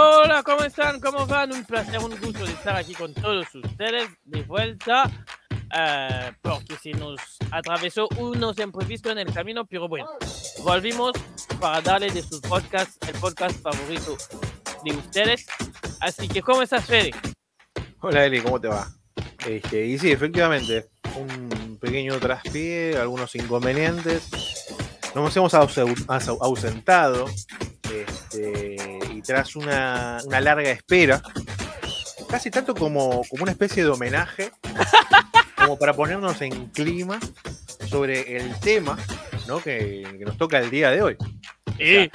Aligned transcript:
Hola, 0.00 0.44
¿cómo 0.44 0.62
están? 0.62 1.00
¿Cómo 1.00 1.26
van? 1.26 1.52
Un 1.52 1.64
placer, 1.64 1.98
un 1.98 2.10
gusto 2.20 2.44
de 2.46 2.52
estar 2.52 2.76
aquí 2.76 2.94
con 2.94 3.12
todos 3.14 3.52
ustedes 3.52 4.08
de 4.26 4.42
vuelta. 4.42 5.10
eh, 5.76 6.30
porque 6.40 6.76
se 6.80 6.92
nos 6.92 7.20
atravesó 7.50 8.08
unos 8.16 8.56
imprevistos 8.60 9.10
en 9.10 9.18
el 9.18 9.32
camino, 9.34 9.66
pero 9.66 9.88
bueno, 9.88 10.06
volvimos 10.62 11.12
para 11.60 11.80
darle 11.80 12.12
de 12.12 12.22
sus 12.22 12.40
podcasts, 12.42 12.96
el 13.08 13.14
podcast 13.18 13.60
favorito 13.60 14.16
de 14.84 14.92
ustedes. 14.92 15.46
Así 16.00 16.28
que, 16.28 16.42
¿cómo 16.42 16.62
estás, 16.62 16.84
Fede? 16.84 17.10
Hola 18.00 18.24
Eli, 18.24 18.40
¿cómo 18.40 18.60
te 18.60 18.68
va? 18.68 18.86
Este, 19.44 19.84
y 19.84 19.98
sí, 19.98 20.12
efectivamente, 20.12 20.86
un 21.16 21.76
pequeño 21.80 22.18
traspié, 22.20 22.96
algunos 22.96 23.34
inconvenientes. 23.34 24.28
Nos 25.14 25.36
hemos 25.36 25.54
ausen- 25.54 26.06
aus- 26.06 26.38
ausentado 26.40 27.26
tras 29.28 29.54
una, 29.56 30.18
una 30.24 30.40
larga 30.40 30.70
espera, 30.70 31.20
casi 32.30 32.50
tanto 32.50 32.74
como, 32.74 33.22
como 33.28 33.42
una 33.42 33.52
especie 33.52 33.84
de 33.84 33.90
homenaje, 33.90 34.50
como 35.56 35.78
para 35.78 35.92
ponernos 35.92 36.40
en 36.40 36.68
clima 36.70 37.20
sobre 37.88 38.36
el 38.38 38.58
tema 38.60 38.96
¿no? 39.46 39.60
que, 39.60 40.16
que 40.18 40.24
nos 40.24 40.38
toca 40.38 40.58
el 40.58 40.70
día 40.70 40.90
de 40.90 41.02
hoy. 41.02 41.16
Y 41.78 42.10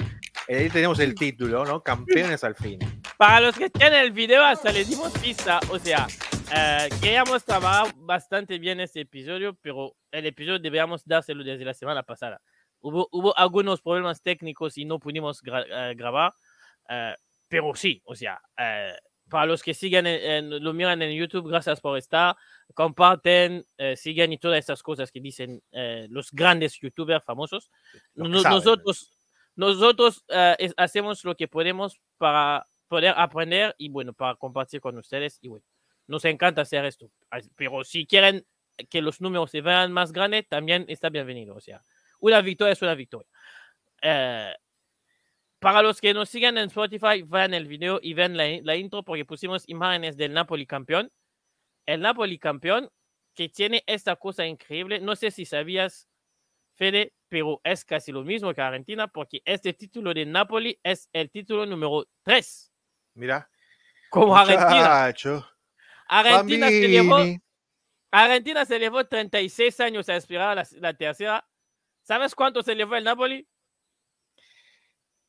Ahí 0.52 0.68
tenemos 0.68 0.98
el 0.98 1.14
título, 1.14 1.64
¿no? 1.64 1.80
Campeones 1.82 2.42
al 2.44 2.54
fin. 2.54 2.78
para 3.16 3.40
los 3.40 3.56
que 3.56 3.70
tienen 3.70 4.00
el 4.00 4.10
video, 4.10 4.42
hasta 4.44 4.72
les 4.72 4.88
dimos 4.90 5.10
pista. 5.18 5.58
O 5.70 5.78
sea, 5.78 6.06
eh, 6.54 6.88
queríamos 7.00 7.44
trabajar 7.44 7.94
bastante 7.96 8.58
bien 8.58 8.78
este 8.80 9.02
episodio, 9.02 9.56
pero 9.62 9.94
el 10.10 10.26
episodio 10.26 10.58
deberíamos 10.58 11.02
dárselo 11.06 11.42
desde 11.44 11.64
la 11.64 11.72
semana 11.72 12.02
pasada. 12.02 12.42
Hubo, 12.80 13.08
hubo 13.12 13.38
algunos 13.38 13.80
problemas 13.80 14.20
técnicos 14.20 14.76
y 14.76 14.84
no 14.84 14.98
pudimos 14.98 15.42
gra- 15.42 15.64
eh, 15.66 15.94
grabar, 15.94 16.34
eh, 16.88 17.14
pero 17.48 17.74
sí, 17.74 18.00
o 18.04 18.14
sea, 18.14 18.40
eh, 18.58 18.94
para 19.28 19.46
los 19.46 19.62
que 19.62 19.74
siguen, 19.74 20.06
en- 20.06 20.52
en- 20.52 20.62
lo 20.64 20.72
miran 20.74 21.00
en 21.02 21.12
YouTube, 21.16 21.48
gracias 21.48 21.80
por 21.80 21.96
estar, 21.98 22.36
comparten, 22.74 23.64
eh, 23.78 23.96
siguen 23.96 24.32
y 24.32 24.38
todas 24.38 24.58
estas 24.58 24.82
cosas 24.82 25.10
que 25.10 25.20
dicen 25.20 25.62
los 26.10 26.30
grandes 26.32 26.78
youtubers 26.80 27.24
famosos. 27.24 27.70
Saben. 28.42 28.56
nosotros 28.58 29.10
nosotros 29.56 30.24
es- 30.58 30.74
hacemos 30.76 31.24
lo 31.24 31.36
que 31.36 31.46
podemos 31.48 32.00
para 32.18 32.66
poder 32.88 33.14
aprender 33.16 33.74
y 33.78 33.88
bueno, 33.88 34.12
para 34.12 34.34
compartir 34.36 34.80
con 34.80 34.98
ustedes 34.98 35.38
y 35.40 35.48
bueno, 35.48 35.64
nos 36.06 36.24
encanta 36.24 36.62
hacer 36.62 36.84
esto. 36.84 37.10
Pero 37.56 37.84
si 37.84 38.04
quieren 38.06 38.44
que 38.90 39.00
los 39.00 39.20
números 39.20 39.50
se 39.52 39.60
vean 39.60 39.92
más 39.92 40.12
grandes, 40.12 40.46
también 40.48 40.84
está 40.88 41.08
bienvenido. 41.08 41.54
O 41.54 41.60
sea, 41.60 41.82
una 42.20 42.40
victoria 42.40 42.72
es 42.72 42.82
una 42.82 42.94
victoria. 42.94 43.28
Eh, 44.02 44.52
para 45.64 45.80
los 45.80 45.98
que 45.98 46.12
nos 46.12 46.28
siguen 46.28 46.58
en 46.58 46.66
Spotify, 46.66 47.22
vean 47.22 47.54
el 47.54 47.66
video 47.66 47.98
y 48.02 48.12
ven 48.12 48.36
la, 48.36 48.44
la 48.62 48.76
intro 48.76 49.02
porque 49.02 49.24
pusimos 49.24 49.66
imágenes 49.66 50.14
del 50.14 50.34
Napoli 50.34 50.66
campeón. 50.66 51.10
El 51.86 52.02
Napoli 52.02 52.38
campeón 52.38 52.90
que 53.34 53.48
tiene 53.48 53.82
esta 53.86 54.14
cosa 54.16 54.44
increíble. 54.44 55.00
No 55.00 55.16
sé 55.16 55.30
si 55.30 55.46
sabías, 55.46 56.06
Fede, 56.74 57.14
pero 57.30 57.62
es 57.64 57.82
casi 57.82 58.12
lo 58.12 58.24
mismo 58.24 58.52
que 58.52 58.60
Argentina 58.60 59.08
porque 59.08 59.40
este 59.46 59.72
título 59.72 60.12
de 60.12 60.26
Napoli 60.26 60.78
es 60.82 61.08
el 61.14 61.30
título 61.30 61.64
número 61.64 62.06
3. 62.24 62.70
Mirá. 63.14 63.48
Como 64.10 64.36
Argentina. 64.36 65.14
Argentina 66.06 66.68
se, 66.68 66.88
llevó. 66.88 67.16
Argentina 68.10 68.66
se 68.66 68.78
llevó 68.78 69.06
36 69.06 69.80
años 69.80 70.10
a 70.10 70.16
esperar 70.16 70.56
la, 70.56 70.68
la 70.72 70.92
tercera. 70.92 71.48
¿Sabes 72.02 72.34
cuánto 72.34 72.62
se 72.62 72.74
llevó 72.74 72.96
el 72.96 73.04
Napoli? 73.04 73.48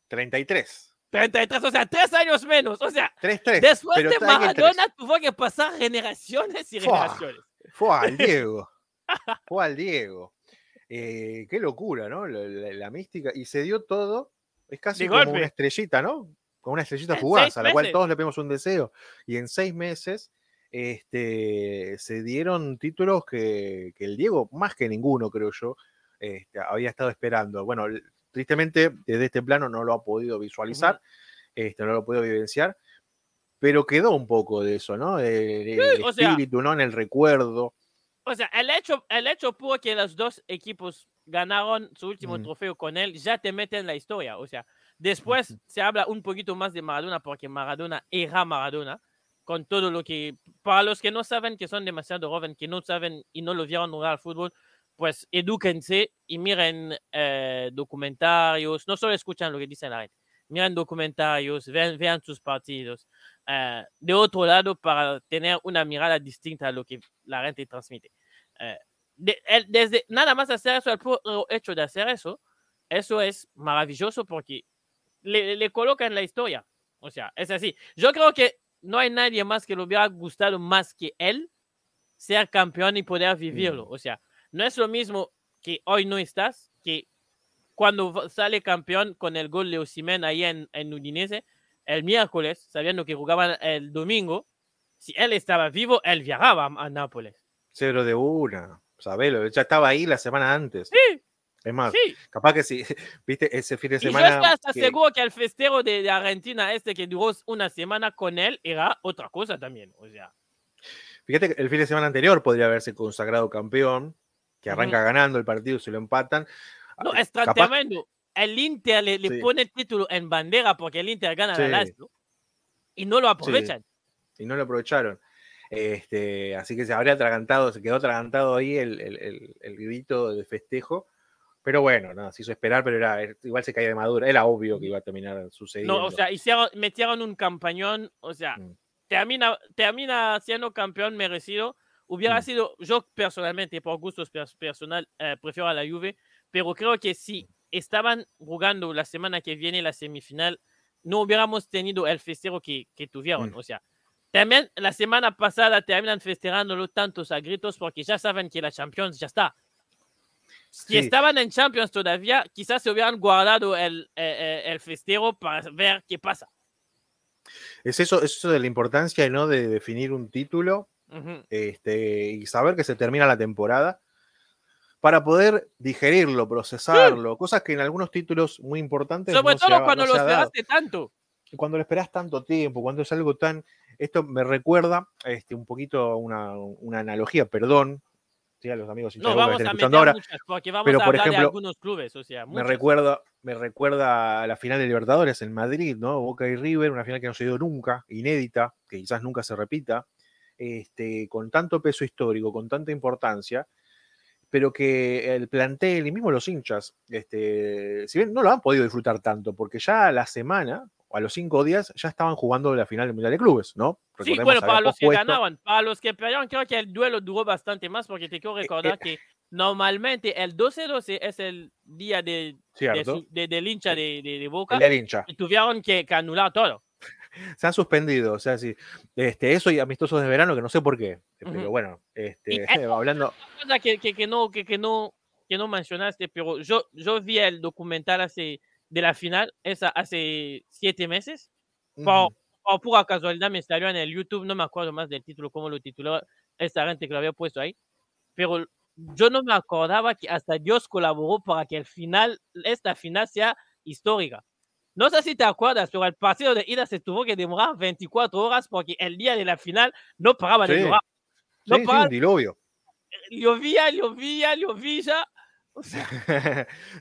33. 0.07 0.91
33, 1.11 1.63
o 1.63 1.71
sea, 1.71 1.85
3 1.85 2.13
años 2.13 2.45
menos. 2.45 2.81
O 2.81 2.91
sea, 2.91 3.13
3-3. 3.21 3.61
después 3.61 3.95
pero 3.95 4.09
de 4.09 4.17
tres. 4.17 4.27
Maradona 4.27 4.87
tuvo 4.97 5.15
que 5.19 5.31
pasar 5.31 5.73
generaciones 5.77 6.71
y 6.73 6.79
Fua. 6.81 6.97
generaciones. 6.99 7.41
Fue 7.73 7.89
al 7.95 8.17
Diego. 8.17 8.69
Fue 9.47 9.65
al 9.65 9.75
Diego. 9.75 10.33
Eh, 10.89 11.47
qué 11.49 11.59
locura, 11.59 12.09
¿no? 12.09 12.27
La, 12.27 12.39
la- 12.39 12.73
la 12.73 12.91
mística. 12.91 13.31
Y 13.33 13.45
se 13.45 13.63
dio 13.63 13.83
todo. 13.83 14.31
Es 14.67 14.79
casi 14.81 15.07
como 15.07 15.31
una 15.31 15.45
estrellita, 15.45 16.01
¿no? 16.01 16.27
Como 16.59 16.73
una 16.73 16.81
estrellita 16.83 17.15
fugaz, 17.15 17.55
a 17.57 17.63
la 17.63 17.71
cual 17.71 17.91
todos 17.91 18.09
le 18.09 18.15
pedimos 18.15 18.37
un 18.39 18.49
deseo. 18.49 18.91
Y 19.27 19.37
en 19.37 19.47
seis 19.47 19.73
meses 19.73 20.31
este, 20.71 21.95
se 21.99 22.23
dieron 22.23 22.77
títulos 22.77 23.23
que, 23.25 23.93
que 23.95 24.05
el 24.05 24.17
Diego, 24.17 24.49
más 24.51 24.75
que 24.75 24.89
ninguno, 24.89 25.29
creo 25.29 25.51
yo, 25.51 25.77
este, 26.19 26.59
había 26.59 26.89
estado 26.89 27.09
esperando. 27.09 27.63
Bueno, 27.65 27.85
tristemente, 28.35 28.91
desde 29.07 29.25
este 29.25 29.41
plano 29.41 29.69
no 29.69 29.85
lo 29.85 29.93
ha 29.93 30.03
podido 30.03 30.37
visualizar, 30.37 31.01
este, 31.55 31.85
no 31.85 31.93
lo 31.93 31.99
ha 31.99 32.05
podido 32.05 32.21
vivenciar, 32.23 32.77
pero 33.59 33.85
quedó 33.85 34.11
un 34.11 34.27
poco 34.27 34.61
de 34.61 34.75
eso, 34.75 34.97
¿no? 34.97 35.17
El, 35.19 35.69
el 35.79 36.03
sea- 36.13 36.31
espíritu, 36.31 36.61
¿no? 36.61 36.73
En 36.73 36.81
el 36.81 36.91
recuerdo. 36.91 37.73
O 38.25 38.35
sea, 38.35 38.47
el 38.47 38.69
hecho, 38.69 39.05
el 39.07 39.25
hecho 39.27 39.53
puro 39.53 39.79
que 39.79 39.95
los 39.95 40.17
dos 40.17 40.43
equipos 40.49 41.07
ganaron 41.25 41.89
su 41.95 42.09
último 42.09 42.37
Mm. 42.37 42.43
trofeo 42.43 42.75
con 42.75 42.97
él 42.97 43.13
ya 43.13 43.37
te 43.37 43.53
mete 43.53 43.77
en 43.77 43.87
la 43.87 43.95
historia. 43.95 44.37
O 44.37 44.45
sea, 44.47 44.65
después 44.97 45.57
se 45.65 45.81
habla 45.81 46.05
un 46.07 46.21
poquito 46.21 46.55
más 46.55 46.73
de 46.73 46.81
Maradona 46.81 47.21
porque 47.21 47.47
Maradona 47.47 48.05
era 48.11 48.43
Maradona 48.43 48.99
con 49.45 49.63
todo 49.63 49.89
lo 49.91 50.03
que, 50.03 50.35
para 50.61 50.83
los 50.83 50.99
que 51.01 51.11
no 51.11 51.23
saben 51.23 51.55
que 51.57 51.69
son 51.69 51.85
demasiado 51.85 52.29
jóvenes, 52.29 52.57
que 52.57 52.67
no 52.67 52.81
saben 52.81 53.23
y 53.31 53.41
no 53.43 53.53
lo 53.53 53.65
vieron 53.65 53.91
jugar 53.91 54.11
al 54.13 54.19
fútbol, 54.19 54.51
pues 54.95 55.27
edúquense 55.31 56.11
y 56.27 56.37
miren 56.37 56.95
eh, 57.11 57.69
documentarios, 57.73 58.87
no 58.87 58.95
solo 58.97 59.13
escuchan 59.13 59.51
lo 59.51 59.59
que 59.59 59.67
dicen 59.67 59.89
la 59.91 60.01
gente, 60.01 60.15
miren 60.49 60.73
documentarios, 60.75 61.65
vean, 61.67 61.97
vean 61.97 62.21
sus 62.21 62.39
partidos. 62.39 63.07
eh, 63.47 63.83
de 63.99 64.13
otro 64.13 64.45
lado, 64.45 64.75
para 64.75 65.19
tener 65.21 65.59
una 65.63 65.85
mirada 65.85 66.17
distinta 66.19 66.67
a 66.69 66.71
lo 66.71 66.83
que 66.85 66.99
la 67.25 67.43
gente 67.45 67.65
transmite. 67.67 68.11
Eh, 68.59 68.77
de- 69.15 69.41
desde 69.67 70.05
nada 70.09 70.33
más 70.35 70.49
hacer 70.49 70.77
eso, 70.77 70.91
el 70.91 70.97
puro 70.99 71.19
hecho 71.49 71.75
de 71.75 71.81
hacer 71.83 72.09
eso, 72.09 72.39
eso 72.89 73.21
es 73.21 73.47
maravilloso 73.55 74.25
porque 74.25 74.63
le, 75.21 75.55
le 75.55 75.69
coloca 75.71 76.05
en 76.05 76.15
la 76.15 76.21
historia. 76.23 76.65
O 76.99 77.11
sea, 77.11 77.31
es 77.35 77.51
así. 77.51 77.75
Yo 77.95 78.11
creo 78.13 78.33
que 78.33 78.57
no 78.81 78.97
hay 78.97 79.09
nadie 79.09 79.43
más 79.43 79.65
que 79.65 79.75
le 79.75 79.83
hubiera 79.83 80.07
gustado 80.07 80.57
más 80.59 80.93
que 80.93 81.13
él 81.19 81.51
ser 82.17 82.49
campeón 82.49 82.97
y 82.97 83.03
poder 83.03 83.35
vivirlo. 83.37 83.85
Mm. 83.85 83.91
O 83.91 83.97
sea, 83.97 84.19
no 84.55 84.63
es 84.65 84.77
lo 84.77 84.87
mismo 84.87 85.31
que 85.61 85.81
hoy 85.85 86.05
no 86.05 86.17
estás, 86.17 86.71
que 86.83 87.07
cuando 87.73 88.29
sale 88.29 88.61
campeón 88.61 89.13
con 89.15 89.35
el 89.35 89.49
gol 89.49 89.69
de 89.69 89.79
Osimhen 89.79 90.23
ahí 90.23 90.43
en, 90.43 90.69
en 90.71 90.93
Udinese, 90.93 91.43
el 91.85 92.03
miércoles, 92.03 92.65
sabiendo 92.71 93.03
que 93.05 93.15
jugaban 93.15 93.57
el 93.61 93.91
domingo, 93.91 94.47
si 94.97 95.13
él 95.17 95.33
estaba 95.33 95.69
vivo, 95.69 96.01
él 96.03 96.23
viajaba 96.23 96.65
a, 96.65 96.89
Nápoles. 96.89 97.35
Cero 97.71 98.05
de 98.05 98.13
una. 98.15 98.81
Sabelo, 98.97 99.45
ya 99.49 99.63
estaba 99.63 99.89
ahí 99.89 100.05
la 100.05 100.17
semana 100.17 100.53
antes. 100.53 100.87
Sí, 100.89 101.21
Es 101.65 101.73
más, 101.73 101.91
sí. 101.91 102.15
capaz 102.29 102.53
que 102.53 102.63
sí, 102.63 102.83
viste, 103.27 103.55
ese 103.55 103.75
fin 103.77 103.89
de 103.91 103.97
Y 103.97 103.99
yo 103.99 104.09
semana. 104.09 104.29
estoy 104.29 104.45
hasta 104.53 104.71
que- 104.73 104.79
seguro 104.79 105.11
que 105.11 105.21
el 105.21 105.31
festero 105.31 105.83
de, 105.83 106.01
de 106.01 106.09
Argentina, 106.09 106.73
este 106.73 106.93
que 106.93 107.07
duró 107.07 107.35
una 107.45 107.69
semana 107.69 108.11
con 108.11 108.39
él, 108.39 108.59
era 108.63 108.97
otra 109.01 109.27
cosa 109.29 109.59
también. 109.59 109.93
O 109.97 110.07
sea, 110.07 110.33
Fíjate 111.25 111.53
que 111.55 111.61
el 111.61 111.69
fin 111.69 111.79
de 111.79 111.87
semana 111.87 112.07
anterior 112.07 112.41
podría 112.43 112.67
haberse 112.67 112.93
consagrado 112.93 113.49
campeón, 113.49 114.15
que 114.65 114.71
arranca 114.71 115.03
ganando 115.03 115.37
el 115.37 115.45
partido, 115.45 115.77
se 115.77 115.91
lo 115.91 115.99
empatan. 115.99 116.47
no, 117.03 117.11
Ah, 117.13 117.21
es 117.21 117.31
tan 117.31 117.45
capaz- 117.45 117.67
tremendo. 117.69 118.07
El 118.33 118.57
Inter 118.57 119.03
le, 119.03 119.19
le 119.19 119.29
Sí. 119.29 119.37
pone 119.39 119.61
el 119.61 119.71
título 119.71 120.07
en 120.09 120.27
bandera 120.29 120.75
porque 120.75 121.01
el 121.01 121.09
Inter 121.09 121.35
gana 121.35 121.53
la 121.57 121.65
Sí. 121.65 121.71
Lazio 121.71 122.09
y 122.95 123.05
no 123.05 123.21
lo 123.21 123.29
aprovechan. 123.29 123.83
y 124.37 124.45
no 124.45 124.55
lo 124.55 124.63
aprovecharon. 124.63 125.19
Este, 125.69 126.55
así 126.55 126.75
que 126.75 126.85
se 126.85 126.93
habría 126.93 127.13
atragantado, 127.13 127.71
se 127.71 127.81
quedó 127.81 127.95
atragantado 127.95 128.55
ahí 128.55 128.75
el, 128.77 128.99
el- 129.01 129.17
el- 129.21 129.55
el 129.61 129.75
grito 129.77 130.33
de 130.33 130.43
festejo. 130.45 131.07
Pero 131.63 131.81
bueno, 131.81 132.13
nada, 132.13 132.31
se 132.31 132.41
hizo 132.43 132.51
esperar, 132.51 132.83
pero 132.83 132.97
era, 132.97 133.21
er, 133.21 133.37
igual 133.43 133.63
se 133.63 133.73
caía 133.73 133.87
de 133.89 133.95
madura. 133.95 134.27
Era 134.29 134.45
obvio 134.45 134.79
que 134.79 134.85
iba 134.87 134.97
a 134.99 135.01
terminar 135.01 135.47
sucediendo. 135.51 135.97
No, 135.99 136.05
o 136.05 136.11
sea, 136.11 136.31
hicieron, 136.31 136.69
metieron 136.75 137.21
un 137.21 137.35
campañón, 137.35 138.11
o 138.19 138.33
sea, 138.33 138.57
Mm. 138.57 138.77
termina, 139.07 139.57
termina 139.75 140.39
siendo 140.41 140.73
campeón 140.73 141.17
merecido. 141.17 141.75
Hubiera 142.07 142.39
Mm. 142.39 142.43
sido, 142.43 142.75
yo 142.79 143.01
personalmente, 143.13 143.81
por 143.81 143.97
gustos 143.99 144.31
pers- 144.31 144.55
personal, 144.57 145.07
eh, 145.17 145.37
prefiero 145.41 145.67
a 145.67 145.73
la 145.73 145.87
Juve, 145.89 146.15
pero 146.51 146.73
creo 146.73 146.99
que 146.99 147.13
si 147.15 147.47
estaban 147.71 148.25
jugando 148.37 148.93
la 148.93 149.05
semana 149.05 149.41
que 149.41 149.55
viene 149.55 149.81
la 149.81 149.91
semifinal, 149.93 150.59
no 151.03 151.21
hubiéramos 151.21 151.67
tenido 151.69 152.07
el 152.07 152.19
festejo 152.19 152.61
que, 152.61 152.87
que 152.95 153.07
tuvieron. 153.07 153.51
Mm. 153.51 153.55
O 153.57 153.63
sea, 153.63 153.81
también 154.31 154.69
la 154.75 154.91
semana 154.93 155.35
pasada 155.35 155.81
terminan 155.81 156.19
festejándolo 156.21 156.87
tantos 156.87 157.31
a 157.31 157.39
gritos 157.39 157.77
porque 157.77 158.03
ya 158.03 158.17
saben 158.19 158.49
que 158.49 158.61
la 158.61 158.71
Champions 158.71 159.19
ya 159.19 159.27
está. 159.27 159.55
Si 160.69 160.93
Sí. 160.93 160.97
estaban 160.99 161.37
en 161.39 161.49
Champions 161.49 161.89
todavía, 161.89 162.45
quizás 162.53 162.83
se 162.83 162.91
hubieran 162.91 163.19
guardado 163.19 163.75
el, 163.75 164.11
eh, 164.15 164.61
eh, 164.65 164.71
el 164.71 164.79
festejo 164.79 165.33
para 165.39 165.67
ver 165.71 166.03
qué 166.07 166.19
pasa. 166.19 166.47
Es 167.83 167.99
eso, 167.99 168.21
es 168.21 168.35
eso 168.37 168.49
de 168.49 168.59
la 168.59 168.67
importancia 168.67 169.27
¿no? 169.29 169.47
de 169.47 169.67
definir 169.67 170.11
un 170.11 170.29
título 170.29 170.89
Este, 171.49 172.27
y 172.31 172.45
saber 172.45 172.75
que 172.75 172.83
se 172.83 172.95
termina 172.95 173.25
la 173.25 173.37
temporada 173.37 174.01
para 174.99 175.23
poder 175.23 175.69
digerirlo, 175.77 176.49
procesarlo, 176.49 177.37
cosas 177.37 177.61
que 177.61 177.73
en 177.73 177.79
algunos 177.79 178.09
títulos 178.09 178.59
muy 178.59 178.79
importantes 178.79 179.35
Sobre 179.35 179.53
no 179.53 179.59
se 179.59 179.65
todo 179.65 179.75
ha- 179.75 179.83
cuando 179.83 180.05
no 180.05 180.13
lo 180.13 180.19
esperaste 180.19 180.63
tanto. 180.63 181.11
cuando 181.55 181.77
lo 181.77 181.81
esperás 181.83 182.11
tanto 182.11 182.43
tiempo, 182.43 182.81
cuando 182.81 183.03
es 183.03 183.11
algo 183.11 183.35
tan. 183.35 183.63
Esto 183.97 184.23
me 184.23 184.43
recuerda 184.43 185.07
este, 185.23 185.55
un 185.55 185.65
poquito 185.65 186.17
una, 186.17 186.57
una 186.57 186.99
analogía, 186.99 187.45
perdón, 187.45 188.01
a 188.71 188.75
los 188.75 188.89
amigos 188.89 189.15
no, 189.17 189.35
vamos 189.35 189.61
a 189.61 189.73
meter 189.73 189.95
ahora. 189.95 190.13
Muchas, 190.13 190.39
porque 190.45 190.71
vamos 190.71 190.85
pero, 190.85 191.01
a 191.01 191.05
por 191.05 191.15
ejemplo, 191.15 191.39
de 191.39 191.45
algunos 191.45 191.77
clubes, 191.77 192.15
o 192.15 192.23
sea, 192.23 192.45
me 192.45 192.63
recuerda, 192.63 193.21
me 193.41 193.53
recuerda 193.53 194.41
a 194.41 194.47
la 194.47 194.55
final 194.55 194.79
de 194.79 194.87
Libertadores 194.87 195.41
en 195.41 195.53
Madrid, 195.53 195.97
¿no? 195.97 196.19
Boca 196.21 196.47
y 196.47 196.55
River, 196.55 196.91
una 196.91 197.05
final 197.05 197.21
que 197.21 197.27
no 197.27 197.33
se 197.33 197.45
dio 197.45 197.57
nunca, 197.57 198.05
inédita, 198.07 198.73
que 198.87 198.97
quizás 198.97 199.21
nunca 199.21 199.43
se 199.43 199.55
repita, 199.55 200.05
este, 200.57 201.27
con 201.27 201.49
tanto 201.49 201.81
peso 201.81 202.03
histórico, 202.03 202.51
con 202.51 202.69
tanta 202.69 202.91
importancia, 202.91 203.67
pero 204.49 204.71
que 204.71 205.35
el 205.35 205.47
plantel 205.49 206.07
y 206.07 206.11
mismo 206.11 206.31
los 206.31 206.47
hinchas, 206.47 206.95
este, 207.09 208.07
si 208.07 208.19
bien 208.19 208.33
no 208.33 208.41
lo 208.41 208.51
han 208.51 208.61
podido 208.61 208.83
disfrutar 208.83 209.19
tanto, 209.19 209.53
porque 209.53 209.79
ya 209.79 210.11
la 210.11 210.25
semana 210.25 210.89
o 211.07 211.17
a 211.17 211.19
los 211.19 211.33
cinco 211.33 211.63
días 211.63 211.91
ya 211.95 212.09
estaban 212.09 212.35
jugando 212.35 212.73
la 212.73 212.85
final 212.85 213.07
del 213.07 213.15
Mundial 213.15 213.31
de 213.31 213.37
Clubes, 213.37 213.75
¿no? 213.75 213.99
sí, 214.19 214.37
bueno, 214.43 214.61
para 214.61 214.81
los 214.81 214.95
que 214.97 215.09
ganaban, 215.09 215.59
para 215.63 215.81
los 215.81 215.99
que 215.99 216.13
perdieron, 216.13 216.47
creo 216.47 216.65
que 216.65 216.79
el 216.79 216.93
duelo 216.93 217.19
duró 217.19 217.43
bastante 217.43 217.89
más, 217.89 218.07
porque 218.07 218.29
te 218.29 218.39
quiero 218.39 218.57
eh, 218.57 218.61
recordar 218.61 218.93
eh, 218.93 218.99
que 219.01 219.19
normalmente 219.49 220.41
el 220.41 220.55
12-12 220.55 221.19
es 221.21 221.39
el 221.39 221.71
día 221.83 222.21
de, 222.21 222.57
de, 222.79 223.47
del 223.47 223.67
hincha 223.67 223.93
de, 223.95 224.21
de, 224.23 224.47
Boca. 224.47 224.77
El 224.77 224.93
hincha. 224.93 225.25
Y 225.27 225.35
tuvieron 225.35 225.81
que, 225.81 226.05
anular 226.09 226.51
todo. 226.53 226.83
Se 227.57 227.67
han 227.67 227.73
suspendido, 227.73 228.33
o 228.33 228.39
sea, 228.39 228.57
sí. 228.57 228.75
Este, 229.15 229.53
eso 229.53 229.71
y 229.71 229.79
amistosos 229.79 230.21
de 230.21 230.27
verano, 230.27 230.55
que 230.55 230.61
no 230.61 230.69
sé 230.69 230.81
por 230.81 230.97
qué, 230.97 231.19
pero 231.37 231.69
bueno, 231.69 232.01
este, 232.13 232.65
hablando. 232.91 233.33
Cosa 233.61 233.79
que, 233.79 233.97
que, 233.97 234.27
no, 234.27 234.49
que, 234.51 234.65
que, 234.65 234.77
no, 234.77 235.13
que 235.47 235.57
no 235.57 235.67
mencionaste, 235.67 236.27
pero 236.29 236.59
yo, 236.59 236.85
yo 236.93 237.21
vi 237.21 237.39
el 237.39 237.61
documental 237.61 238.21
hace, 238.21 238.61
de 238.89 239.01
la 239.01 239.13
final, 239.13 239.53
esa 239.63 239.89
hace 239.89 240.65
siete 240.69 241.07
meses. 241.07 241.51
Por, 241.95 242.33
por, 242.61 242.81
pura 242.81 243.05
casualidad 243.05 243.49
me 243.49 243.61
salió 243.61 243.87
en 243.87 243.95
el 243.95 244.13
YouTube, 244.13 244.45
no 244.45 244.53
me 244.53 244.63
acuerdo 244.63 244.91
más 244.91 245.07
del 245.07 245.23
título, 245.23 245.49
cómo 245.49 245.69
lo 245.69 245.79
tituló 245.79 246.21
esta 246.57 246.85
gente 246.87 247.07
que 247.07 247.13
lo 247.13 247.19
había 247.19 247.31
puesto 247.31 247.61
ahí, 247.61 247.75
pero 248.33 248.65
yo 248.95 249.29
no 249.29 249.43
me 249.43 249.53
acordaba 249.53 250.15
que 250.15 250.29
hasta 250.29 250.57
Dios 250.57 250.87
colaboró 250.87 251.41
para 251.43 251.65
que 251.65 251.77
el 251.77 251.85
final, 251.85 252.39
esta 252.63 252.95
final 252.95 253.27
sea 253.27 253.57
histórica. 253.83 254.43
No 254.95 255.09
sé 255.09 255.21
si 255.21 255.35
te 255.35 255.43
acuerdas, 255.43 255.89
pero 255.91 256.05
el 256.05 256.15
partido 256.15 256.55
de 256.55 256.63
ida 256.65 256.85
se 256.85 257.01
tuvo 257.01 257.25
que 257.25 257.35
demorar 257.35 257.75
24 257.77 258.39
horas 258.39 258.67
porque 258.67 258.95
el 258.97 259.17
día 259.17 259.35
de 259.35 259.43
la 259.43 259.57
final 259.57 259.93
no 260.17 260.35
paraba 260.37 260.65
de 260.65 260.81
llorar. 260.81 261.01
No 261.65 261.75
sí, 261.75 261.85
paraba. 261.85 262.05
sí, 262.05 262.11
diluvio. 262.11 262.57
Llovía, 263.29 263.89
llovía, 263.89 264.55
llovía. 264.55 265.27
O 265.73 265.83
sea. 265.83 266.07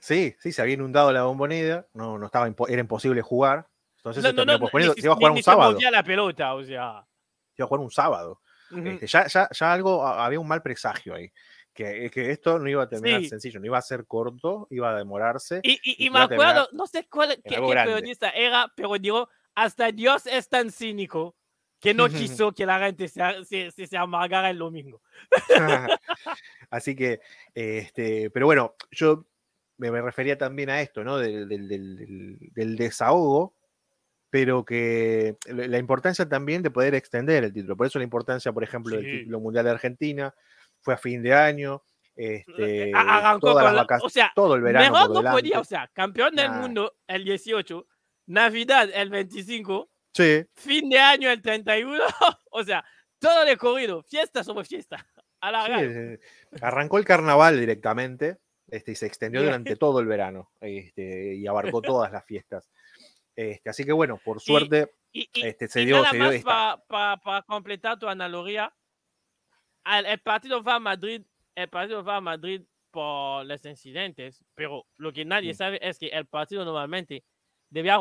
sí, 0.01 0.35
sí, 0.41 0.53
se 0.53 0.61
había 0.61 0.75
inundado 0.75 1.13
la 1.13 1.23
bombonera, 1.23 1.87
no, 1.93 2.19
no 2.19 2.27
estaba, 2.27 2.53
era 2.69 2.81
imposible 2.81 3.23
jugar. 3.23 3.69
Entonces 3.99 4.23
no, 4.23 4.31
se, 4.31 4.35
no, 4.35 4.45
no, 4.45 4.69
se 4.69 5.01
iba 5.01 5.13
a 5.13 5.17
jugar 5.17 5.33
un 5.33 5.43
sábado. 5.43 5.79
Se 5.79 5.91
la 5.91 6.03
pelota, 6.03 6.55
o 6.55 6.65
sea. 6.65 7.07
Se 7.53 7.63
iba 7.63 7.65
a 7.65 7.69
jugar 7.69 7.81
un 7.81 7.91
sábado. 7.91 8.41
Uh 8.71 8.77
-huh. 8.77 8.93
este, 8.95 9.07
ya, 9.07 9.27
ya, 9.29 9.49
ya 9.51 9.73
algo, 9.73 10.05
había 10.05 10.41
un 10.41 10.49
mal 10.49 10.63
presagio 10.63 11.15
ahí 11.15 11.31
que, 11.75 12.11
que, 12.11 12.31
esto 12.31 12.59
no 12.59 12.69
iba 12.69 12.85
a 12.85 12.89
terminar 12.89 13.21
sí. 13.21 13.29
sencillo, 13.29 13.61
no 13.61 13.67
iba 13.67 13.79
a 13.79 13.83
ser 13.83 14.07
corto, 14.07 14.69
iba 14.71 14.91
a 14.91 14.97
demorarse. 14.97 15.61
Y, 15.63 15.81
y, 15.83 16.07
y 16.07 16.11
me 16.11 16.21
acuerdo, 16.21 16.69
no 16.73 16.87
sé 16.87 17.07
cuál, 17.09 17.41
qué, 17.45 17.57
periodista 17.61 18.31
era, 18.31 18.73
pero 18.77 18.97
digo, 18.99 19.29
hasta 19.55 19.91
Dios 19.91 20.27
es 20.27 20.49
tan 20.49 20.71
cínico 20.71 21.37
que 21.81 21.93
no 21.93 22.09
quiso 22.09 22.53
que 22.53 22.65
la 22.65 22.79
gente 22.79 23.09
se, 23.09 23.21
se, 23.45 23.71
se, 23.71 23.87
se 23.87 23.97
amargara 23.97 24.51
el 24.51 24.59
domingo. 24.59 25.03
Así 26.71 26.97
que, 26.97 27.21
este, 27.55 28.31
pero 28.31 28.47
bueno, 28.47 28.75
yo 28.91 29.27
me, 29.77 29.91
me 29.91 30.01
refería 30.01 30.39
también 30.39 30.71
a 30.71 30.81
esto, 30.81 31.05
¿no? 31.05 31.19
Del, 31.19 31.49
del, 31.49 31.69
del, 31.69 32.39
del, 32.53 32.77
desahogo, 32.77 33.55
pero 34.31 34.65
que 34.65 35.37
la 35.47 35.79
importancia 35.79 36.29
también 36.29 36.63
de 36.63 36.71
poder 36.71 36.95
extender 36.95 37.45
el 37.45 37.53
título. 37.53 37.77
Por 37.77 37.87
eso 37.87 37.99
la 37.99 38.05
importancia, 38.05 38.53
por 38.53 38.65
ejemplo, 38.65 38.97
sí. 38.97 39.05
del 39.05 39.19
título 39.21 39.41
mundial 39.41 39.65
de 39.65 39.71
Argentina, 39.71 40.35
fue 40.85 40.95
a 40.95 40.99
fin 40.99 41.23
de 41.23 41.35
año. 41.35 41.83
Este, 42.15 42.93
Arrancó 42.95 43.55
con 43.55 43.75
la, 43.75 43.87
o 44.03 44.09
sea, 44.09 44.31
todo 44.35 44.55
el 44.55 44.63
verano. 44.63 44.93
Mejor 44.93 45.11
no 45.11 45.33
podía, 45.33 45.59
o 45.59 45.65
sea, 45.65 45.91
campeón 45.93 46.37
del 46.37 46.51
nah. 46.51 46.61
mundo 46.61 46.97
el 47.09 47.25
18, 47.25 47.87
Navidad 48.27 48.89
el 48.95 49.11
25, 49.11 49.91
sí. 50.13 50.47
fin 50.55 50.89
de 50.91 50.99
año 51.01 51.31
el 51.31 51.43
31, 51.43 52.05
o 52.51 52.63
sea, 52.63 52.85
todo 53.19 53.45
de 53.45 53.57
corrido, 53.57 54.03
fiesta 54.05 54.45
sobre 54.45 54.65
fiesta. 54.65 55.05
Sí, 55.45 56.19
arrancó 56.63 56.97
el 56.97 57.05
carnaval 57.05 57.61
directamente 57.61 58.39
este, 58.71 58.93
y 58.93 58.95
se 58.95 59.07
extendió 59.07 59.43
durante 59.43 59.77
todo 59.77 60.01
el 60.01 60.07
verano 60.07 60.51
este, 60.61 61.35
y 61.35 61.47
abarcó 61.47 61.83
todas 61.83 62.13
las 62.13 62.25
fiestas. 62.25 62.71
Este, 63.37 63.69
así 63.69 63.85
que 63.85 63.93
bueno, 63.93 64.19
por 64.25 64.41
suerte 64.41 64.95
y, 65.13 65.29
y, 65.35 65.47
este, 65.47 65.69
se 65.69 65.85
dio. 65.85 65.99
Y 65.99 66.03
nada 66.03 66.13
más 66.15 66.43
para 66.43 66.77
pa, 66.87 67.17
pa 67.19 67.43
completar 67.43 67.99
tu 67.99 68.09
analogía, 68.09 68.73
el 69.85 70.19
partido 70.21 70.63
va 70.63 70.77
a 70.77 70.81
Madrid, 70.81 71.23
el 71.55 71.69
partido 71.69 72.03
va 72.03 72.17
a 72.17 72.21
Madrid 72.21 72.63
por 72.91 73.45
los 73.45 73.65
incidentes, 73.65 74.45
pero 74.55 74.87
lo 74.97 75.13
que 75.13 75.25
nadie 75.25 75.53
sí. 75.53 75.59
sabe 75.59 75.79
es 75.83 75.99
que 75.99 76.07
el 76.07 76.27
partido 76.27 76.65
normalmente 76.65 77.25
debía, 77.71 77.99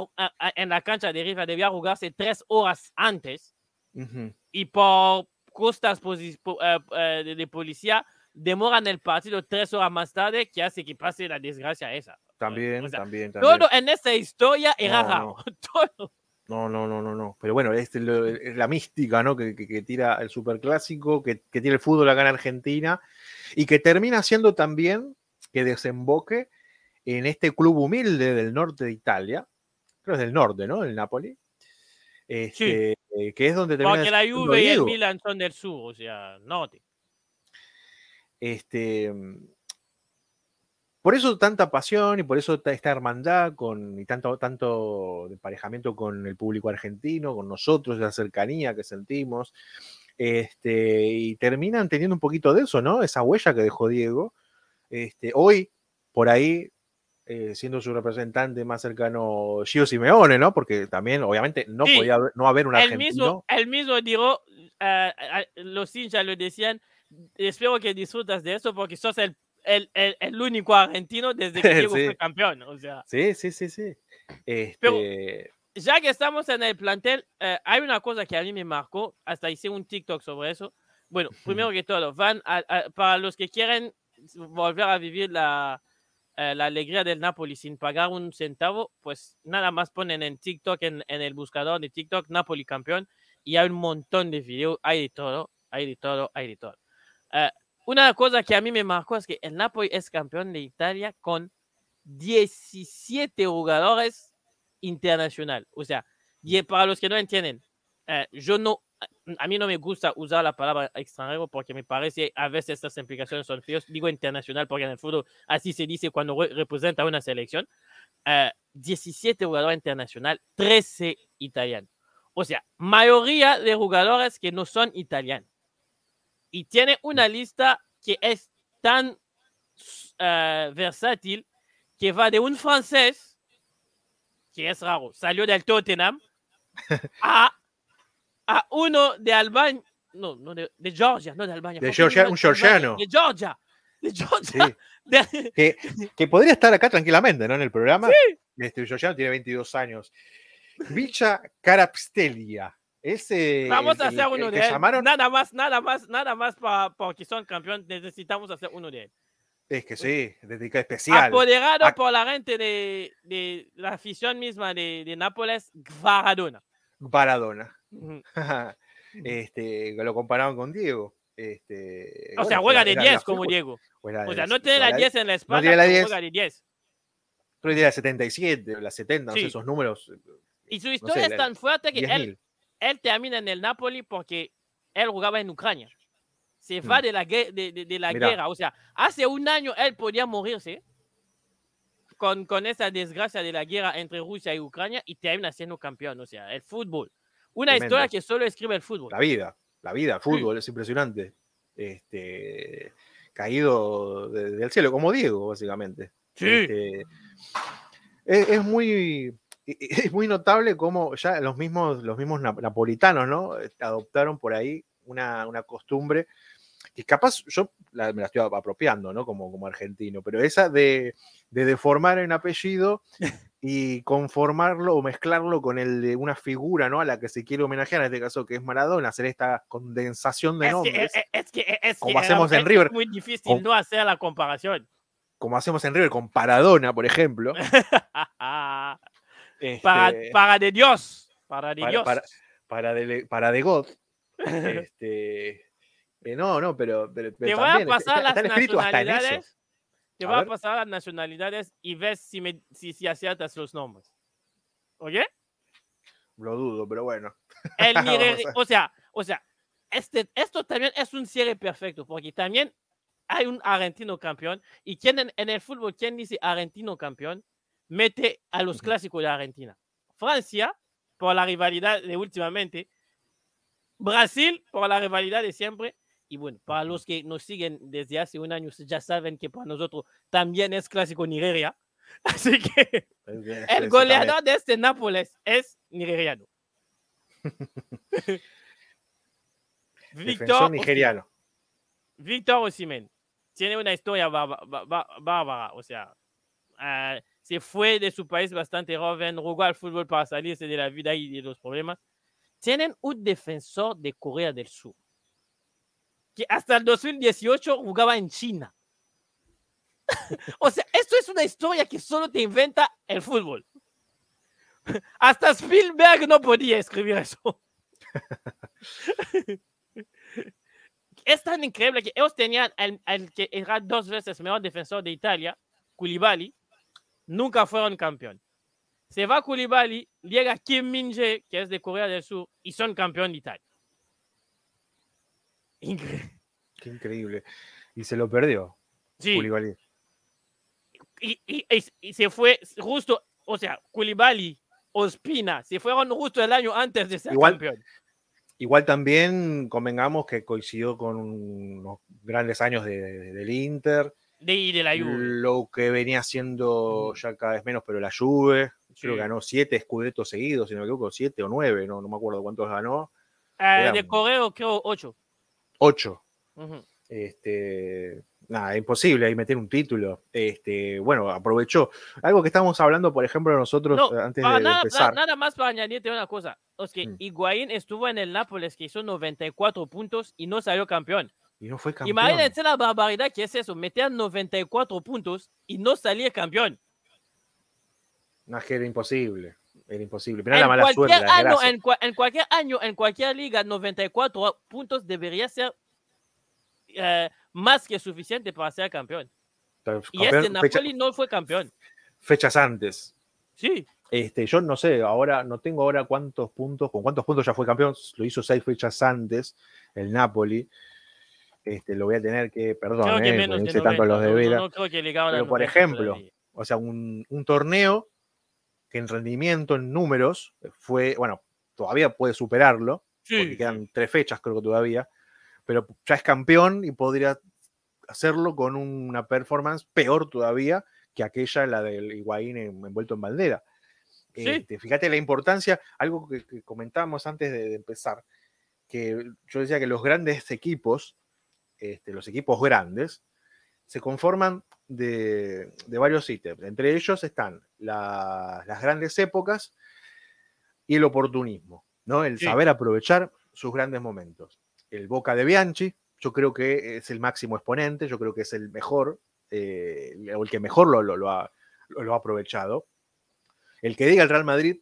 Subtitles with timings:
[0.55, 3.55] en la cancha de River debía jugarse tres horas antes
[3.93, 4.35] uh -huh.
[4.51, 10.61] y por costas uh, de, de, policía demoran el partido tres horas más tarde que
[10.61, 12.19] hace que pase la desgracia esa.
[12.37, 15.35] También, o sea, también, también, Todo en esta historia era no, raro.
[15.37, 15.43] No.
[15.97, 16.11] todo.
[16.47, 17.37] No, no, no, no, no.
[17.39, 19.35] Pero bueno, es, lo, es la mística, ¿no?
[19.35, 22.99] Que, que, que, tira el superclásico, que, que tiene el fútbol acá en Argentina
[23.55, 25.15] y que termina siendo también
[25.53, 26.49] que desemboque
[27.05, 29.47] en este club humilde del norte de Italia,
[30.01, 30.83] creo que es del norte, ¿no?
[30.83, 31.37] El Napoli.
[32.27, 33.33] Este, sí.
[33.33, 33.97] Que es donde termina.
[33.97, 36.81] Porque la Juve y el Milan son del sur, o sea, norte.
[38.39, 39.13] Este,
[41.03, 46.25] por eso tanta pasión y por eso esta hermandad con, y tanto, tanto emparejamiento con
[46.25, 49.53] el público argentino, con nosotros, la cercanía que sentimos.
[50.17, 53.03] Este, y terminan teniendo un poquito de eso, ¿no?
[53.03, 54.33] Esa huella que dejó Diego.
[54.89, 55.71] Este, hoy,
[56.13, 56.71] por ahí,
[57.25, 60.53] eh, siendo su representante más cercano, Gio Simeone, ¿no?
[60.53, 62.97] Porque también, obviamente, no sí, podía haber, no haber un argentino.
[62.97, 64.41] Mismo, el mismo dijo,
[64.79, 66.79] uh, los hinchas lo decían,
[67.35, 71.73] espero que disfrutas de eso porque sos el el, el, el, único argentino desde que
[71.75, 72.05] Diego sí.
[72.05, 72.61] fue campeón.
[72.63, 73.03] O sea.
[73.07, 73.95] Sí, sí, sí, sí.
[74.45, 74.77] Este...
[74.79, 74.99] Pero
[75.75, 79.15] ya que estamos en el plantel, eh, hay una cosa que a mí me marcó,
[79.25, 80.73] hasta hice un TikTok sobre eso.
[81.09, 83.93] Bueno, primero que todo, van a, a, para los que quieren
[84.35, 85.83] volver a vivir la,
[86.37, 90.81] eh, la alegría del Napoli sin pagar un centavo, pues nada más ponen en TikTok,
[90.81, 93.07] en, en el buscador de TikTok, Napoli campeón,
[93.43, 96.77] y hay un montón de videos, hay de todo, hay de todo, hay de todo.
[97.33, 97.49] Uh,
[97.85, 101.13] una cosa que a mí me marcó es que el Napoli es campeón de Italia
[101.19, 101.51] con
[102.05, 104.33] 17 jugadores
[104.81, 105.67] internacionales.
[105.73, 106.05] O sea,
[106.41, 107.61] y para los que no entienden,
[108.07, 108.83] eh, yo no,
[109.37, 112.97] a mí no me gusta usar la palabra extranjero porque me parece a veces estas
[112.97, 113.85] implicaciones son feos.
[113.87, 117.67] Digo internacional porque en el fútbol así se dice cuando re representa una selección.
[118.25, 121.89] Eh, 17 jugadores internacionales, 13 italianos.
[122.33, 125.52] O sea, mayoría de jugadores que no son italianos
[126.53, 131.47] y tiene una lista que es tan uh, versátil
[131.97, 133.39] que va de un francés,
[134.53, 136.19] que es raro, salió del Tottenham,
[137.23, 137.51] a,
[138.47, 139.81] a uno de Albania,
[140.13, 141.81] no, no de, de Georgia, no de Albania.
[141.81, 142.95] De ¿por qué Georgia, un georgiano.
[142.99, 143.59] De Georgia,
[143.99, 144.67] de Georgia.
[144.67, 144.75] Sí.
[145.05, 145.75] de- que,
[146.15, 147.55] que podría estar acá tranquilamente, ¿no?
[147.55, 148.09] En el programa.
[148.57, 150.13] Este Georgiano tiene 22 años.
[150.89, 152.77] Vicha Carapstelia.
[153.03, 153.67] Ese.
[153.69, 154.71] Vamos a el- hacer el uno de él.
[154.71, 155.03] llamaron.
[155.03, 157.85] Nada más, nada más, nada más para porque son campeón.
[157.87, 159.11] Necesitamos hacer uno de él.
[159.69, 161.25] Es que sí, dedicado especial.
[161.25, 161.93] Apoderado Ah.
[161.95, 166.63] por la gente de, de la afición misma de, de Nápoles, Gvaradona.
[166.99, 167.75] Maradona.
[167.91, 168.23] Ujú.
[169.23, 171.15] este, lo compararon con Diego.
[171.35, 173.79] Este, O sea, bueno, juega era- de era 10 la como Diego.
[174.01, 175.91] juega O sea, no tiene la juega de- 10 en la espalda, tiene la pero
[175.93, 176.03] 10.
[176.05, 176.63] juega de 10.
[177.61, 179.41] Creo que tiene la 77 o la 70, no Sí.
[179.41, 180.11] sé, esos números.
[180.67, 182.37] Y su no historia sé, es tan fuerte que él, 10.000.
[182.89, 184.51] él termina en el Napoli porque
[184.93, 185.89] él jugaba en Ucrania.
[186.59, 187.01] Se va Mm.
[187.01, 188.47] de la, de, de- de la guerra.
[188.47, 190.81] O sea, hace un año él podía morirse
[192.17, 196.19] con, con esa desgracia de la guerra entre Rusia y Ucrania y termina siendo campeón.
[196.21, 197.11] O sea, el fútbol.
[197.53, 197.95] Una Tremendo.
[197.95, 199.11] historia que solo escribe el fútbol.
[199.11, 201.33] La vida, la vida, fútbol, es impresionante.
[201.75, 202.93] Este,
[203.33, 206.11] caído de- del cielo, como Diego, básicamente.
[206.35, 206.47] Sí.
[206.47, 207.01] Este,
[208.25, 209.35] es, es muy
[210.05, 213.57] es muy notable cómo ya los mismos, los mismos nap- napolitanos, ¿no?
[213.57, 216.27] Este, Adoptaron por ahí una, una costumbre
[216.93, 219.25] que capaz yo la- me la estoy apropiando, ¿no?
[219.25, 221.15] Como, como argentino, pero esa de,
[221.49, 223.01] de deformar un apellido
[223.61, 226.99] y conformarlo o mezclarlo con el de una figura, ¿no?
[226.99, 230.59] A la que se quiere homenajear, en este caso que es Maradona, hacer esta condensación
[230.59, 232.91] de Es que, nombres, es, es que, es como que hacemos en es River.
[232.91, 234.87] muy difícil no hacer la comparación.
[235.37, 237.53] como hacemos en River con Paradona, por ejemplo.
[239.81, 241.29] para, este, para de Dios.
[241.47, 242.03] Para de para, Dios.
[242.03, 242.21] para,
[242.67, 243.87] para de, para de God.
[244.37, 245.49] este,
[246.23, 248.73] eh, no, no, pero, pero, Te pero voy a pasar está, está las eso.
[248.73, 249.57] nacionalidades.
[250.17, 250.47] Te A voy a ver.
[250.47, 254.13] pasar las nacionalidades y ves si, me, si, si aciertas los nombres.
[254.97, 255.13] ¿Ok?
[256.37, 257.35] Lo dudo, pero bueno.
[257.77, 259.43] El a- o sea, o sea
[259.93, 262.73] este, esto también es un cierre perfecto, porque también
[263.27, 264.61] hay un argentino campeón.
[264.83, 267.43] Y quien en, en el fútbol, quien dice argentino campeón,
[267.93, 269.77] mete a los clásicos de Argentina.
[270.15, 270.75] Francia,
[271.17, 272.89] por la rivalidad de últimamente.
[273.97, 275.95] Brasil, por la rivalidad de siempre.
[276.27, 279.67] Y bueno, para los que nos siguen desde hace un año, ya saben que para
[279.67, 281.77] nosotros también es clásico Nigeria.
[282.23, 283.07] Así que
[283.69, 286.45] el goleador de este Nápoles es nigeriano.
[290.13, 291.27] Víctor nigeriano.
[292.17, 293.09] Víctor Osimhen
[293.53, 296.15] tiene una historia bárbara, o sea,
[297.41, 301.13] se fue de su país bastante joven, jugó al fútbol para salirse de la vida
[301.13, 301.99] y de los problemas.
[302.59, 304.95] Tienen un defensor de Corea del Sur
[306.33, 308.73] que hasta el 2018 jugaba en China.
[310.59, 313.65] o sea, esto es una historia que solo te inventa el fútbol.
[315.19, 317.61] Hasta Spielberg no podía escribir eso.
[321.25, 325.57] es tan increíble que ellos tenían al que era dos veces mejor defensor de Italia,
[325.95, 326.53] Koulibaly,
[327.33, 328.39] nunca fueron campeón.
[329.09, 333.31] Se va Koulibaly, llega Kim Min-jae, que es de Corea del Sur, y son campeón
[333.31, 333.61] de Italia.
[335.79, 337.43] Qué increíble.
[337.95, 338.77] Y se lo perdió.
[339.19, 339.75] Sí, Koulibaly.
[341.21, 344.59] y, y- y- y se fue justo, o sea, Koulibaly,
[344.91, 347.83] Ospina, se fueron justo el año antes de ser Igual- campeón.
[348.57, 354.13] Igual también convengamos que coincidió con unos grandes años de- de- del Inter,
[354.45, 355.15] De, y de la Juve.
[355.17, 357.13] lo que venía siendo Ujú.
[357.15, 360.81] ya cada vez menos, pero la Juve, creo que ganó siete escudetos seguidos, si no
[360.81, 363.11] me equivoco, siete o nueve, no, no me acuerdo cuántos ganó,
[363.59, 365.15] Eh, de Correo, creo, 8.
[365.79, 366.21] ocho.
[367.09, 370.23] Este, nada, imposible ahí meter un título.
[370.31, 371.91] Este, bueno, aprovechó.
[372.21, 375.13] Algo que estábamos hablando, por ejemplo, nosotros No, eh, antes para de, de nada, empezar.
[375.13, 376.57] nada más para añadirte una cosa.
[376.77, 377.15] Es que Mm.
[377.19, 381.31] Higuaín estuvo en el Nápoles, que hizo 94 puntos y no salió campeón.
[381.63, 382.09] Y no fue campeón.
[382.09, 386.77] Imagínense la barbaridad que es eso, meter 94 puntos y no salir campeón.
[388.45, 389.55] No, es que era imposible.
[389.87, 390.43] Era imposible.
[390.43, 393.35] Pero En la mala suerte, cualquier, la año, en, cua- en cualquier año, en cualquier
[393.35, 395.73] liga, 94 puntos debería ser
[396.89, 399.29] eh, más que suficiente para ser campeón.
[400.11, 401.71] Y este fecha- Napoli no fue campeón.
[402.19, 403.15] fechas antes.
[403.55, 407.53] Sí, Este, yo no sé, ahora no tengo ahora cuántos puntos, con cuántos puntos ya
[407.53, 409.55] fue campeón, lo hizo seis fechas antes
[409.95, 410.67] el Napoli.
[411.63, 414.05] Este, lo voy a tener que, perdón, creo que eh, menos de hice tanto 90,
[414.05, 414.57] los de no- Vera.
[414.57, 416.17] no creo que Pero, por 90 ejemplo.
[416.53, 418.09] O sea, un, un torneo
[418.89, 421.41] que en rendimiento, en números, fue, bueno,
[421.75, 425.07] todavía puede superarlo, porque Sí, quedan tres fechas creo que todavía,
[425.65, 427.39] pero ya es campeón y podría
[428.07, 430.83] hacerlo con una performance peor todavía
[431.15, 433.63] que aquella, la del Higuaín en- envuelto en bandera.
[434.33, 438.23] Este, fíjate la importancia, algo que, que comentábamos antes de, empezar,
[438.87, 441.15] que yo decía que los grandes equipos,
[441.77, 443.23] este, los equipos grandes,
[443.85, 446.63] se conforman de, varios ítems.
[446.63, 449.75] Entre ellos están las grandes épocas
[450.87, 452.25] y el oportunismo, ¿no?
[452.25, 454.59] El saber aprovechar sus grandes momentos.
[454.89, 458.53] El Boca de Bianchi, yo creo que es el máximo exponente, yo creo que es
[458.53, 461.51] el mejor, eh, o el que mejor lo, lo, ha,
[461.89, 462.85] lo, ha, aprovechado.
[463.81, 464.79] El que diga el Real Madrid,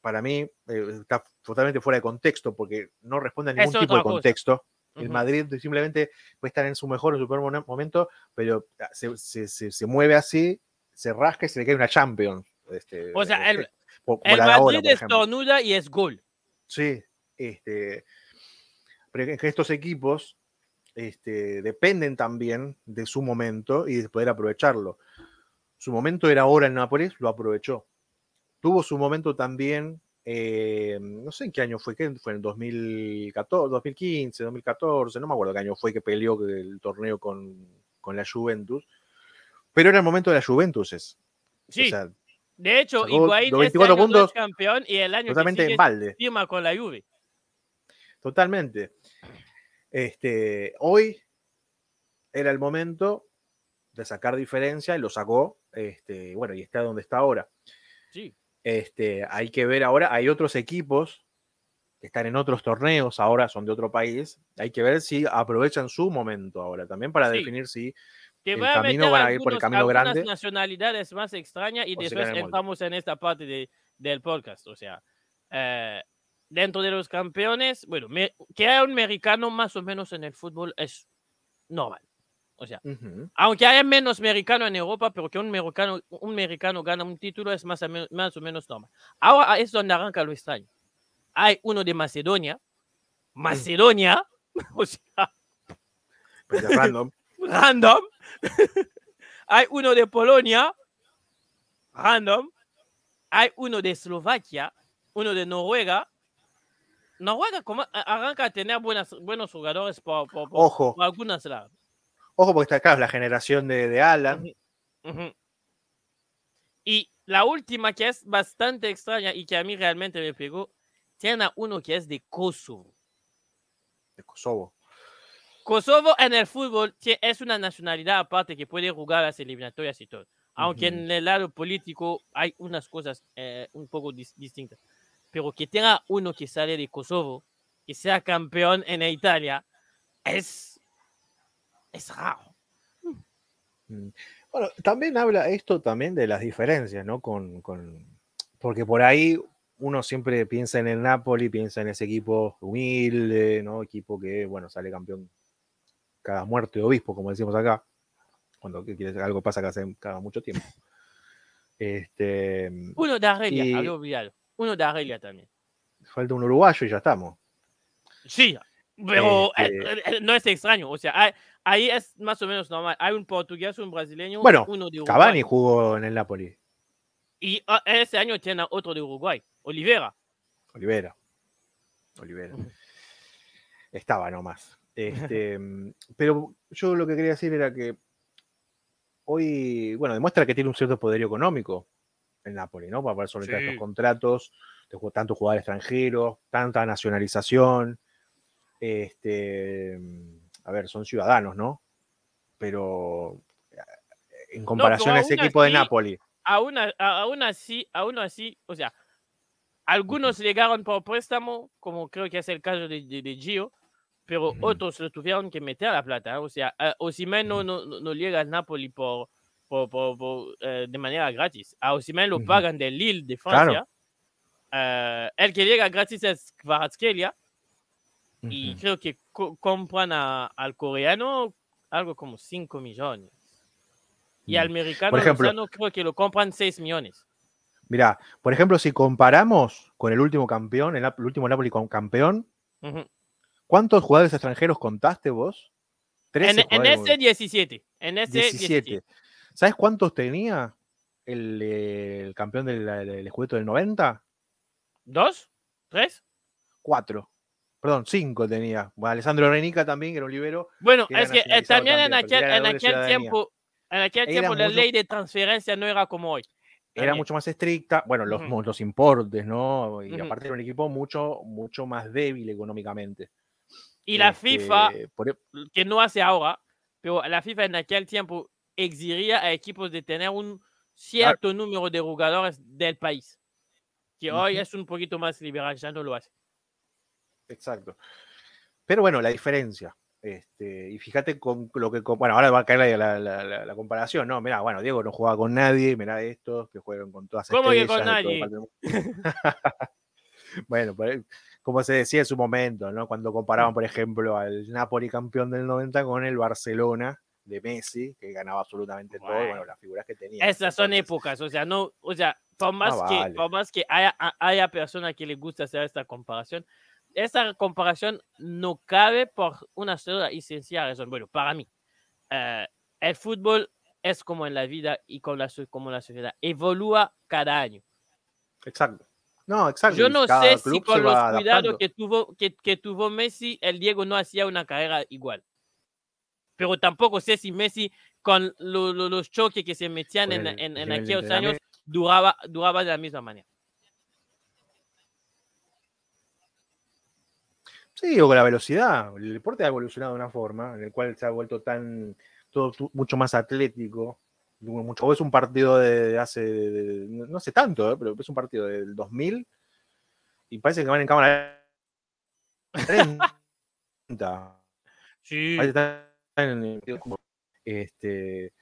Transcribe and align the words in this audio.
para 0.00 0.20
mí, 0.20 0.40
eh, 0.66 0.98
está 1.00 1.24
totalmente 1.42 1.80
fuera 1.80 1.98
de 1.98 2.02
contexto 2.02 2.54
porque 2.54 2.90
no 3.02 3.20
responde 3.20 3.52
a 3.52 3.54
ningún 3.54 3.80
tipo 3.80 3.96
de 3.96 4.02
contexto. 4.02 4.64
El 4.94 5.08
Madrid 5.08 5.46
simplemente 5.58 6.10
puede 6.38 6.50
estar 6.50 6.66
en 6.66 6.74
su 6.74 6.86
mejor, 6.86 7.14
en 7.14 7.20
su 7.20 7.28
peor 7.28 7.66
momento, 7.66 8.08
pero 8.34 8.66
ah, 8.78 8.90
se, 8.92 9.86
mueve 9.86 10.14
así, 10.14 10.60
se 10.92 11.12
rasca 11.12 11.46
y 11.46 11.48
se 11.48 11.60
le 11.60 11.66
cae 11.66 11.74
una 11.74 11.88
Champions. 11.88 12.46
Este, 12.70 13.12
o 13.14 13.24
sea, 13.24 13.50
el, 13.50 13.68
el 14.24 14.38
Madrid 14.38 14.80
estornuda 14.84 15.62
y 15.62 15.74
es 15.74 15.88
gol. 15.88 16.22
Sí, 16.66 17.02
este, 17.36 18.04
pero 19.10 19.38
que 19.38 19.48
estos 19.48 19.70
equipos 19.70 20.36
este, 20.94 21.62
dependen 21.62 22.16
también 22.16 22.76
de 22.84 23.06
su 23.06 23.22
momento 23.22 23.88
y 23.88 23.96
de 23.96 24.08
poder 24.08 24.28
aprovecharlo. 24.28 24.98
Su 25.78 25.92
momento 25.92 26.30
era 26.30 26.42
ahora 26.42 26.66
en 26.66 26.74
Nápoles, 26.74 27.14
lo 27.18 27.28
aprovechó. 27.28 27.86
Tuvo 28.60 28.82
su 28.82 28.96
momento 28.98 29.34
también, 29.34 30.00
eh, 30.24 30.98
no 31.00 31.32
sé 31.32 31.46
en 31.46 31.52
qué 31.52 31.62
año 31.62 31.78
fue, 31.78 31.96
¿qué 31.96 32.10
fue 32.14 32.34
en 32.34 32.42
2014, 32.42 33.70
2015, 33.70 34.44
2014, 34.44 35.18
no 35.18 35.26
me 35.26 35.34
acuerdo 35.34 35.52
qué 35.52 35.60
año 35.60 35.74
fue 35.74 35.92
que 35.92 36.00
peleó 36.00 36.38
el 36.46 36.80
torneo 36.80 37.18
con, 37.18 37.66
la 38.06 38.24
Juventus, 38.30 38.86
pero 39.72 39.88
era 39.88 39.98
el 39.98 40.04
momento 40.04 40.30
de 40.30 40.36
la 40.36 40.42
Juventus. 40.42 40.92
Es. 40.92 41.18
Sí. 41.68 41.90
de 42.56 42.80
hecho, 42.80 43.08
Higuaín 43.08 43.62
este 43.62 43.82
año 43.82 44.24
es 44.24 44.32
campeón 44.32 44.84
y 44.86 44.96
el 44.96 45.14
año 45.14 45.28
totalmente 45.28 45.66
que 45.66 45.76
sigue 45.76 46.14
firma 46.16 46.46
con 46.46 46.62
la 46.62 46.76
Juve. 46.76 47.04
Totalmente. 48.20 48.92
Este, 49.90 50.74
hoy 50.78 51.20
era 52.32 52.50
el 52.50 52.58
momento 52.58 53.26
de 53.92 54.04
sacar 54.04 54.36
diferencia 54.36 54.96
y 54.96 55.00
lo 55.00 55.10
sacó, 55.10 55.58
este, 55.72 56.34
bueno, 56.34 56.54
y 56.54 56.62
está 56.62 56.80
donde 56.80 57.02
está 57.02 57.18
ahora. 57.18 57.48
Sí. 58.12 58.34
Este, 58.64 59.26
hay 59.28 59.50
que 59.50 59.66
ver 59.66 59.82
ahora, 59.82 60.12
hay 60.12 60.28
otros 60.28 60.54
equipos 60.54 61.24
que 62.00 62.08
están 62.08 62.26
en 62.26 62.36
otros 62.36 62.62
torneos, 62.62 63.20
ahora 63.20 63.48
son 63.48 63.64
de 63.64 63.72
otro 63.72 63.92
país, 63.92 64.40
hay 64.58 64.70
que 64.70 64.82
ver 64.82 65.00
si 65.00 65.24
aprovechan 65.30 65.88
su 65.88 66.10
momento 66.10 66.60
ahora 66.60 66.86
también 66.86 67.12
para 67.12 67.30
definir 67.30 67.68
si 67.68 67.94
el 68.44 68.60
camino 68.60 69.10
van 69.10 69.26
a 69.26 69.32
ir 69.32 69.40
por 69.40 69.52
el 69.52 69.60
camino 69.60 69.86
grande. 69.86 70.24
nacionalidades 70.24 71.12
más 71.12 71.32
extrañas 71.32 71.86
y 71.86 71.94
después 71.94 72.28
entramos 72.30 72.80
en 72.80 72.94
esta 72.94 73.16
parte 73.16 73.46
de, 73.46 73.70
del 73.98 74.20
podcast, 74.20 74.66
o 74.66 74.74
sea, 74.74 75.02
eh, 75.50 76.02
dentro 76.48 76.82
de 76.82 76.90
los 76.90 77.08
campeones, 77.08 77.86
bueno, 77.86 78.08
que 78.54 78.66
haya 78.66 78.82
un 78.82 78.92
americano 78.92 79.50
más 79.50 79.76
o 79.76 79.82
menos 79.82 80.12
en 80.12 80.24
el 80.24 80.32
fútbol 80.32 80.74
es 80.76 81.08
normal. 81.68 82.02
O 82.62 82.66
sea, 82.66 82.80
aunque 83.34 83.66
haya 83.66 83.82
menos 83.82 84.20
americano 84.20 84.68
en 84.68 84.76
Europa, 84.76 85.12
pero 85.12 85.28
que 85.28 85.36
un 85.36 85.48
americano, 85.48 86.00
un 86.08 86.32
americano 86.32 86.84
gana 86.84 87.02
un 87.02 87.18
título 87.18 87.52
es 87.52 87.64
más 87.64 87.82
o, 87.82 87.88
menos, 87.88 88.08
más 88.12 88.36
o 88.36 88.40
menos 88.40 88.68
normal. 88.68 88.88
Ahora 89.18 89.58
es 89.58 89.72
donde 89.72 89.92
arranca 89.92 90.22
lo 90.22 90.30
extraño. 90.30 90.68
Hay 91.34 91.58
uno 91.64 91.82
de 91.82 91.92
Macedonia. 91.92 92.60
Macedonia, 93.34 94.24
o 94.76 94.86
sea, 94.86 95.34
pues 96.46 96.76
random. 96.76 97.10
random. 97.38 98.04
Hay 99.48 99.66
uno 99.70 99.92
de 99.92 100.06
Polonia, 100.06 100.72
random. 101.94 102.48
Hay 103.30 103.50
uno 103.56 103.82
de 103.82 103.90
Eslovaquia, 103.90 104.72
uno 105.14 105.34
de 105.34 105.46
Noruega, 105.46 106.08
Noruega 107.18 107.62
arranca 107.92 108.46
a 108.46 108.50
tener 108.50 108.80
buenas, 108.80 109.14
buenos 109.20 109.52
jugadores 109.52 110.00
por, 110.00 110.28
por, 110.28 110.48
Ojo. 110.50 110.94
algunas 111.00 111.44
lados. 111.44 111.72
Ojo, 112.34 112.54
porque 112.54 112.74
está 112.74 112.76
acá 112.76 112.98
la 112.98 113.08
generación 113.08 113.68
de, 113.68 113.88
de 113.88 114.00
Alan. 114.00 114.44
Y 116.84 117.10
la 117.26 117.44
última 117.44 117.92
que 117.92 118.08
es 118.08 118.24
bastante 118.24 118.88
extraña 118.88 119.32
y 119.34 119.46
que 119.46 119.56
a 119.56 119.64
mí 119.64 119.76
realmente 119.76 120.20
me 120.20 120.34
pegó, 120.34 120.70
tiene 121.18 121.44
a 121.44 121.52
uno 121.56 121.80
que 121.80 121.96
es 121.96 122.08
de 122.08 122.22
Kosovo. 122.28 122.94
De 124.16 124.24
Kosovo. 124.24 124.74
Kosovo 125.62 126.14
en 126.18 126.34
el 126.34 126.46
fútbol 126.46 126.94
es 127.00 127.40
una 127.40 127.58
nacionalidad 127.58 128.18
aparte 128.18 128.56
que 128.56 128.66
puede 128.66 128.90
jugar 128.90 129.22
las 129.22 129.38
eliminatorias 129.38 130.00
y 130.00 130.06
todo. 130.06 130.26
Aunque 130.54 130.88
en 130.88 131.10
el 131.10 131.24
lado 131.24 131.48
político 131.50 132.24
hay 132.32 132.54
unas 132.58 132.88
cosas 132.88 133.24
eh, 133.36 133.68
un 133.72 133.88
poco 133.88 134.12
distintas 134.12 134.78
pero 135.32 135.50
que 135.52 135.66
tenga 135.66 136.04
uno 136.08 136.34
que 136.34 136.46
sale 136.46 136.76
de 136.76 136.88
Kosovo, 136.88 137.42
que 137.84 137.94
sea 137.94 138.20
campeón 138.20 138.84
en 138.86 139.02
Italia, 139.02 139.64
es, 140.22 140.71
es 141.92 142.14
raro. 142.14 142.54
Mm. 143.88 144.08
Bueno, 144.50 144.68
también 144.82 145.16
habla 145.16 145.48
esto 145.48 145.80
también 145.80 146.14
de 146.14 146.26
las 146.26 146.40
diferencias, 146.40 147.04
¿no? 147.04 147.20
Con, 147.20 147.60
con, 147.60 148.06
porque 148.58 148.86
por 148.86 149.02
ahí 149.02 149.38
uno 149.78 150.02
siempre 150.02 150.46
piensa 150.46 150.78
en 150.78 150.88
el 150.88 151.02
Napoli, 151.02 151.48
piensa 151.48 151.80
en 151.80 151.88
ese 151.88 152.04
equipo 152.04 152.56
humilde, 152.60 153.62
¿no? 153.62 153.82
Equipo 153.82 154.18
que, 154.18 154.46
bueno, 154.46 154.68
sale 154.68 154.90
campeón 154.90 155.30
cada 156.22 156.44
muerte 156.44 156.78
de 156.78 156.84
obispo, 156.84 157.14
como 157.14 157.30
decimos 157.30 157.54
acá, 157.54 157.84
cuando 158.58 158.84
algo 159.22 159.42
pasa 159.42 159.60
cada, 159.60 159.84
cada 159.98 160.20
mucho 160.20 160.40
tiempo. 160.40 160.64
Este, 161.78 162.70
uno 162.94 163.18
de 163.18 163.26
Argelia, 163.26 163.78
había 163.78 163.92
olvidado. 163.92 164.32
Uno 164.56 164.76
de 164.76 164.84
Argelia 164.84 165.18
también. 165.18 165.48
Falta 166.04 166.34
un 166.34 166.44
uruguayo 166.44 166.86
y 166.86 166.90
ya 166.90 166.98
estamos. 166.98 167.36
Sí, 168.24 168.56
pero 169.04 169.46
eh, 169.56 169.70
este 170.04 170.16
eh, 170.16 170.20
no 170.20 170.32
es 170.32 170.46
extraño. 170.46 170.88
O 170.90 170.96
sea, 170.96 171.34
ahí 171.64 171.90
es 171.90 172.18
más 172.18 172.40
o 172.42 172.46
menos 172.46 172.70
normal. 172.70 172.96
Hay 172.98 173.14
un 173.14 173.24
portugués, 173.24 173.78
un 173.78 173.90
brasileño, 173.90 174.40
bueno, 174.42 174.64
uno 174.68 174.90
de 174.90 175.00
Uruguay. 175.00 175.14
Cavani 175.14 175.42
jugó 175.42 175.96
en 175.96 176.04
el 176.04 176.14
Napoli. 176.14 176.56
Y 177.40 177.62
ah, 177.66 177.82
ese 177.84 178.18
año 178.18 178.38
tiene 178.40 178.64
otro 178.70 178.94
de 178.94 179.02
Uruguay, 179.02 179.42
Olivera. 179.62 180.14
Olivera. 180.74 181.16
Olivera. 182.18 182.54
Estaba 183.90 184.30
nomás. 184.30 184.78
Este, 184.94 185.58
pero 186.16 186.54
yo 186.70 186.94
lo 186.94 187.06
que 187.06 187.16
quería 187.16 187.32
decir 187.32 187.52
era 187.52 187.72
que 187.72 187.96
hoy, 189.24 189.94
bueno, 189.96 190.14
demuestra 190.14 190.46
que 190.46 190.54
tiene 190.54 190.68
un 190.68 190.76
cierto 190.76 190.98
poder 190.98 191.22
económico 191.22 191.88
el 192.44 192.54
Napoli, 192.54 192.88
¿no? 192.88 193.02
Para 193.02 193.14
poder 193.14 193.28
solventar 193.28 193.62
estos 193.62 193.78
contratos 193.78 194.52
de 194.90 194.98
tantos 195.10 195.38
jugadores 195.38 195.60
extranjeros, 195.60 196.38
tanta 196.50 196.84
nacionalización. 196.84 197.98
Este, 198.80 199.98
a 200.64 200.72
ver, 200.72 200.88
son 200.88 201.04
ciudadanos, 201.04 201.56
¿no? 201.56 201.82
Pero 202.58 203.40
eh, 203.70 203.76
en 204.50 204.64
comparación 204.64 205.16
a 205.16 205.20
ese 205.20 205.34
equipo 205.34 205.62
de 205.62 205.70
Napoli. 205.70 206.18
Aún, 206.44 206.76
así, 207.42 207.88
aún 207.92 208.18
así, 208.18 208.58
o 208.66 208.74
sea, 208.74 208.92
algunos 209.86 210.38
llegaron 210.38 210.82
por 210.82 211.04
préstamo, 211.04 211.70
como 211.78 212.08
creo 212.08 212.28
que 212.28 212.38
es 212.38 212.48
el 212.48 212.60
caso 212.60 212.88
de, 212.88 213.02
de, 213.02 213.36
Gio, 213.36 213.72
pero 214.24 214.54
otros 214.60 214.98
lo 215.00 215.10
tuvieron 215.10 215.50
que 215.50 215.60
meter 215.60 215.88
a 215.88 215.92
la 215.92 216.02
plata. 216.02 216.34
¿eh? 216.34 216.38
O 216.38 216.48
sea, 216.48 216.74
o 216.98 217.12
si 217.12 217.26
no, 217.26 217.62
no, 217.62 217.84
no 217.84 218.12
llega 218.14 218.40
al 218.40 218.50
Napoli 218.50 218.88
por, 218.88 219.28
eh, 220.60 220.86
de 220.88 220.98
manera 220.98 221.30
gratis. 221.30 221.76
A 221.80 221.94
Osimhen 221.94 222.30
lo 222.30 222.44
pagan 222.44 222.76
de 222.76 222.90
Lille 222.90 223.22
de 223.24 223.36
Francia. 223.36 223.86
Eh, 224.70 225.30
el 225.36 225.52
que 225.52 225.64
llega 225.64 225.88
gratis 225.88 226.22
es 226.24 226.52
Kvaratskhelia. 226.56 227.34
Y 228.42 228.74
creo 228.74 228.98
que 228.98 229.18
compran 229.32 230.10
al 230.12 230.76
coreano 230.76 231.54
algo 231.90 232.16
como 232.16 232.36
5 232.36 232.80
millones. 232.80 233.30
Y 234.44 234.56
al 234.56 234.68
americano 234.68 235.66
creo 235.68 235.92
que 235.92 236.02
lo 236.02 236.12
compran 236.14 236.52
6 236.52 236.80
millones. 236.80 237.24
Mira, 237.88 238.18
por 238.40 238.52
ejemplo, 238.52 238.78
si 238.78 238.90
comparamos 238.90 239.92
con 239.96 240.12
el 240.12 240.20
último 240.20 240.46
campeón, 240.46 240.96
el, 240.96 241.12
último 241.18 241.48
Napoli 241.48 241.70
con 241.70 241.86
campeón, 241.86 242.48
¿cuántos 243.66 244.02
jugadores 244.02 244.32
extranjeros 244.32 244.78
contaste 244.78 245.30
vos? 245.30 245.72
En, 246.32 246.58
en, 246.70 246.86
ese 246.86 247.16
17. 247.18 247.84
En 248.00 248.18
ese 248.18 248.32
17. 248.32 249.04
¿Sabes 249.54 249.74
cuántos 249.74 250.14
tenía 250.14 250.74
el, 251.26 252.32
campeón 252.34 252.66
del, 252.66 252.86
del 252.86 253.30
del 253.48 253.64
90? 253.66 254.24
¿Dos? 255.04 255.50
¿Tres? 255.88 256.24
Cuatro. 256.80 257.31
Perdón, 257.82 258.06
cinco 258.06 258.46
tenía. 258.46 258.92
Alessandro 259.02 259.50
Renica 259.50 259.84
también, 259.84 260.12
que 260.12 260.18
era 260.18 260.26
un 260.26 260.30
libero. 260.30 260.68
Bueno, 260.78 261.08
es 261.10 261.32
que 261.32 261.40
eh, 261.44 261.62
también, 261.62 261.98
en 261.98 262.14
aquel, 262.14 262.44
en 262.44 262.64
aquel 262.64 263.06
tiempo, 263.06 263.52
en 263.90 264.00
aquel 264.02 264.28
tiempo 264.28 264.54
la 264.54 264.68
ley 264.68 264.92
de 264.92 265.02
transferencia 265.02 265.74
no 265.74 265.84
era 265.88 266.06
como 266.06 266.30
hoy. 266.30 266.42
era 266.94 267.06
También. 267.06 267.16
mucho 267.16 267.34
más 267.34 267.48
estricta. 267.48 268.04
Bueno, 268.06 268.24
los, 268.24 268.40
los 268.64 268.80
importes, 268.80 269.44
¿no? 269.44 270.00
Y 270.00 270.20
aparte 270.20 270.46
era 270.46 270.54
un 270.54 270.60
equipo 270.60 270.88
mucho, 270.88 271.40
mucho 271.44 271.84
más 271.84 272.12
débil 272.12 272.48
económicamente. 272.48 273.30
Y 274.04 274.16
la 274.16 274.28
Este, 274.28 274.58
FIFA, 274.60 274.90
por 275.16 275.30
e- 275.30 275.34
que 275.74 275.84
no 275.84 276.00
hace 276.00 276.22
ahora, 276.22 276.60
pero 277.00 277.20
la 277.24 277.42
FIFA 277.42 277.64
en 277.64 277.74
aquel 277.74 278.06
tiempo 278.06 278.48
exigía 278.76 279.40
a 279.40 279.50
equipos 279.50 279.90
de 279.90 280.02
tener 280.02 280.30
un 280.30 280.62
cierto 280.94 281.52
número 281.52 281.90
de 281.90 281.98
jugadores 281.98 282.60
del 282.60 282.96
país, 282.96 283.40
que 284.20 284.30
hoy 284.30 284.58
es 284.58 284.72
un 284.72 284.86
poquito 284.86 285.18
más 285.18 285.40
liberal, 285.40 285.74
ya 285.74 285.90
no 285.90 286.04
lo 286.04 286.14
hace. 286.14 286.30
Exacto. 287.52 287.96
Pero 288.86 289.02
bueno, 289.02 289.20
la 289.20 289.28
diferencia. 289.30 289.94
Este, 290.20 290.88
y 290.90 290.98
fíjate 290.98 291.38
con 291.40 291.68
lo 291.74 291.90
que. 291.90 292.02
con- 292.02 292.18
Bueno, 292.18 292.34
ahora 292.36 292.50
va 292.50 292.60
a 292.60 292.64
caer 292.64 292.96
la, 292.96 293.18
la- 293.18 293.42
la- 293.44 293.64
la 293.66 293.74
comparación, 293.74 294.28
¿no? 294.28 294.40
Mirá, 294.40 294.60
bueno, 294.60 294.80
Diego 294.80 295.02
no 295.02 295.10
jugaba 295.10 295.36
con 295.36 295.52
nadie, 295.54 295.96
mirá 295.96 296.22
estos 296.22 296.70
que 296.70 296.78
juegan 296.78 297.10
con 297.10 297.26
todas 297.28 297.48
¿Cómo 297.48 297.70
que 297.70 297.86
con 297.86 298.04
nadie? 298.04 298.40
bueno, 300.68 300.94
como 301.62 301.82
se 301.82 301.92
decía 301.94 302.20
en 302.20 302.26
su 302.26 302.36
momento, 302.36 302.92
¿no? 302.92 303.06
Cuando 303.06 303.32
comparaban, 303.32 303.74
por 303.74 303.84
ejemplo, 303.84 304.36
al 304.36 304.68
Napoli 304.68 305.08
campeón 305.08 305.50
del 305.50 305.66
90 305.66 306.04
con 306.04 306.24
el 306.24 306.36
Barcelona 306.36 307.18
de 307.44 307.60
Messi, 307.60 308.14
que 308.20 308.32
ganaba 308.32 308.60
absolutamente 308.60 309.18
todo, 309.18 309.28
Bueno. 309.34 309.64
las 309.64 309.78
figuras 309.80 310.06
que 310.06 310.14
tenía. 310.14 310.46
Esas 310.48 310.74
son 310.74 310.92
Entonces, 310.92 311.04
épocas, 311.06 311.40
o 311.40 311.48
sea, 311.48 311.64
no, 311.64 311.92
o 312.00 312.14
sea, 312.14 312.38
por 312.56 312.72
más 312.72 312.94
que, 313.08 313.14
vale. 313.16 313.34
por 313.34 313.50
más 313.50 313.72
que 313.72 313.84
haya, 313.88 314.14
haya 314.38 314.68
personas 314.68 315.14
que 315.16 315.26
les 315.26 315.38
gusta 315.38 315.64
hacer 315.64 315.82
esta 315.82 316.04
comparación, 316.04 316.64
esta 317.14 317.54
comparación 317.54 318.20
no 318.38 318.80
cabe 318.84 319.26
por 319.26 319.56
una 319.74 319.98
sola 319.98 320.32
y 320.32 320.42
sencilla 320.42 320.86
razón. 320.86 321.10
Bueno, 321.10 321.26
para 321.28 321.54
mí, 321.54 321.68
eh, 322.30 322.66
el 323.00 323.16
fútbol 323.16 323.70
es 324.02 324.24
como 324.24 324.46
en 324.46 324.54
la 324.54 324.66
vida 324.66 324.98
y 325.06 325.20
con 325.20 325.38
la, 325.38 325.48
como 325.70 325.90
la 325.90 326.00
sociedad, 326.00 326.34
evolúa 326.40 327.14
cada 327.26 327.60
año. 327.60 327.82
Exacto. 328.64 329.06
No, 329.46 329.68
exacto. 329.68 329.96
Yo 329.98 330.08
no 330.08 330.26
cada 330.26 330.42
sé 330.42 330.58
si 330.58 330.80
con 330.82 331.02
los 331.02 331.12
cuidados 331.36 331.76
que 331.78 331.88
tuvo, 331.88 332.34
que, 332.36 332.54
que 332.56 332.76
tuvo 332.76 333.10
Messi, 333.10 333.58
el 333.60 333.78
Diego 333.78 334.04
no 334.04 334.16
hacía 334.16 334.46
una 334.46 334.64
carrera 334.64 335.04
igual. 335.08 335.44
Pero 336.56 336.78
tampoco 336.78 337.20
sé 337.20 337.36
si 337.36 337.50
Messi, 337.52 337.92
con 338.20 338.54
lo- 338.58 338.92
lo- 338.92 339.08
los 339.08 339.30
choques 339.30 339.64
que 339.64 339.74
se 339.74 339.88
metían 339.88 340.28
Con 340.30 340.46
en, 340.46 340.58
en- 340.58 340.76
en 340.76 340.92
aquellos 340.92 341.24
años, 341.30 341.56
duraba, 341.84 342.36
duraba 342.48 342.84
de 342.84 342.90
la 342.90 342.98
misma 342.98 343.20
manera. 343.20 343.46
Sí, 347.94 348.20
o 348.20 348.26
con 348.26 348.36
la 348.36 348.42
velocidad. 348.42 349.16
El 349.16 349.32
deporte 349.34 349.64
ha 349.64 349.68
evolucionado 349.68 350.14
de 350.14 350.20
una 350.20 350.30
forma 350.30 350.74
en 350.74 350.84
el 350.84 350.92
cual 350.92 351.16
se 351.16 351.26
ha 351.26 351.30
vuelto 351.30 351.60
tan 351.62 352.16
todo 352.50 352.72
mucho 352.94 353.16
más 353.16 353.34
atlético. 353.34 354.18
Mucho, 354.60 355.06
o 355.06 355.12
es 355.12 355.20
un 355.20 355.30
partido 355.30 355.78
de, 355.78 356.18
hace, 356.18 356.40
de- 356.40 357.06
no 357.28 357.40
sé 357.40 357.50
tanto, 357.50 357.90
¿eh? 357.92 357.96
pero 357.98 358.14
es 358.18 358.28
un 358.28 358.34
partido 358.34 358.66
del 358.66 358.94
2000 358.94 359.44
y 360.50 360.58
parece 360.58 360.84
que 360.84 360.90
van 360.90 361.00
en 361.00 361.06
cámara 361.08 361.60
30. 362.72 363.38
Sí. 365.22 365.56
Este, 367.64 368.52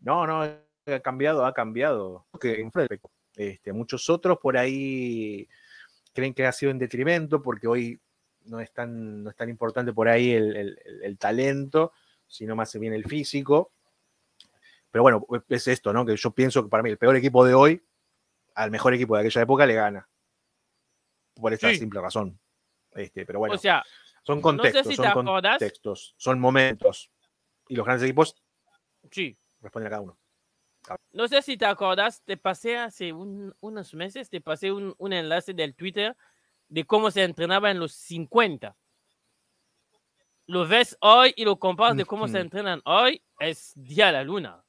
no, 0.00 0.26
no, 0.26 0.42
ha 0.42 1.00
cambiado, 1.00 1.44
ha 1.44 1.52
cambiado. 1.54 2.26
Que 2.40 2.60
este, 3.36 3.72
muchos 3.72 4.08
otros 4.10 4.38
por 4.38 4.56
ahí 4.56 5.48
creen 6.12 6.34
que 6.34 6.46
ha 6.46 6.52
sido 6.52 6.70
en 6.72 6.78
detrimento 6.78 7.40
porque 7.42 7.66
hoy 7.68 8.00
no 8.46 8.60
es 8.60 8.72
tan, 8.72 9.22
no 9.22 9.30
es 9.30 9.36
tan 9.36 9.48
importante 9.48 9.92
por 9.92 10.08
ahí 10.08 10.32
el, 10.32 10.56
el- 10.56 10.78
el- 10.84 11.02
el 11.04 11.18
talento, 11.18 11.92
sino 12.26 12.56
más 12.56 12.74
bien 12.78 12.92
el 12.94 13.04
físico. 13.04 13.72
Pero 14.90 15.02
bueno, 15.02 15.24
es 15.48 15.68
esto, 15.68 15.92
¿no? 15.92 16.04
Que 16.04 16.16
yo 16.16 16.30
pienso 16.32 16.62
que 16.64 16.68
para 16.68 16.82
mí 16.82 16.90
el 16.90 16.98
peor 16.98 17.14
equipo 17.16 17.44
de 17.44 17.54
hoy 17.54 17.82
al 18.54 18.70
mejor 18.70 18.92
equipo 18.94 19.14
de 19.14 19.20
aquella 19.20 19.42
época 19.42 19.66
le 19.66 19.74
gana. 19.74 20.08
Por 21.34 21.52
esta 21.52 21.70
Sí. 21.70 21.76
simple 21.78 22.00
razón. 22.00 22.38
Este, 22.92 23.24
pero 23.24 23.38
bueno, 23.38 23.54
o 23.54 23.58
sea, 23.58 23.84
son 24.24 24.36
no 24.36 24.40
sé 24.40 24.42
contextos, 24.42 24.86
si 24.88 24.96
son 24.96 25.12
contextos, 25.24 26.14
son 26.18 26.40
momentos. 26.40 27.10
Y 27.68 27.76
los 27.76 27.86
grandes 27.86 28.04
equipos 28.04 28.34
sí. 29.12 29.38
responden 29.60 29.86
a 29.86 29.90
cada 29.90 30.02
uno. 30.02 30.18
No 31.12 31.28
sé 31.28 31.42
si 31.42 31.56
te 31.56 31.66
acordás, 31.66 32.22
te 32.24 32.36
pasé 32.36 32.76
hace 32.76 33.12
un- 33.12 33.54
unos 33.60 33.94
meses, 33.94 34.28
te 34.30 34.40
pasé 34.40 34.72
un, 34.72 34.94
un 34.98 35.12
enlace 35.12 35.52
del 35.54 35.74
Twitter 35.74 36.16
de 36.68 36.84
cómo 36.84 37.10
se 37.10 37.22
entrenaba 37.24 37.70
en 37.70 37.78
los 37.78 37.92
50. 37.92 38.76
Lo 40.46 40.66
ves 40.66 40.96
hoy 41.00 41.32
y 41.36 41.44
lo 41.44 41.58
comparas 41.58 41.96
de 41.96 42.04
cómo 42.04 42.26
se 42.26 42.40
entrenan 42.40 42.80
hoy, 42.84 43.22
es 43.38 43.72
día 43.76 44.08
a 44.08 44.12
la 44.12 44.24
luna. 44.24 44.64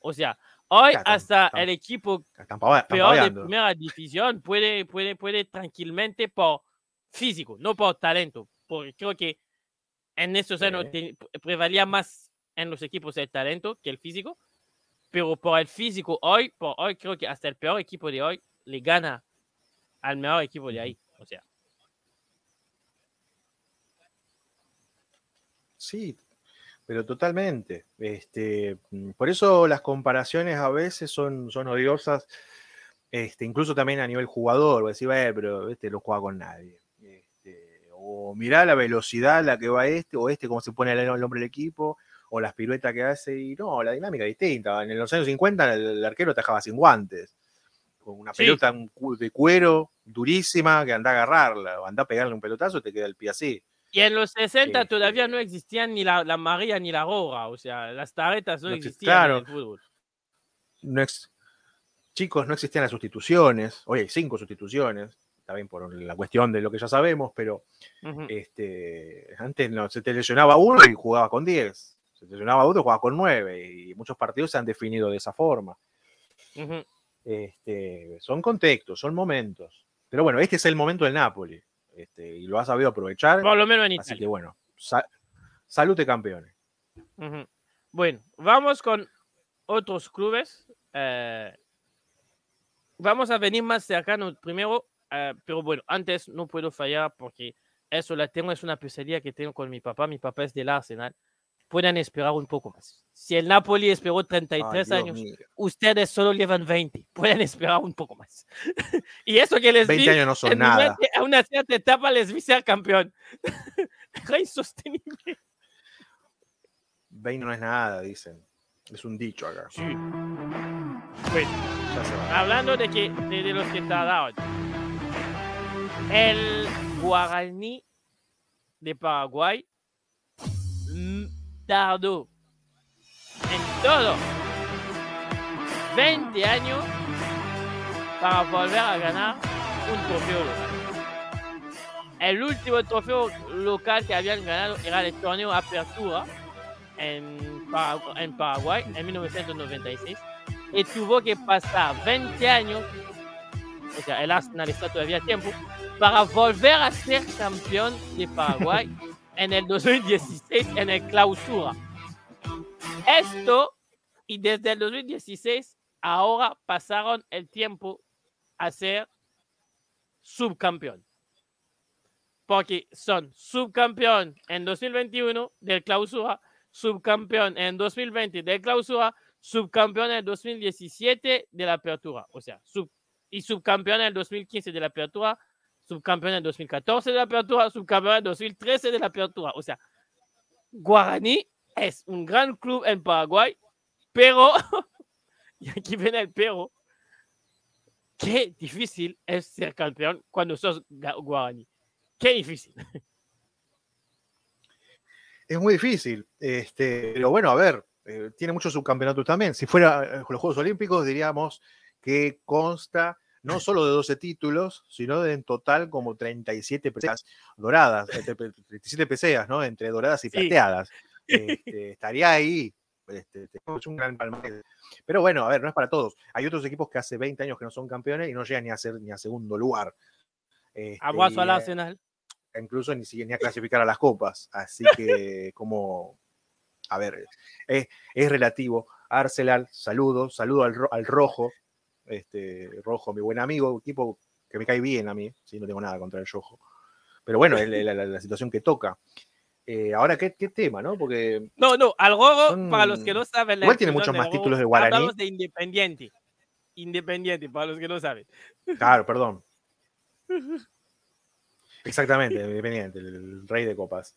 O 0.00 0.12
sea, 0.12 0.38
hoy 0.68 0.92
hasta 1.04 1.48
el 1.54 1.70
equipo 1.70 2.24
Están, 2.36 2.58
peor 2.88 3.20
de 3.20 3.30
primera 3.32 3.74
división 3.74 4.40
puede, 4.40 4.84
puede, 4.84 5.16
puede 5.16 5.44
tranquilamente 5.44 6.28
por 6.28 6.62
físico, 7.10 7.56
no 7.58 7.74
por 7.74 7.96
talento. 7.96 8.48
Porque 8.68 8.94
creo 8.94 9.16
que 9.16 9.38
en 10.14 10.36
estos 10.36 10.62
años 10.62 10.86
Sí. 10.92 11.16
prevalía 11.42 11.84
más 11.84 12.30
en 12.54 12.70
los 12.70 12.82
equipos 12.82 13.16
el 13.16 13.28
talento 13.28 13.76
que 13.82 13.90
el 13.90 13.98
físico. 13.98 14.38
Pero 15.10 15.36
por 15.36 15.58
el 15.58 15.66
físico 15.66 16.18
hoy, 16.22 16.50
por 16.56 16.74
hoy 16.78 16.96
creo 16.96 17.16
que 17.16 17.26
hasta 17.26 17.48
el 17.48 17.56
peor 17.56 17.80
equipo 17.80 18.10
de 18.10 18.22
hoy 18.22 18.42
le 18.64 18.80
gana 18.80 19.24
al 20.02 20.16
mejor 20.18 20.42
equipo 20.42 20.70
de 20.70 20.80
ahí. 20.80 20.98
O 21.18 21.26
sea, 21.26 21.42
Sí, 25.78 26.18
pero 26.84 27.06
totalmente. 27.06 27.86
Este, 27.98 28.76
por 29.16 29.30
eso 29.30 29.66
las 29.68 29.80
comparaciones 29.80 30.56
a 30.56 30.68
veces 30.68 31.10
son, 31.10 31.50
son 31.50 31.68
odiosas, 31.68 32.26
este, 33.10 33.44
incluso 33.44 33.74
también 33.74 34.00
a 34.00 34.06
nivel 34.06 34.26
jugador. 34.26 34.82
Voy 34.82 34.90
a 34.90 34.92
decir, 34.92 35.10
"Eh, 35.10 35.32
pero 35.34 35.70
este 35.70 35.90
no 35.90 36.00
juega 36.00 36.20
con 36.20 36.38
nadie. 36.38 36.80
Este, 37.00 37.88
o 37.92 38.34
mirá 38.34 38.66
la 38.66 38.74
velocidad 38.74 39.38
a 39.38 39.42
la 39.42 39.58
que 39.58 39.68
va 39.68 39.86
este, 39.86 40.16
o 40.16 40.28
este 40.28 40.48
cómo 40.48 40.60
se 40.60 40.72
pone 40.72 40.92
el, 40.92 41.08
hombre 41.22 41.40
del 41.40 41.48
equipo, 41.48 41.96
o 42.30 42.40
las 42.40 42.54
piruetas 42.54 42.92
que 42.92 43.02
hace. 43.02 43.38
Y 43.38 43.54
no, 43.54 43.82
la 43.82 43.92
dinámica 43.92 44.24
es 44.24 44.30
distinta. 44.38 44.82
En 44.82 44.98
los 44.98 45.12
años 45.12 45.26
50 45.26 45.74
el, 45.74 45.86
el 45.98 46.04
arquero 46.04 46.34
tajaba 46.34 46.60
sin 46.60 46.76
guantes, 46.76 47.36
con 48.00 48.18
una 48.20 48.32
Sí. 48.34 48.44
pelota 48.44 48.72
de 49.18 49.30
cuero 49.30 49.90
durísima 50.04 50.84
que 50.86 50.92
anda 50.92 51.10
a 51.10 51.12
agarrarla, 51.14 51.80
o 51.80 51.86
anda 51.86 52.02
a 52.04 52.06
pegarle 52.06 52.34
un 52.34 52.40
pelotazo 52.40 52.78
y 52.78 52.82
te 52.82 52.92
queda 52.92 53.06
el 53.06 53.14
pie 53.14 53.30
así. 53.30 53.62
y 53.90 54.00
en 54.00 54.14
los 54.14 54.32
60 54.32 54.84
todavía 54.86 55.24
Este- 55.24 55.32
no 55.32 55.38
existían 55.38 55.94
ni 55.94 56.04
la, 56.04 56.22
la 56.24 56.36
María 56.36 56.78
ni 56.78 56.92
la 56.92 57.04
Roja. 57.04 57.48
O 57.48 57.56
sea, 57.56 57.90
las 57.92 58.12
taretas 58.12 58.62
no, 58.62 58.68
No 58.70 58.74
exist- 58.76 58.78
existían 58.88 59.10
claro. 59.14 59.38
en 59.38 59.46
el 59.46 59.52
fútbol. 59.52 59.80
no 60.82 61.02
ex- 61.02 61.30
chicos, 62.14 62.46
no 62.46 62.54
existían 62.54 62.82
las 62.82 62.90
sustituciones. 62.90 63.82
Hoy 63.86 64.00
hay 64.00 64.08
cinco 64.08 64.36
sustituciones, 64.38 65.16
también 65.46 65.68
por 65.68 65.92
la 65.94 66.14
cuestión 66.16 66.52
de 66.52 66.60
lo 66.60 66.70
que 66.70 66.78
ya 66.78 66.88
sabemos, 66.88 67.32
pero 67.34 67.62
este, 68.28 69.26
antes 69.38 69.70
no, 69.70 69.88
se 69.90 70.02
te 70.02 70.12
lesionaba 70.12 70.56
uno 70.56 70.80
y 70.88 70.94
jugaba 70.94 71.28
con 71.28 71.44
10. 71.44 71.97
Se 72.18 72.26
lesionaba 72.26 72.64
otro 72.64 72.82
jugaba 72.82 73.00
con 73.00 73.16
9. 73.16 73.64
Y 73.70 73.94
muchos 73.94 74.16
partidos 74.16 74.50
se 74.50 74.58
han 74.58 74.64
definido 74.64 75.10
de 75.10 75.16
esa 75.18 75.32
forma. 75.32 75.76
Ujú. 76.56 76.84
Este, 77.24 78.18
son 78.20 78.42
contextos, 78.42 78.98
son 78.98 79.14
momentos. 79.14 79.86
Pero 80.08 80.22
bueno, 80.24 80.40
este 80.40 80.56
es 80.56 80.64
el 80.66 80.74
momento 80.76 81.04
del 81.04 81.14
Napoli. 81.14 81.62
Este, 81.94 82.26
y 82.36 82.46
lo 82.46 82.58
ha 82.58 82.64
sabido 82.64 82.88
aprovechar. 82.88 83.40
Por 83.42 83.56
lo 83.56 83.66
menos 83.66 83.86
en 83.86 84.00
Así 84.00 84.08
que 84.10 84.14
Italia. 84.14 84.28
bueno, 84.28 84.56
sa- 84.76 85.06
salute 85.66 86.04
campeones. 86.06 86.54
Ujú. 87.16 87.46
Bueno, 87.92 88.20
vamos 88.36 88.82
con 88.82 89.06
otros 89.66 90.08
clubes. 90.10 90.66
eh, 90.94 91.54
vamos 92.98 93.30
a 93.30 93.38
venir 93.38 93.62
más 93.62 93.84
cercano 93.84 94.34
primero, 94.40 94.86
eh, 95.10 95.34
pero 95.44 95.62
bueno, 95.62 95.82
antes 95.86 96.28
no 96.28 96.46
puedo 96.48 96.70
fallar 96.70 97.14
porque 97.16 97.54
eso 97.90 98.16
la 98.16 98.26
tengo, 98.28 98.50
es 98.52 98.62
una 98.62 98.76
pesadilla 98.76 99.20
que 99.20 99.32
tengo 99.32 99.52
con 99.52 99.70
mi 99.70 99.80
papá. 99.80 100.06
Mi 100.06 100.18
papá 100.18 100.44
es 100.44 100.52
del 100.54 100.68
Arsenal. 100.68 101.14
Pueden 101.68 101.96
esperar 101.98 102.32
un 102.32 102.46
poco 102.46 102.70
más. 102.74 103.04
Si 103.12 103.36
el 103.36 103.46
Napoli 103.48 103.90
esperó 103.90 104.24
33 104.24 104.90
Ay, 104.90 104.98
años, 105.02 105.14
mío. 105.20 105.34
ustedes 105.56 106.08
solo 106.08 106.32
llevan 106.32 106.64
20. 106.64 107.04
Pueden 107.12 107.40
esperar 107.42 107.78
un 107.78 107.92
poco 107.92 108.16
más. 108.16 108.46
y 109.26 109.38
eso 109.38 109.56
que 109.60 109.72
les 109.72 109.86
20 109.86 110.02
vi 110.02 110.08
años 110.10 110.26
no 110.26 110.34
son 110.34 110.52
en 110.52 110.58
nada. 110.60 110.96
una- 110.98 111.08
a 111.14 111.22
una 111.24 111.42
cierta 111.42 111.74
etapa 111.74 112.10
les 112.10 112.32
vi 112.32 112.40
ser 112.40 112.64
campeón. 112.64 113.12
Era 114.28 114.38
insostenible. 114.40 115.38
20 117.10 117.44
no 117.44 117.52
es 117.52 117.60
nada, 117.60 118.00
dicen. 118.00 118.46
Es 118.90 119.04
un 119.04 119.18
dicho 119.18 119.46
acá. 119.46 119.66
Sí. 119.70 119.82
Bueno, 119.82 121.50
Ya 121.94 122.04
se 122.04 122.14
va. 122.16 122.40
hablando 122.40 122.76
de, 122.78 122.88
que, 122.88 123.10
de, 123.10 123.42
de 123.42 123.52
los 123.52 123.66
que 123.72 123.82
tardaron. 123.82 124.34
El 126.10 126.66
Guaraní 127.02 127.84
de 128.80 128.94
Paraguay 128.94 129.68
tardó 131.68 132.26
en 133.52 133.82
todo 133.82 134.16
20 135.94 136.44
años 136.44 136.82
para 138.20 138.42
volver 138.44 138.78
a 138.78 138.96
ganar 138.96 139.34
un 139.92 140.08
trofeo 140.08 140.38
local. 140.40 140.68
El 142.20 142.42
último 142.42 142.82
trofeo 142.84 143.28
local 143.54 144.04
que 144.06 144.14
habían 144.14 144.44
ganado 144.44 144.76
era 144.82 145.06
el 145.06 145.12
torneo 145.20 145.52
Apertura 145.52 146.24
en, 146.96 147.38
en 148.16 148.36
Paraguay 148.36 148.84
en 148.94 149.06
1996 149.06 150.18
y 150.72 150.84
tuvo 150.84 151.20
que 151.20 151.36
pasar 151.36 152.02
20 152.04 152.48
años, 152.48 152.82
o 153.96 154.02
sea, 154.02 154.24
el 154.24 154.30
Arsenal 154.30 154.70
está 154.70 154.88
todavía 154.88 155.18
a 155.18 155.20
tiempo, 155.20 155.50
para 155.98 156.22
volver 156.22 156.72
a 156.72 156.90
ser 156.90 157.22
campeón 157.36 157.94
de 158.16 158.26
Paraguay 158.26 158.90
en 159.38 159.52
el 159.52 159.66
2016 159.66 160.68
en 160.76 160.90
el 160.90 161.06
clausura. 161.06 161.72
Esto, 163.06 163.72
y 164.26 164.38
desde 164.38 164.72
el 164.72 164.80
2016, 164.80 165.78
ahora 166.02 166.58
pasaron 166.66 167.24
el 167.30 167.48
tiempo 167.48 168.02
a 168.58 168.70
ser 168.72 169.08
subcampeón. 170.20 171.06
Porque 172.46 172.88
son 172.92 173.32
subcampeón 173.34 174.34
en 174.48 174.64
2021 174.64 175.52
del 175.60 175.84
clausura, 175.84 176.40
subcampeón 176.70 177.56
en 177.56 177.76
2020 177.76 178.42
del 178.42 178.60
clausura, 178.60 179.14
subcampeón 179.40 180.10
en 180.10 180.24
2017 180.24 181.48
de 181.50 181.66
la 181.66 181.74
apertura. 181.74 182.26
O 182.32 182.40
sea, 182.40 182.60
sub, 182.64 182.90
y 183.30 183.42
subcampeón 183.42 184.00
en 184.00 184.14
2015 184.14 184.72
de 184.72 184.80
la 184.80 184.86
apertura, 184.86 185.38
subcampeón 185.88 186.34
en 186.34 186.42
2014 186.42 187.10
de 187.10 187.16
la 187.16 187.22
apertura, 187.22 187.70
subcampeón 187.70 188.16
en 188.16 188.24
2013 188.24 188.90
de 188.90 188.98
la 188.98 189.06
apertura. 189.06 189.52
O 189.54 189.62
sea, 189.62 189.78
Guaraní 190.70 191.48
es 191.74 192.04
un 192.06 192.26
gran 192.26 192.54
club 192.56 192.84
en 192.84 193.02
Paraguay, 193.02 193.56
pero, 194.12 194.52
y 195.58 195.70
aquí 195.70 195.96
viene 195.96 196.20
el 196.20 196.30
pero, 196.30 196.70
qué 198.16 198.54
difícil 198.58 199.18
es 199.26 199.46
ser 199.46 199.74
campeón 199.74 200.22
cuando 200.30 200.56
sos 200.56 200.82
Guaraní. 200.88 201.66
Qué 202.18 202.34
difícil. 202.34 202.74
Es 205.48 205.58
muy 205.58 205.72
difícil, 205.72 206.28
este, 206.38 207.12
pero 207.14 207.30
bueno, 207.30 207.50
a 207.50 207.54
ver, 207.54 207.82
eh, 208.04 208.32
tiene 208.36 208.52
muchos 208.52 208.70
subcampeonatos 208.74 209.24
también. 209.24 209.54
Si 209.54 209.64
fuera 209.64 210.04
eh, 210.04 210.24
los 210.28 210.38
Juegos 210.38 210.58
Olímpicos, 210.58 211.06
diríamos 211.06 211.62
que 212.02 212.42
consta 212.44 213.18
no 213.42 213.60
solo 213.60 213.84
de 213.84 213.92
12 213.92 214.16
títulos, 214.16 214.84
sino 214.88 215.22
de 215.22 215.32
en 215.32 215.44
total 215.44 215.90
como 215.90 216.16
37 216.16 216.92
peseas 216.92 217.24
doradas, 217.56 218.08
37 218.08 219.06
peseas, 219.06 219.48
¿no? 219.48 219.62
Entre 219.62 219.88
doradas 219.90 220.24
y 220.24 220.30
plateadas. 220.30 220.90
Este, 221.30 221.90
estaría 221.90 222.30
ahí. 222.30 222.74
Este, 223.06 223.48
un 223.86 223.96
gran 223.96 224.16
palmarés. 224.16 224.62
Pero 225.04 225.20
bueno, 225.20 225.44
a 225.44 225.48
ver, 225.50 225.60
no 225.60 225.68
es 225.68 225.74
para 225.74 225.90
todos. 225.90 226.16
Hay 226.32 226.46
otros 226.46 226.64
equipos 226.64 226.88
que 226.88 226.96
hace 226.96 227.18
20 227.18 227.42
años 227.42 227.58
que 227.58 227.66
no 227.66 227.70
son 227.70 227.86
campeones 227.86 228.30
y 228.30 228.32
no 228.32 228.44
llegan 228.44 228.64
ni 228.64 228.70
a 228.70 228.78
ser 228.78 228.94
ni 228.94 229.10
a 229.10 229.18
segundo 229.18 229.58
lugar. 229.58 229.94
Este, 230.72 230.98
Aguaso 231.02 231.42
al 231.42 231.50
Arsenal. 231.50 231.98
Incluso 232.58 232.94
ni, 232.94 233.04
ni 233.24 233.32
a 233.34 233.38
clasificar 233.38 233.80
a 233.82 233.84
las 233.84 233.98
copas. 233.98 234.48
Así 234.52 234.84
que, 234.96 235.52
como, 235.54 236.18
a 236.88 236.98
ver, 236.98 237.26
es, 237.66 237.88
es 238.14 238.30
relativo. 238.30 238.88
Arsenal, 239.10 239.68
saludo, 239.70 240.30
saludo 240.30 240.64
al, 240.64 240.74
al 240.90 241.04
rojo, 241.04 241.50
este, 242.08 242.70
Rojo, 242.82 243.12
mi 243.12 243.20
buen 243.20 243.38
amigo, 243.38 243.78
equipo 243.78 244.18
que 244.48 244.58
me 244.58 244.66
cae 244.66 244.80
bien 244.80 245.08
a 245.08 245.14
mí, 245.14 245.32
¿sí? 245.44 245.58
no 245.60 245.66
tengo 245.66 245.80
nada 245.80 245.98
contra 245.98 246.20
el 246.20 246.26
Rojo. 246.26 246.58
Pero 247.24 247.38
bueno, 247.38 247.58
es 247.58 247.68
la, 247.68 248.20
situación 248.20 248.50
que 248.50 248.62
toca. 248.62 248.98
Eh, 249.66 249.92
ahora, 249.92 250.16
¿qué, 250.16 250.34
¿qué, 250.34 250.48
tema, 250.48 250.80
no? 250.80 250.96
Porque. 250.96 251.50
No, 251.56 251.76
no, 251.76 251.94
al 251.98 252.12
Rojo, 252.12 252.70
para 252.70 252.86
los 252.86 253.00
que 253.00 253.12
no 253.12 253.24
saben. 253.26 253.62
Igual 253.62 253.76
tiene 253.76 253.92
muchos 253.92 254.16
más 254.16 254.30
títulos 254.30 254.58
de 254.58 254.64
Guaraní. 254.64 254.94
Hablamos 254.94 255.16
de 255.16 255.26
Independiente. 255.26 256.10
Independiente, 256.74 257.50
para 257.50 257.66
los 257.66 257.78
que 257.78 257.88
no 257.88 258.00
saben. 258.00 258.26
Claro, 258.78 259.04
perdón. 259.04 259.44
Exactamente, 261.84 262.40
Independiente, 262.40 262.98
el, 262.98 263.46
rey 263.46 263.66
de 263.66 263.76
copas. 263.76 264.16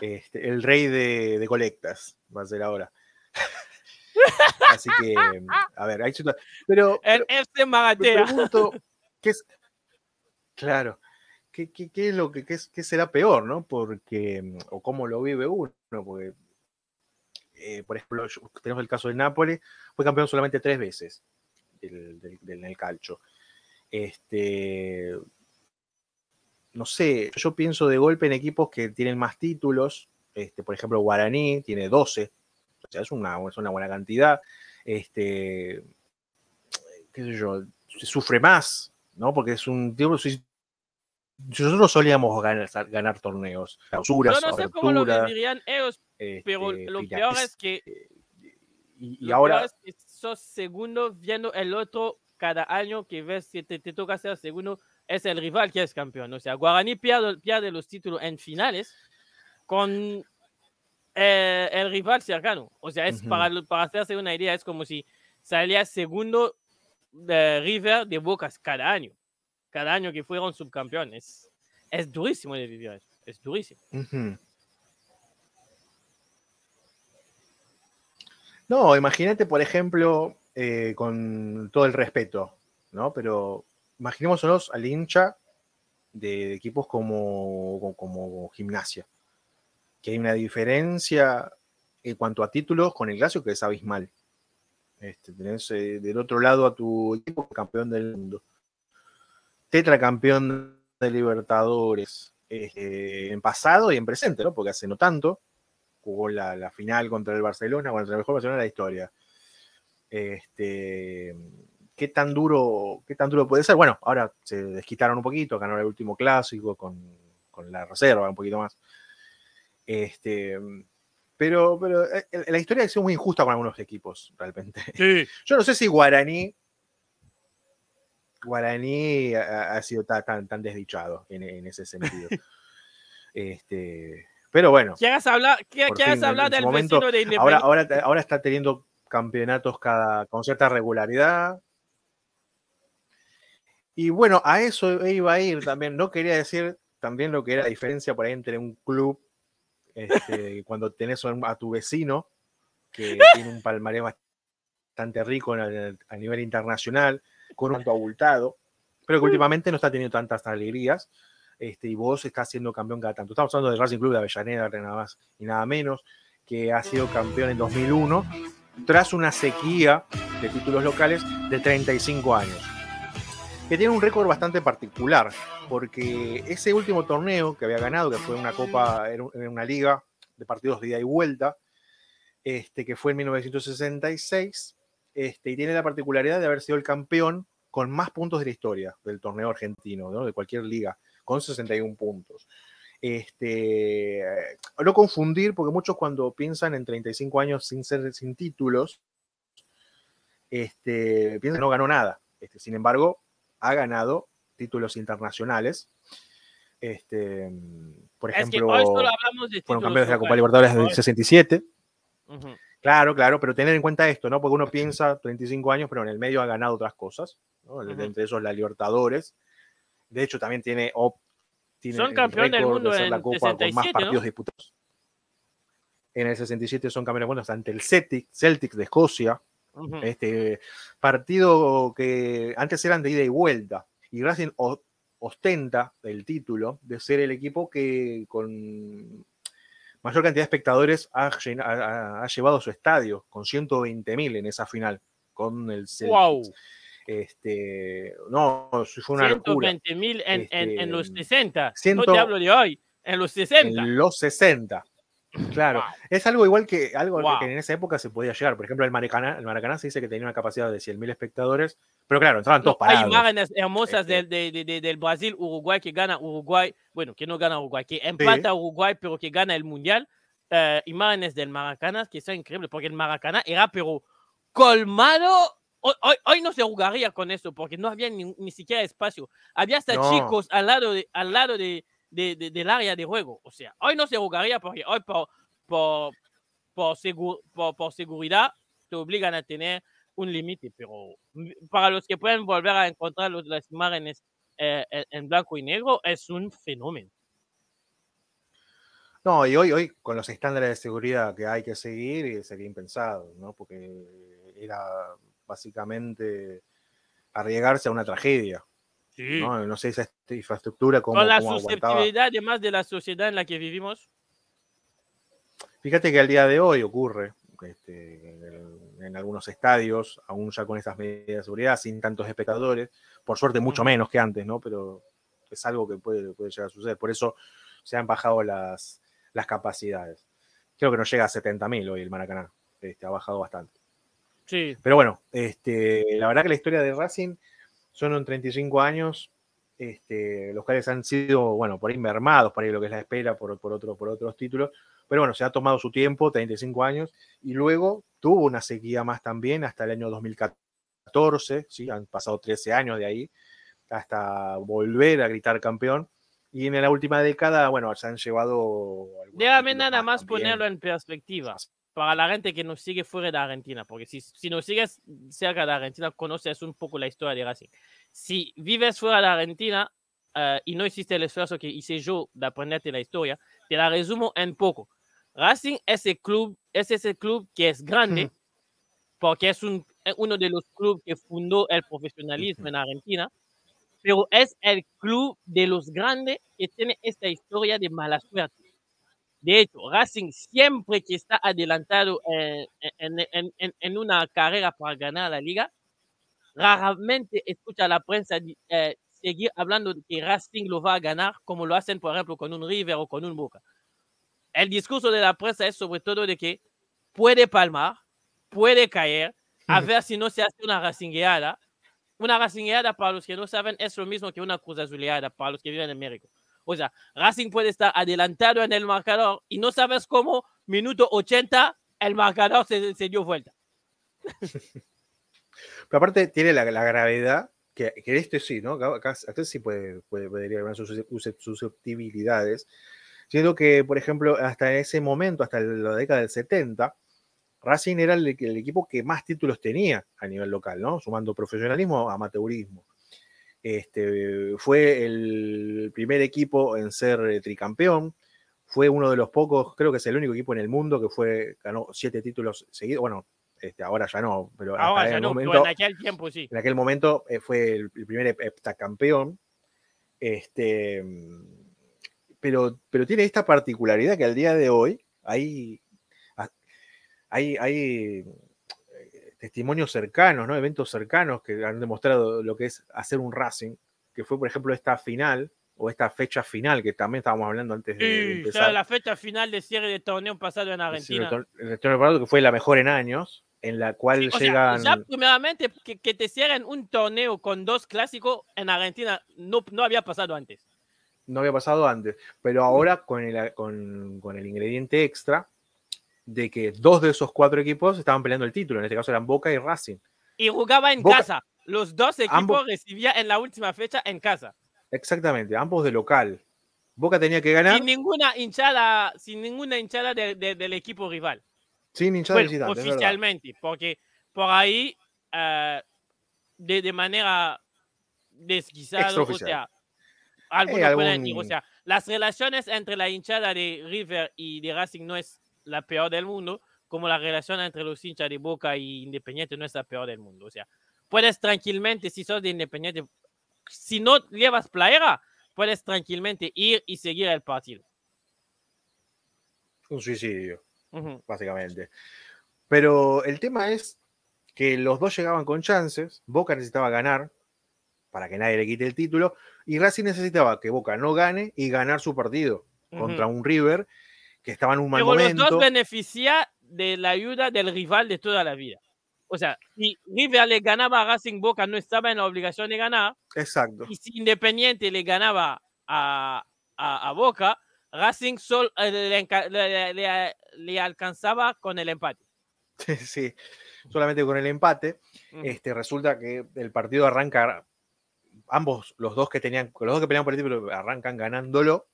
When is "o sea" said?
32.84-33.02, 56.32-56.54, 62.80-63.06, 283.42-283.74, 416.64-416.92, 484.28-484.40, 519.22-519.68, 521.38-521.64, 530.46-530.68, 559.26-559.58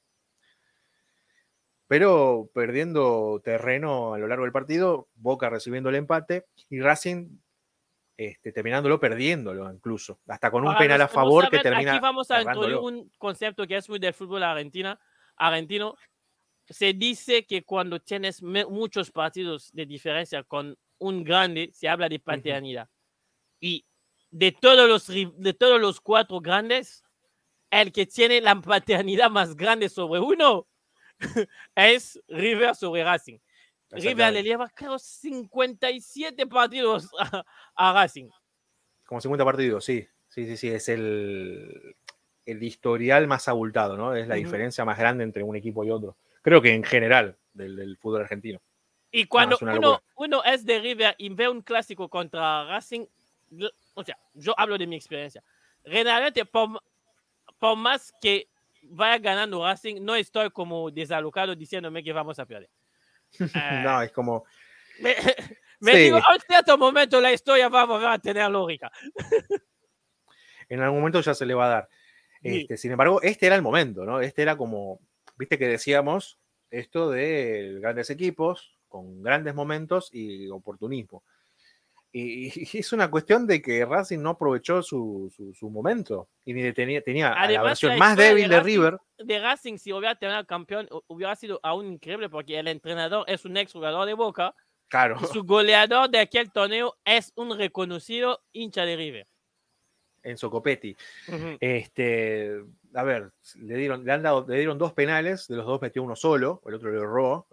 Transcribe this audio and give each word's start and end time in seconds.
pero 1.91 2.49
perdiendo 2.55 3.41
terreno 3.43 4.15
a 4.15 4.19
lo 4.19 4.29
largo 4.29 4.45
del 4.45 4.53
partido, 4.53 5.09
Boca 5.17 5.51
recibiendo 5.51 5.89
el 5.89 5.97
empate 5.97 6.47
y 6.69 6.81
Racing 6.81 7.41
este, 8.17 8.53
terminándolo 8.53 9.01
perdiéndolo 9.01 9.69
incluso, 9.73 10.21
hasta 10.29 10.53
con 10.53 10.63
un 10.63 10.69
Para 10.69 10.79
penal 10.79 11.01
a 11.01 11.09
favor 11.09 11.51
que 11.51 11.59
termina. 11.59 11.95
Aquí 11.95 12.01
vamos 12.01 12.31
a 12.31 12.43
introducir 12.43 12.77
un 12.77 13.11
concepto 13.19 13.67
que 13.67 13.77
es 13.77 13.89
muy 13.89 13.99
del 13.99 14.15
fútbol 14.15 14.45
argentina, 14.45 15.01
argentino. 15.35 15.97
Se 16.69 16.93
dice 16.93 17.45
que 17.45 17.65
cuando 17.65 17.99
tienes 17.99 18.41
muchos 18.41 19.11
partidos 19.11 19.73
de 19.73 19.85
diferencia 19.85 20.45
con 20.45 20.79
un 20.99 21.25
grande, 21.25 21.71
se 21.73 21.89
habla 21.89 22.09
de 22.09 22.21
paternidad. 22.21 22.89
Y 23.59 23.85
de 24.31 24.53
todos, 24.53 24.89
los, 24.89 25.09
de 25.09 25.55
todos 25.55 25.81
los 25.81 26.01
cuatro 26.01 26.41
grandes, 26.41 27.03
el 27.69 27.91
que 27.91 28.07
tiene 28.07 28.41
la 28.41 28.55
paternidad 28.61 29.29
más 29.29 29.57
grande 29.57 29.89
sobre 29.89 30.21
uno 30.21 30.69
es 31.75 32.21
River 32.29 32.75
sobre 32.75 33.05
Racing. 33.05 33.39
River 33.91 34.33
le 34.33 34.43
lleva, 34.43 34.69
creo, 34.69 34.99
57 34.99 36.47
partidos 36.47 37.09
a, 37.19 37.45
a 37.75 37.93
Racing. 37.93 38.31
Como 39.05 39.21
50 39.21 39.45
partidos, 39.45 39.85
sí. 39.85 40.07
Sí, 40.29 40.47
sí, 40.47 40.57
sí. 40.57 40.69
Es 40.69 40.89
el, 40.89 41.97
el 42.47 42.63
historial 42.63 43.27
más 43.27 43.49
abultado, 43.49 43.97
¿no? 43.97 44.15
Es 44.15 44.29
la 44.29 44.37
Ujú. 44.37 44.45
diferencia 44.45 44.85
más 44.85 44.99
grande 44.99 45.25
entre 45.25 45.43
un 45.43 45.57
equipo 45.57 45.85
y 45.85 45.91
otro. 45.91 46.17
Creo 46.43 46.63
que 46.63 46.73
en 46.73 46.85
general 46.85 47.37
del, 47.53 47.77
del 47.77 47.97
fútbol 47.97 48.23
argentino. 48.23 48.61
Y 49.11 49.25
cuando 49.27 49.59
una 49.61 49.75
uno, 49.77 50.03
uno 50.17 50.45
es 50.45 50.65
de 50.65 50.79
River 50.79 51.17
y 51.19 51.31
ve 51.31 51.49
un 51.49 51.63
clásico 51.63 52.09
contra 52.09 52.65
Racing, 52.65 53.07
o 53.95 54.05
sea, 54.05 54.17
yo 54.35 54.55
hablo 54.57 54.79
de 54.79 54.87
mi 54.87 54.95
experiencia. 54.95 55.43
Realmente, 55.83 56.45
por, 56.45 56.81
por 57.59 57.77
más 57.77 58.13
que 58.21 58.49
vaya 58.83 59.19
ganando 59.19 59.65
Racing, 59.65 60.03
no 60.03 60.15
estoy 60.15 60.51
como 60.51 60.91
desalocado 60.91 61.55
diciéndome 61.55 62.03
que 62.03 62.13
vamos 62.13 62.39
a 62.39 62.47
perder. 62.47 62.71
No, 63.85 64.03
es 64.03 64.11
como. 64.13 64.45
me 65.01 65.15
me 65.81 65.93
Sí. 65.93 65.99
digo, 65.99 66.17
a 66.19 66.39
cierto 66.47 66.77
momento 66.77 67.21
la 67.21 67.33
historia 67.33 67.69
va 67.69 67.83
a 67.83 67.87
volver 67.87 68.09
a 68.09 68.19
tener 68.19 68.51
lógica. 68.51 68.91
En 70.69 70.81
algún 70.81 70.99
momento 71.01 71.21
ya 71.21 71.35
se 71.35 71.47
le 71.47 71.55
va 71.55 71.67
a 71.67 71.69
dar. 71.69 71.89
Sí. 72.43 72.61
Este, 72.63 72.77
sin 72.77 72.93
embargo, 72.93 73.21
este 73.23 73.47
era 73.47 73.57
el 73.57 73.63
momento, 73.63 74.05
¿no? 74.05 74.21
Este 74.21 74.43
era 74.43 74.57
como. 74.57 75.01
Viste 75.37 75.59
que 75.59 75.67
decíamos 75.69 76.39
esto 76.71 77.11
de 77.11 77.79
grandes 77.81 78.11
equipos, 78.11 78.79
con 78.89 79.23
grandes 79.23 79.55
momentos 79.55 80.11
y 80.13 80.49
oportunismo. 80.49 81.25
Y, 82.13 82.79
es 82.79 82.93
una 82.93 83.11
cuestión 83.11 83.47
de 83.47 83.63
que 83.63 83.85
Racing 83.85 84.19
no 84.21 84.31
aprovechó 84.31 84.83
su, 84.83 85.33
su- 85.35 85.55
su 85.55 85.71
momento. 85.71 86.29
Y 86.45 86.53
ni 86.53 86.73
tenía, 86.73 87.01
tenía 87.03 87.33
a 87.33 87.49
la 87.49 87.63
versión 87.63 87.93
la 87.93 87.99
más 87.99 88.17
de 88.17 88.25
débil 88.25 88.49
de 88.49 88.61
River. 88.61 88.99
De 89.19 89.39
Racing, 89.39 89.77
si 89.79 89.93
hubiera 89.93 90.17
tenido 90.17 90.45
campeón, 90.47 90.89
hu- 90.89 91.03
hubiera 91.07 91.37
sido 91.37 91.61
aún 91.63 91.87
increíble 91.93 92.29
porque 92.29 92.59
el 92.59 92.69
entrenador 92.69 93.25
es 93.29 93.45
un 93.45 93.57
ex 93.57 93.73
jugador 93.73 94.07
de 94.07 94.15
Boca 94.15 94.55
Claro. 94.89 95.19
y 95.23 95.27
su 95.27 95.45
goleador 95.45 96.11
de 96.11 96.19
aquel 96.19 96.51
torneo 96.51 96.97
es 97.05 97.33
un 97.37 97.57
reconocido 97.57 98.43
hincha 98.53 98.85
de 98.85 98.97
River. 98.97 99.27
Enzo 100.23 100.51
Copetti. 100.51 100.95
Ujú. 101.29 101.57
Este, 101.61 102.61
a 102.93 103.03
ver, 103.05 103.31
le 103.57 103.77
dieron, 103.77 104.05
le 104.05 104.13
han 104.13 104.23
dado, 104.23 104.45
le 104.49 104.57
dieron 104.57 104.77
dos 104.79 104.93
penales, 104.93 105.47
de 105.47 105.57
los 105.57 105.65
dos 105.65 105.81
metió 105.81 106.03
uno 106.03 106.15
solo, 106.17 106.61
el 106.67 106.75
otro 106.75 106.91
lo 106.91 107.03
erró, 107.03 107.47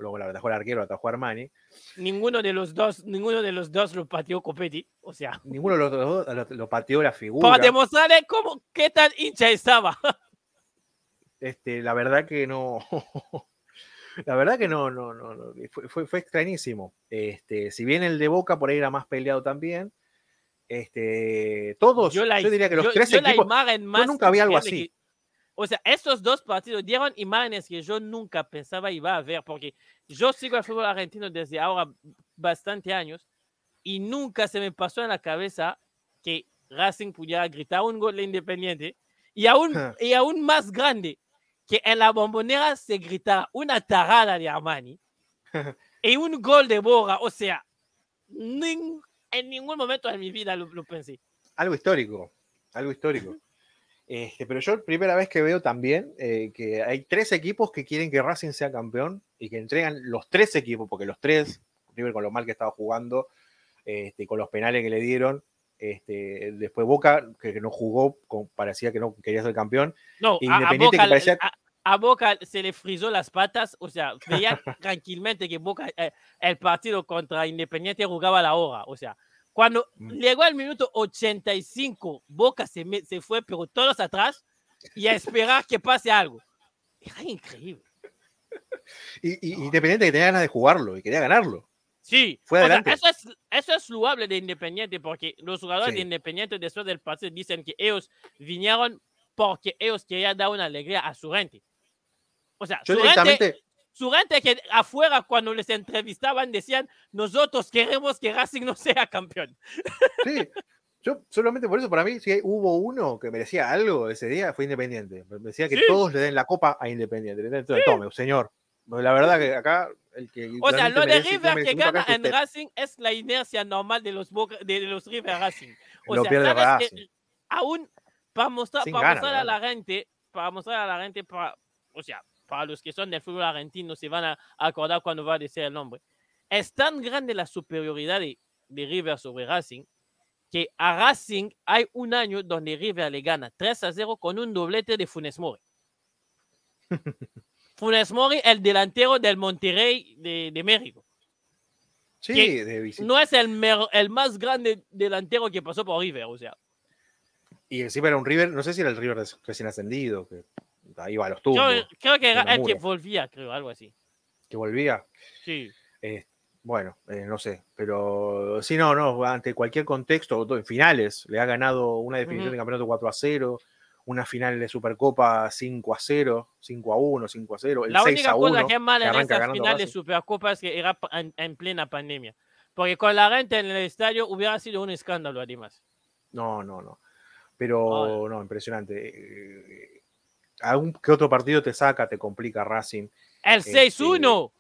arquero, 0.57 0.79
la 0.79 0.85
atajó 0.85 1.07
Armani. 1.07 1.49
Ninguno 1.95 2.41
de 2.41 2.53
los 2.53 2.73
dos, 2.73 3.03
ninguno 3.05 3.41
de 3.41 3.51
los 3.51 3.71
dos 3.71 3.95
lo 3.95 4.05
pateó 4.05 4.41
Copetti. 4.41 4.87
O 5.01 5.13
sea, 5.13 5.39
Ninguno 5.45 5.75
de 5.75 5.79
los 5.79 5.91
dos 5.91 6.27
lo, 6.27 6.45
lo 6.55 6.69
pateó 6.69 7.01
la 7.01 7.11
figura. 7.13 7.49
para 7.49 7.63
demostrarle 7.63 8.23
cómo, 8.27 8.61
qué 8.73 8.89
tan 8.89 9.11
hincha 9.17 9.49
estaba. 9.49 9.97
Este, 11.39 11.81
la 11.81 11.93
verdad 11.93 12.25
que 12.27 12.47
no. 12.47 12.79
La 14.25 14.35
verdad 14.35 14.57
que 14.57 14.67
no, 14.67 14.89
no, 14.89 15.13
no, 15.13 15.35
no, 15.35 15.53
fue, 15.71 15.87
fue, 15.89 16.07
fue 16.07 16.17
extrañísimo. 16.17 16.95
Este, 17.07 17.69
si 17.69 17.85
bien 17.85 18.01
el 18.01 18.17
de 18.17 18.27
Boca 18.27 18.57
por 18.57 18.71
ahí 18.71 18.77
era 18.77 18.89
más 18.89 19.05
peleado 19.05 19.43
también, 19.43 19.93
este, 20.67 21.77
todos, 21.79 22.15
yo, 22.15 22.25
la- 22.25 22.37
diría 22.37 22.67
que 22.67 22.75
los 22.77 22.85
yo- 22.85 22.91
tres 22.93 23.11
yo 23.11 23.21
la 23.21 23.29
equipos, 23.29 23.45
imagen 23.45 23.85
más 23.85 24.07
nunca 24.07 24.31
vi 24.31 24.39
algo 24.39 24.57
así. 24.57 24.91
O 25.59 25.65
sea, 25.65 25.81
estos 25.83 26.21
dos 26.21 26.41
partidos 26.43 26.85
dieron 26.85 27.11
imágenes 27.15 27.67
que 27.67 27.81
yo 27.81 27.99
nunca 27.99 28.43
pensaba 28.47 28.91
iba 28.91 29.15
a 29.15 29.21
ver, 29.23 29.43
porque 29.43 29.73
yo 30.07 30.31
sigo 30.31 30.55
el 30.55 30.63
fútbol 30.63 30.85
argentino 30.85 31.29
desde 31.31 31.59
ahora 31.59 31.91
bastante 32.35 32.93
años 32.93 33.27
y 33.81 33.99
nunca 33.99 34.47
se 34.47 34.59
me 34.59 34.71
pasó 34.71 35.01
en 35.01 35.09
la 35.09 35.17
cabeza 35.19 35.79
que 36.21 36.45
Racing 36.69 37.11
pudiera 37.11 37.47
gritar 37.47 37.81
un 37.81 37.97
gol 37.97 38.15
de 38.17 38.23
Independiente 38.23 38.97
y 39.33 39.47
aún, 39.47 39.73
y 39.99 40.13
aún 40.13 40.41
más 40.41 40.71
grande, 40.71 41.17
que 41.67 41.81
en 41.83 41.99
la 41.99 42.11
bombonera 42.11 42.75
se 42.75 42.97
gritara 42.99 43.49
una 43.51 43.81
tarada 43.81 44.37
de 44.37 44.47
Armani 44.47 44.99
y 46.03 46.17
un 46.17 46.39
gol 46.41 46.67
de 46.67 46.79
Boga. 46.79 47.17
O 47.19 47.29
sea, 47.29 47.65
nin- 48.29 49.01
en 49.31 49.49
ningún 49.49 49.77
momento 49.77 50.07
de 50.07 50.17
mi 50.17 50.31
vida 50.31 50.55
lo, 50.55 50.67
lo 50.67 50.83
pensé. 50.83 51.19
algo 51.55 51.73
histórico, 51.73 52.31
algo 52.73 52.91
histórico. 52.91 53.35
Este, 54.07 54.45
pero 54.45 54.61
yo 54.61 54.85
primera 54.85 55.15
vez 55.15 55.27
que 55.27 55.41
veo 55.41 55.61
también 55.61 56.13
eh, 56.17 56.51
que 56.53 56.81
hay 56.81 57.01
tres 57.03 57.33
equipos 57.33 57.71
que 57.71 57.83
quieren 57.83 58.09
que 58.09 58.21
Racing 58.21 58.51
sea 58.53 58.71
campeón 58.71 59.21
y 59.37 59.49
que 59.49 59.57
entregan 59.57 59.99
los 60.09 60.29
tres 60.29 60.55
equipos, 60.55 60.87
porque 60.89 61.05
los 61.05 61.19
tres, 61.19 61.61
River 61.95 62.13
con 62.13 62.23
lo 62.23 62.31
mal 62.31 62.45
que 62.45 62.51
estaba 62.51 62.71
jugando, 62.71 63.27
este, 63.83 64.25
con 64.25 64.39
los 64.39 64.49
penales 64.49 64.81
que 64.83 64.89
le 64.89 65.01
dieron, 65.01 65.43
este, 65.77 66.51
después 66.53 66.87
Boca, 66.87 67.27
que, 67.41 67.53
que 67.53 67.61
no 67.61 67.69
jugó, 67.69 68.17
con- 68.27 68.47
parecía 68.55 68.91
que 68.93 68.99
no 68.99 69.13
quería 69.21 69.43
ser 69.43 69.53
campeón, 69.53 69.93
No, 70.21 70.35
a- 70.35 70.37
a, 70.39 70.39
Independiente 70.41 70.85
Boca, 70.85 71.03
que 71.03 71.09
parecía- 71.09 71.37
a- 71.41 71.51
a 71.83 71.97
Boca 71.97 72.37
se 72.41 72.63
le 72.63 72.73
frizó 72.73 73.09
las 73.11 73.29
patas, 73.29 73.75
o 73.79 73.89
sea, 73.89 74.13
veía 74.27 74.59
tranquilamente 74.81 75.47
que 75.49 75.57
Boca, 75.57 75.87
eh, 75.97 76.11
el 76.39 76.57
partido 76.57 77.05
contra 77.05 77.45
Independiente 77.45 78.05
jugaba 78.05 78.39
a 78.39 78.43
la 78.43 78.55
hora, 78.55 78.83
o 78.87 78.95
sea, 78.97 79.15
cuando 79.57 79.87
Mm. 79.95 80.11
llegó 80.19 80.43
al 80.43 80.53
minuto 80.53 80.87
85, 80.93 82.23
Boca 82.27 82.67
se, 82.67 82.85
se 83.07 83.21
fue, 83.21 83.41
pero 83.41 83.65
todos 83.65 83.99
atrás, 83.99 84.45
y 84.93 85.07
a 85.07 85.13
esperar 85.13 85.65
que 85.65 85.79
pase 85.79 86.11
algo. 86.11 86.39
Era 87.01 87.23
increíble. 87.23 87.81
Y, 89.23 89.49
y 89.49 89.53
Independiente 89.53 90.05
que 90.05 90.11
tenía 90.11 90.27
ganas 90.27 90.41
de 90.43 90.47
jugarlo 90.47 90.95
y 90.95 91.01
quería 91.01 91.21
ganarlo. 91.21 91.67
Sí, 92.01 92.39
Fue 92.43 92.59
o 92.59 92.67
sea, 92.67 92.75
adelante. 92.77 92.91
eso, 92.93 93.07
es, 93.09 93.35
eso 93.49 93.73
es 93.73 93.89
loable 93.89 94.27
de 94.27 94.37
Independiente 94.37 94.99
porque 94.99 95.33
los 95.39 95.59
jugadores 95.59 95.93
de 95.95 96.01
Sí. 96.01 96.03
Independiente 96.03 96.59
después 96.59 96.85
del 96.85 96.99
partido 96.99 97.31
dicen 97.31 97.63
que 97.63 97.73
ellos 97.79 98.11
vinieron 98.37 99.01
porque 99.33 99.75
ellos 99.79 100.05
querían 100.05 100.37
dar 100.37 100.49
una 100.49 100.65
alegría 100.65 100.99
a 100.99 101.15
su 101.15 101.31
gente. 101.31 101.63
O 102.59 102.67
sea, 102.67 102.79
Yo 102.85 102.95
directamente, 102.95 103.63
su 103.97 104.11
gente 104.11 104.41
que 104.41 104.61
afuera 104.71 105.23
cuando 105.23 105.53
les 105.53 105.67
entrevistaban 105.69 106.51
decían, 106.51 106.87
nosotros 107.11 107.71
queremos 107.71 108.19
que 108.19 108.31
Racing 108.31 108.61
no 108.63 108.75
sea 108.75 109.07
campeón. 109.07 109.57
sí. 110.23 110.47
Yo 111.01 111.21
solamente 111.29 111.67
por 111.69 111.79
eso, 111.79 111.89
para 111.89 112.03
mí, 112.03 112.19
si 112.19 112.39
hubo 112.43 112.75
uno 112.77 113.17
que 113.17 113.31
merecía 113.31 113.71
algo 113.71 114.09
ese 114.09 114.27
día, 114.27 114.53
fue 114.53 114.65
Independiente. 114.65 115.23
Me 115.29 115.39
decía 115.39 115.69
que 115.69 115.77
Sí. 115.77 115.83
todos 115.87 116.13
le 116.13 116.19
den 116.19 116.35
la 116.35 116.43
copa 116.45 116.77
a 116.79 116.89
Independiente. 116.89 117.41
Entonces, 117.43 117.85
tome, 117.85 118.11
señor. 118.11 118.51
La 118.87 119.13
verdad 119.13 119.39
que 119.39 119.55
acá, 119.55 119.89
el 120.15 120.29
que. 120.31 120.51
O 120.61 120.69
sea, 120.71 120.89
lo 120.89 121.01
de 121.01 121.07
merece- 121.07 121.29
River 121.31 121.63
que 121.63 121.73
gana 121.75 122.05
en 122.07 122.21
usted. 122.21 122.31
Racing 122.31 122.67
es 122.75 122.97
la 122.99 123.13
inercia 123.13 123.63
normal 123.63 124.03
de 124.03 124.11
los, 124.11 124.29
de 124.65 124.79
los 124.81 125.05
River 125.05 125.39
Racing. 125.39 125.73
O 126.07 126.15
Lo 126.15 126.23
sea, 126.23 126.31
sabes 126.31 126.89
que 126.89 126.95
Racing. 126.95 127.07
aún 127.49 127.89
para 128.33 128.49
mostrar, 128.49 128.83
para 128.85 129.01
ganas, 129.01 129.15
mostrar 129.23 129.33
a 129.35 129.43
¿verdad? 129.43 129.61
la 129.61 129.67
gente, 129.69 130.07
para 130.31 130.51
mostrar 130.51 130.89
a 130.89 130.97
la 130.97 131.03
gente, 131.03 131.23
para, 131.23 131.55
o 131.93 132.03
sea, 132.03 132.21
para 132.47 132.65
los 132.65 132.81
que 132.81 132.93
son 132.93 133.09
del 133.11 133.21
fútbol 133.21 133.43
argentino 133.43 133.95
se 133.95 134.09
van 134.09 134.23
a 134.23 134.39
acordar 134.57 135.01
cuando 135.01 135.23
va 135.23 135.35
a 135.35 135.39
decir 135.39 135.63
el 135.63 135.73
nombre. 135.73 136.01
Es 136.49 136.73
tan 136.73 137.01
grande 137.01 137.33
la 137.33 137.45
superioridad 137.45 138.19
de, 138.19 138.39
de 138.69 138.85
River 138.85 139.19
sobre 139.19 139.45
Racing 139.45 139.83
que 140.51 140.69
a 140.77 140.97
Racing 140.97 141.49
hay 141.65 141.87
un 141.93 142.13
año 142.13 142.41
donde 142.41 142.77
River 142.77 143.11
le 143.11 143.21
gana 143.21 143.51
3 143.55 143.83
a 143.83 143.93
0 143.93 144.17
con 144.17 144.39
un 144.39 144.53
doblete 144.53 144.97
de 144.97 145.07
Funes 145.07 145.37
Mori. 145.39 145.61
Funes 147.75 148.11
Mori, 148.11 148.39
el 148.43 148.61
delantero 148.61 149.19
del 149.19 149.37
Monterrey 149.37 150.15
de, 150.17 150.51
de 150.53 150.63
México. 150.63 151.05
Sí, 152.19 152.59
de. 152.63 152.95
No 153.01 153.19
es 153.19 153.31
el, 153.33 153.61
el 153.91 154.09
más 154.09 154.39
grande 154.39 154.83
delantero 154.89 155.49
que 155.51 155.61
pasó 155.61 155.85
por 155.85 156.01
River, 156.01 156.23
o 156.23 156.37
sea. 156.37 156.57
Y 157.69 157.81
encima 157.81 158.07
era 158.07 158.17
un 158.17 158.25
River, 158.25 158.49
no 158.49 158.63
sé 158.63 158.73
si 158.73 158.81
era 158.81 158.89
el 158.89 158.97
River 158.97 159.25
recién 159.43 159.67
ascendido, 159.67 160.27
que 160.27 160.43
ahí 160.97 161.17
va 161.17 161.29
los 161.29 161.39
Yo 161.39 161.43
tumbos, 161.43 161.88
creo 161.99 162.19
que 162.19 162.31
era 162.31 162.41
el 162.43 162.63
que 162.63 162.75
volvía, 162.75 163.27
creo, 163.27 163.51
algo 163.51 163.69
así. 163.69 163.93
que 164.49 164.57
volvía. 164.57 165.05
Sí. 165.43 165.69
Eh, 166.01 166.25
bueno, 166.63 166.97
eh, 167.07 167.25
no 167.25 167.38
sé, 167.38 167.63
pero 167.75 168.61
sí, 168.61 168.77
no, 168.77 168.93
no, 168.95 169.23
ante 169.23 169.53
cualquier 169.53 169.85
contexto, 169.85 170.45
en 170.57 170.65
finales, 170.65 171.25
le 171.29 171.39
ha 171.39 171.45
ganado 171.45 171.97
una 171.97 172.17
definición 172.17 172.47
Ujú. 172.49 172.51
de 172.53 172.57
campeonato 172.57 172.85
4 172.88 173.07
a 173.07 173.13
0, 173.13 173.59
una 174.05 174.25
final 174.25 174.59
de 174.59 174.67
Supercopa 174.67 175.49
5 175.51 175.93
a 175.93 175.97
0, 175.99 176.49
5 176.59 176.93
a 176.93 176.97
1, 176.97 177.27
5 177.27 177.55
a 177.55 177.57
0, 177.59 177.85
el 177.85 177.93
La 177.93 178.01
6 178.01 178.15
única 178.19 178.31
a 178.31 178.35
1. 178.35 178.47
cosa 178.49 178.67
que 178.67 178.73
es 178.73 178.79
mal 178.79 179.01
que 179.01 179.07
en 179.07 179.27
ganando 179.27 179.53
final 179.53 179.77
de. 179.77 179.88
Supercopa 179.88 180.51
es 180.53 180.61
que 180.61 180.79
era 180.79 180.97
en, 181.11 181.33
en 181.35 181.55
plena 181.55 181.89
pandemia. 181.89 182.35
Porque 182.73 182.95
con 182.95 183.15
la 183.15 183.29
gente 183.35 183.59
en 183.59 183.65
el 183.65 183.77
estadio 183.77 184.27
hubiera 184.27 184.59
sido 184.59 184.83
un 184.83 184.89
escándalo, 184.91 185.41
además. 185.41 185.83
No, 186.31 186.63
no, 186.63 186.81
no. 186.81 186.99
Pero 187.57 188.29
no, 188.29 188.41
impresionante. 188.41 190.03
Algún 190.61 190.93
que 190.93 191.11
otro 191.11 191.29
partido 191.29 191.61
te 191.61 191.73
saca, 191.73 192.07
te 192.09 192.17
complica 192.17 192.63
Racing, 192.63 193.07
El 193.43 193.59
Este, 193.59 193.71
6-1. 193.89 194.51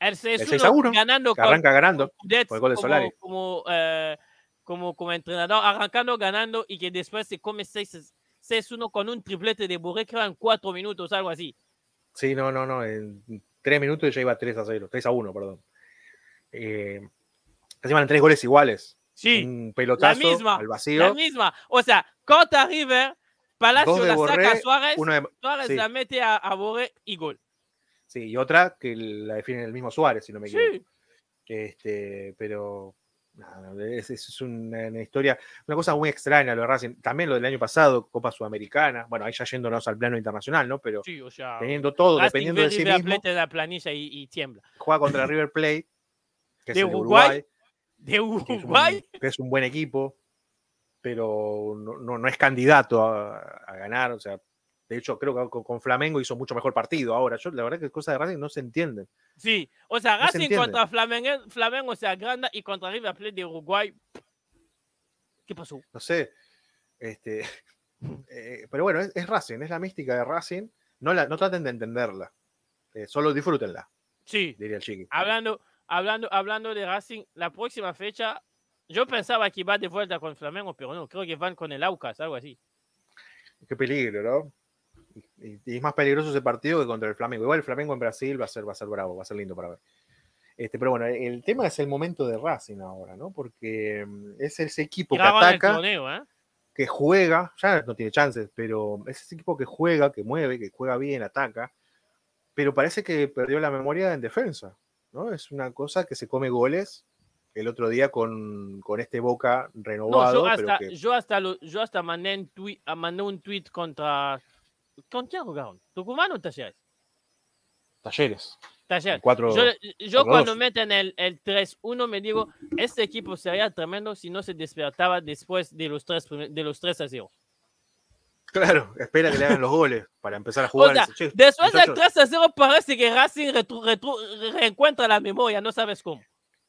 El 0.00 0.14
6-1 0.16 0.46
6 0.48 0.64
a 0.64 0.70
1, 0.70 0.92
ganando 0.92 1.34
que 1.34 1.40
con- 1.42 1.48
arranca 1.48 1.72
ganando. 1.72 2.08
con 2.16 2.28
Dets 2.28 2.48
con 2.48 2.56
el 2.56 2.60
gol 2.60 2.70
de 2.70 2.74
como, 2.76 2.82
Solari. 2.82 3.10
como, 3.18 3.64
eh, 3.68 4.16
como, 4.62 4.94
como 4.94 5.12
entrenador, 5.12 5.60
arrancando, 5.64 6.16
ganando 6.16 6.64
y 6.68 6.78
que 6.78 6.90
después 6.90 7.26
se 7.26 7.38
come 7.40 7.64
6 7.64 8.14
6-1 8.40 8.90
con 8.90 9.08
un 9.08 9.22
triplete 9.22 9.66
de 9.66 9.76
Borré, 9.76 10.06
creo 10.06 10.24
en 10.24 10.34
4 10.34 10.72
minutos, 10.72 11.12
algo 11.12 11.28
así. 11.30 11.54
Sí, 12.14 12.34
no, 12.34 12.50
no, 12.52 12.64
no. 12.64 12.84
En 12.84 13.22
3 13.62 13.80
minutos 13.80 14.14
ya 14.14 14.20
iba 14.20 14.38
3 14.38 14.56
a 14.56 14.64
0, 14.64 14.88
3 14.90 15.04
a 15.06 15.10
1, 15.10 15.32
perdón. 15.34 15.62
Eh, 16.52 17.00
eran 17.82 18.06
tres 18.06 18.20
goles 18.20 18.42
iguales. 18.44 18.96
Sí, 19.14 19.42
un 19.44 19.68
la 19.68 19.74
pelotazo 19.74 20.20
misma. 20.20 20.54
al 20.56 20.62
la 20.62 20.68
vacío. 20.68 21.14
misma. 21.14 21.52
O 21.68 21.82
sea, 21.82 22.06
contra 22.24 22.66
River, 22.66 23.16
Palacio 23.58 23.94
de 23.96 24.00
la 24.00 24.06
saca 24.06 24.12
a 24.12 24.16
Borré, 24.16 24.60
Suárez, 24.60 24.96
de- 24.96 25.28
Suárez 25.40 25.66
sí. 25.66 25.74
la 25.74 25.88
mete 25.88 26.22
a, 26.22 26.36
a 26.36 26.54
Borré 26.54 26.92
y 27.04 27.16
gol. 27.16 27.40
sí, 28.06 28.24
y 28.24 28.36
otra 28.36 28.76
que 28.78 28.94
la 28.96 29.34
define 29.34 29.64
el 29.64 29.72
mismo 29.72 29.90
Suárez, 29.90 30.24
si 30.24 30.32
no 30.32 30.40
me 30.40 30.46
equivoco. 30.48 30.72
Sí, 30.72 30.84
Este, 31.54 32.34
pero 32.38 32.94
nada, 33.34 33.72
es, 33.86 34.10
es 34.10 34.40
una, 34.40 34.88
una 34.88 35.00
historia, 35.02 35.38
una 35.66 35.76
cosa 35.76 35.94
muy 35.94 36.08
extraña 36.08 36.54
lo 36.54 36.62
de 36.62 36.66
Racing. 36.66 36.94
También 37.00 37.28
lo 37.30 37.36
del 37.36 37.44
año 37.44 37.58
pasado, 37.58 38.08
Copa 38.08 38.30
Sudamericana. 38.32 39.06
Bueno, 39.08 39.24
ahí 39.24 39.32
ya 39.32 39.44
yéndonos 39.44 39.86
al 39.88 39.96
plano 39.96 40.16
internacional, 40.18 40.68
¿no? 40.68 40.78
Pero 40.80 41.02
sí, 41.04 41.20
o 41.20 41.30
sea. 41.30 41.58
teniendo 41.58 41.94
todo, 41.94 42.18
Racing 42.18 42.26
dependiendo 42.28 42.62
de 42.62 42.70
sí 42.70 42.78
River 42.84 43.04
mismo, 43.04 43.20
en 43.24 43.34
la 43.34 43.48
planilla 43.48 43.92
y, 43.92 44.08
y 44.12 44.26
tiembla. 44.26 44.62
juega 44.78 44.98
contra 44.98 45.26
River 45.26 45.50
Plate, 45.52 45.86
que 46.64 46.72
es 46.72 46.74
De 46.74 46.80
de 46.80 46.84
Uruguay, 46.84 47.26
Uruguay, 47.28 47.44
De 47.96 48.12
que 48.12 48.16
es, 48.16 48.20
un, 48.20 48.58
Uruguay. 48.58 49.08
que 49.20 49.26
es 49.26 49.38
un 49.38 49.50
buen 49.50 49.64
equipo, 49.64 50.16
pero 51.14 51.74
no, 51.78 51.98
no- 51.98 52.18
no 52.18 52.28
es 52.28 52.36
candidato 52.36 53.02
a, 53.02 53.38
a 53.38 53.76
ganar. 53.76 54.12
O 54.12 54.20
sea, 54.20 54.38
de 54.88 54.96
hecho, 54.98 55.18
creo 55.18 55.34
que 55.34 55.48
con, 55.50 55.62
con 55.64 55.80
Flamengo 55.80 56.20
hizo 56.20 56.36
mucho 56.36 56.54
mejor 56.54 56.74
partido 56.74 57.14
ahora. 57.14 57.36
Yo, 57.38 57.50
la 57.50 57.62
verdad 57.62 57.80
que 57.80 57.90
cosas 57.90 58.14
de 58.14 58.18
Racing 58.18 58.38
no 58.38 58.48
se 58.50 58.60
entienden. 58.60 59.08
Sí, 59.36 59.70
o 59.88 59.98
sea, 60.00 60.16
se 60.30 60.38
Racing 60.38 60.54
contra 60.54 60.86
Flamengo, 60.86 61.30
Flamengo 61.48 61.96
se 61.96 62.06
agranda 62.06 62.50
y 62.52 62.62
contra 62.62 62.90
River 62.90 63.14
Plate 63.14 63.32
de 63.32 63.44
Uruguay. 63.46 63.94
¿Qué 65.46 65.54
pasó? 65.54 65.80
no 65.92 66.00
sé. 66.00 66.32
Este, 66.98 67.40
eh, 68.28 68.66
pero 68.70 68.82
bueno, 68.84 69.00
es, 69.00 69.10
es 69.14 69.26
Racing, 69.26 69.62
es 69.62 69.70
la 69.70 69.78
mística 69.78 70.14
de 70.14 70.24
Racing. 70.24 70.68
No, 71.00 71.14
la, 71.14 71.26
no 71.26 71.36
traten 71.38 71.62
de 71.64 71.70
entenderla. 71.70 72.32
Eh, 72.92 73.06
solo 73.06 73.32
disfrútenla, 73.32 73.88
Sí, 74.24 74.54
diría 74.58 74.76
el 74.76 74.82
chiqui. 74.82 75.06
hablando, 75.10 75.60
hablando, 75.86 76.28
hablando 76.32 76.74
de 76.74 76.84
Racing, 76.84 77.22
la 77.34 77.50
próxima 77.50 77.94
fecha, 77.94 78.42
yo 78.88 79.06
pensaba 79.06 79.50
que 79.50 79.60
iba 79.60 79.78
de 79.78 79.88
vuelta 79.88 80.18
con 80.18 80.36
Flamengo, 80.36 80.74
pero 80.74 80.94
no, 80.94 81.08
creo 81.08 81.24
que 81.24 81.36
van 81.36 81.54
con 81.54 81.72
el 81.72 81.82
Aucas, 81.82 82.20
algo 82.20 82.34
así. 82.34 82.58
Qué 83.68 83.76
peligro, 83.76 84.22
¿no? 84.22 84.52
Y, 85.42 85.60
y 85.64 85.76
es 85.76 85.82
más 85.82 85.94
peligroso 85.94 86.30
ese 86.30 86.42
partido 86.42 86.80
que 86.80 86.86
contra 86.86 87.08
el 87.08 87.14
Flamengo. 87.14 87.44
Igual 87.44 87.58
el 87.58 87.64
Flamengo 87.64 87.92
en 87.92 87.98
Brasil 87.98 88.40
va 88.40 88.44
a 88.44 88.48
ser, 88.48 88.66
va 88.66 88.72
a 88.72 88.76
ser 88.76 88.88
bravo, 88.88 89.16
va 89.16 89.22
a 89.22 89.26
ser 89.26 89.36
lindo 89.36 89.54
para 89.54 89.70
ver. 89.70 89.78
Este, 90.58 90.76
pero 90.76 90.90
bueno, 90.90 91.06
el 91.06 91.42
tema 91.44 91.68
es 91.68 91.78
el 91.78 91.86
momento 91.86 92.26
de 92.26 92.36
Racing 92.36 92.80
ahora, 92.80 93.16
¿no? 93.16 93.30
Porque 93.30 94.04
mm, 94.04 94.40
es 94.40 94.58
ese 94.58 94.82
equipo 94.82 95.16
que 95.16 95.22
ataca, 95.22 95.74
torneo, 95.74 96.12
¿eh? 96.12 96.22
que 96.74 96.86
juega, 96.88 97.54
ya 97.56 97.82
no 97.82 97.94
tiene 97.94 98.10
chances, 98.10 98.50
pero 98.54 99.04
es 99.06 99.22
ese 99.22 99.36
equipo 99.36 99.56
que 99.56 99.64
juega, 99.64 100.10
que 100.10 100.24
mueve, 100.24 100.58
que 100.58 100.70
juega 100.70 100.96
bien, 100.96 101.22
ataca, 101.22 101.72
pero 102.54 102.74
parece 102.74 103.04
que 103.04 103.28
perdió 103.28 103.60
la 103.60 103.70
memoria 103.70 104.12
en 104.12 104.20
defensa, 104.20 104.76
¿no? 105.12 105.32
Es 105.32 105.52
una 105.52 105.70
cosa 105.70 106.04
que 106.04 106.16
se 106.16 106.26
come 106.26 106.50
goles 106.50 107.06
el 107.60 107.68
otro 107.68 107.88
día 107.88 108.10
con, 108.10 108.80
con 108.80 109.00
este 109.00 109.20
Boca 109.20 109.70
No, 109.74 109.82
renovado, 109.84 110.34
yo 110.46 110.56
pero 110.56 110.72
hasta, 110.72 110.78
que 110.78 110.94
yo 110.96 111.12
hasta, 111.12 111.40
lo- 111.40 111.58
yo 111.60 111.80
hasta 111.82 112.02
mandé, 112.02 112.36
un 112.38 112.48
tweet, 112.48 112.80
ah, 112.86 112.94
mandé 112.94 113.22
un 113.22 113.40
tweet 113.40 113.64
contra... 113.72 114.40
¿Con 115.10 115.26
quién 115.26 115.44
jugaron? 115.44 115.80
¿Tucumán 115.94 116.32
o 116.32 116.40
Talleres? 116.40 116.74
talleres. 118.02 118.58
Talleres. 118.86 119.20
Cuatro, 119.22 119.54
Yo, 119.54 119.62
yo 119.98 120.24
cuatro 120.24 120.30
cuando 120.30 120.50
dos. 120.52 120.58
meten 120.58 120.90
el, 120.92 121.12
el 121.18 121.42
3-1 121.42 122.08
me 122.08 122.20
digo, 122.20 122.48
este 122.76 123.02
equipo 123.02 123.36
sería 123.36 123.70
tremendo 123.70 124.14
si 124.14 124.30
no 124.30 124.42
se 124.42 124.54
despertaba 124.54 125.20
después 125.20 125.76
de 125.76 125.88
los 125.88 126.04
3, 126.04 126.26
de 126.50 126.62
los 126.64 126.80
3 126.80 127.00
a 127.02 127.08
0. 127.08 127.30
Claro, 128.46 128.94
espera 128.98 129.30
que 129.30 129.36
le 129.36 129.44
hagan 129.44 129.60
los 129.60 129.70
goles 129.70 130.06
para 130.22 130.38
empezar 130.38 130.64
a 130.64 130.68
O 130.68 130.70
jugar. 130.70 130.94
sea, 130.94 131.06
Dice, 131.06 131.14
"Che, 131.16 131.32
después 131.34 131.70
del 131.72 131.80
muchachos, 131.90 132.12
3 132.14 132.16
a 132.16 132.26
0 132.26 132.52
parece 132.56 132.96
que 132.96 133.14
Racing 133.14 133.48
retru- 133.52 133.84
retru- 133.84 134.52
reencuentra 134.52 135.06
la 135.06 135.20
memoria, 135.20 135.60
no 135.60 135.70
sabes 135.70 136.02
cómo. 136.02 136.22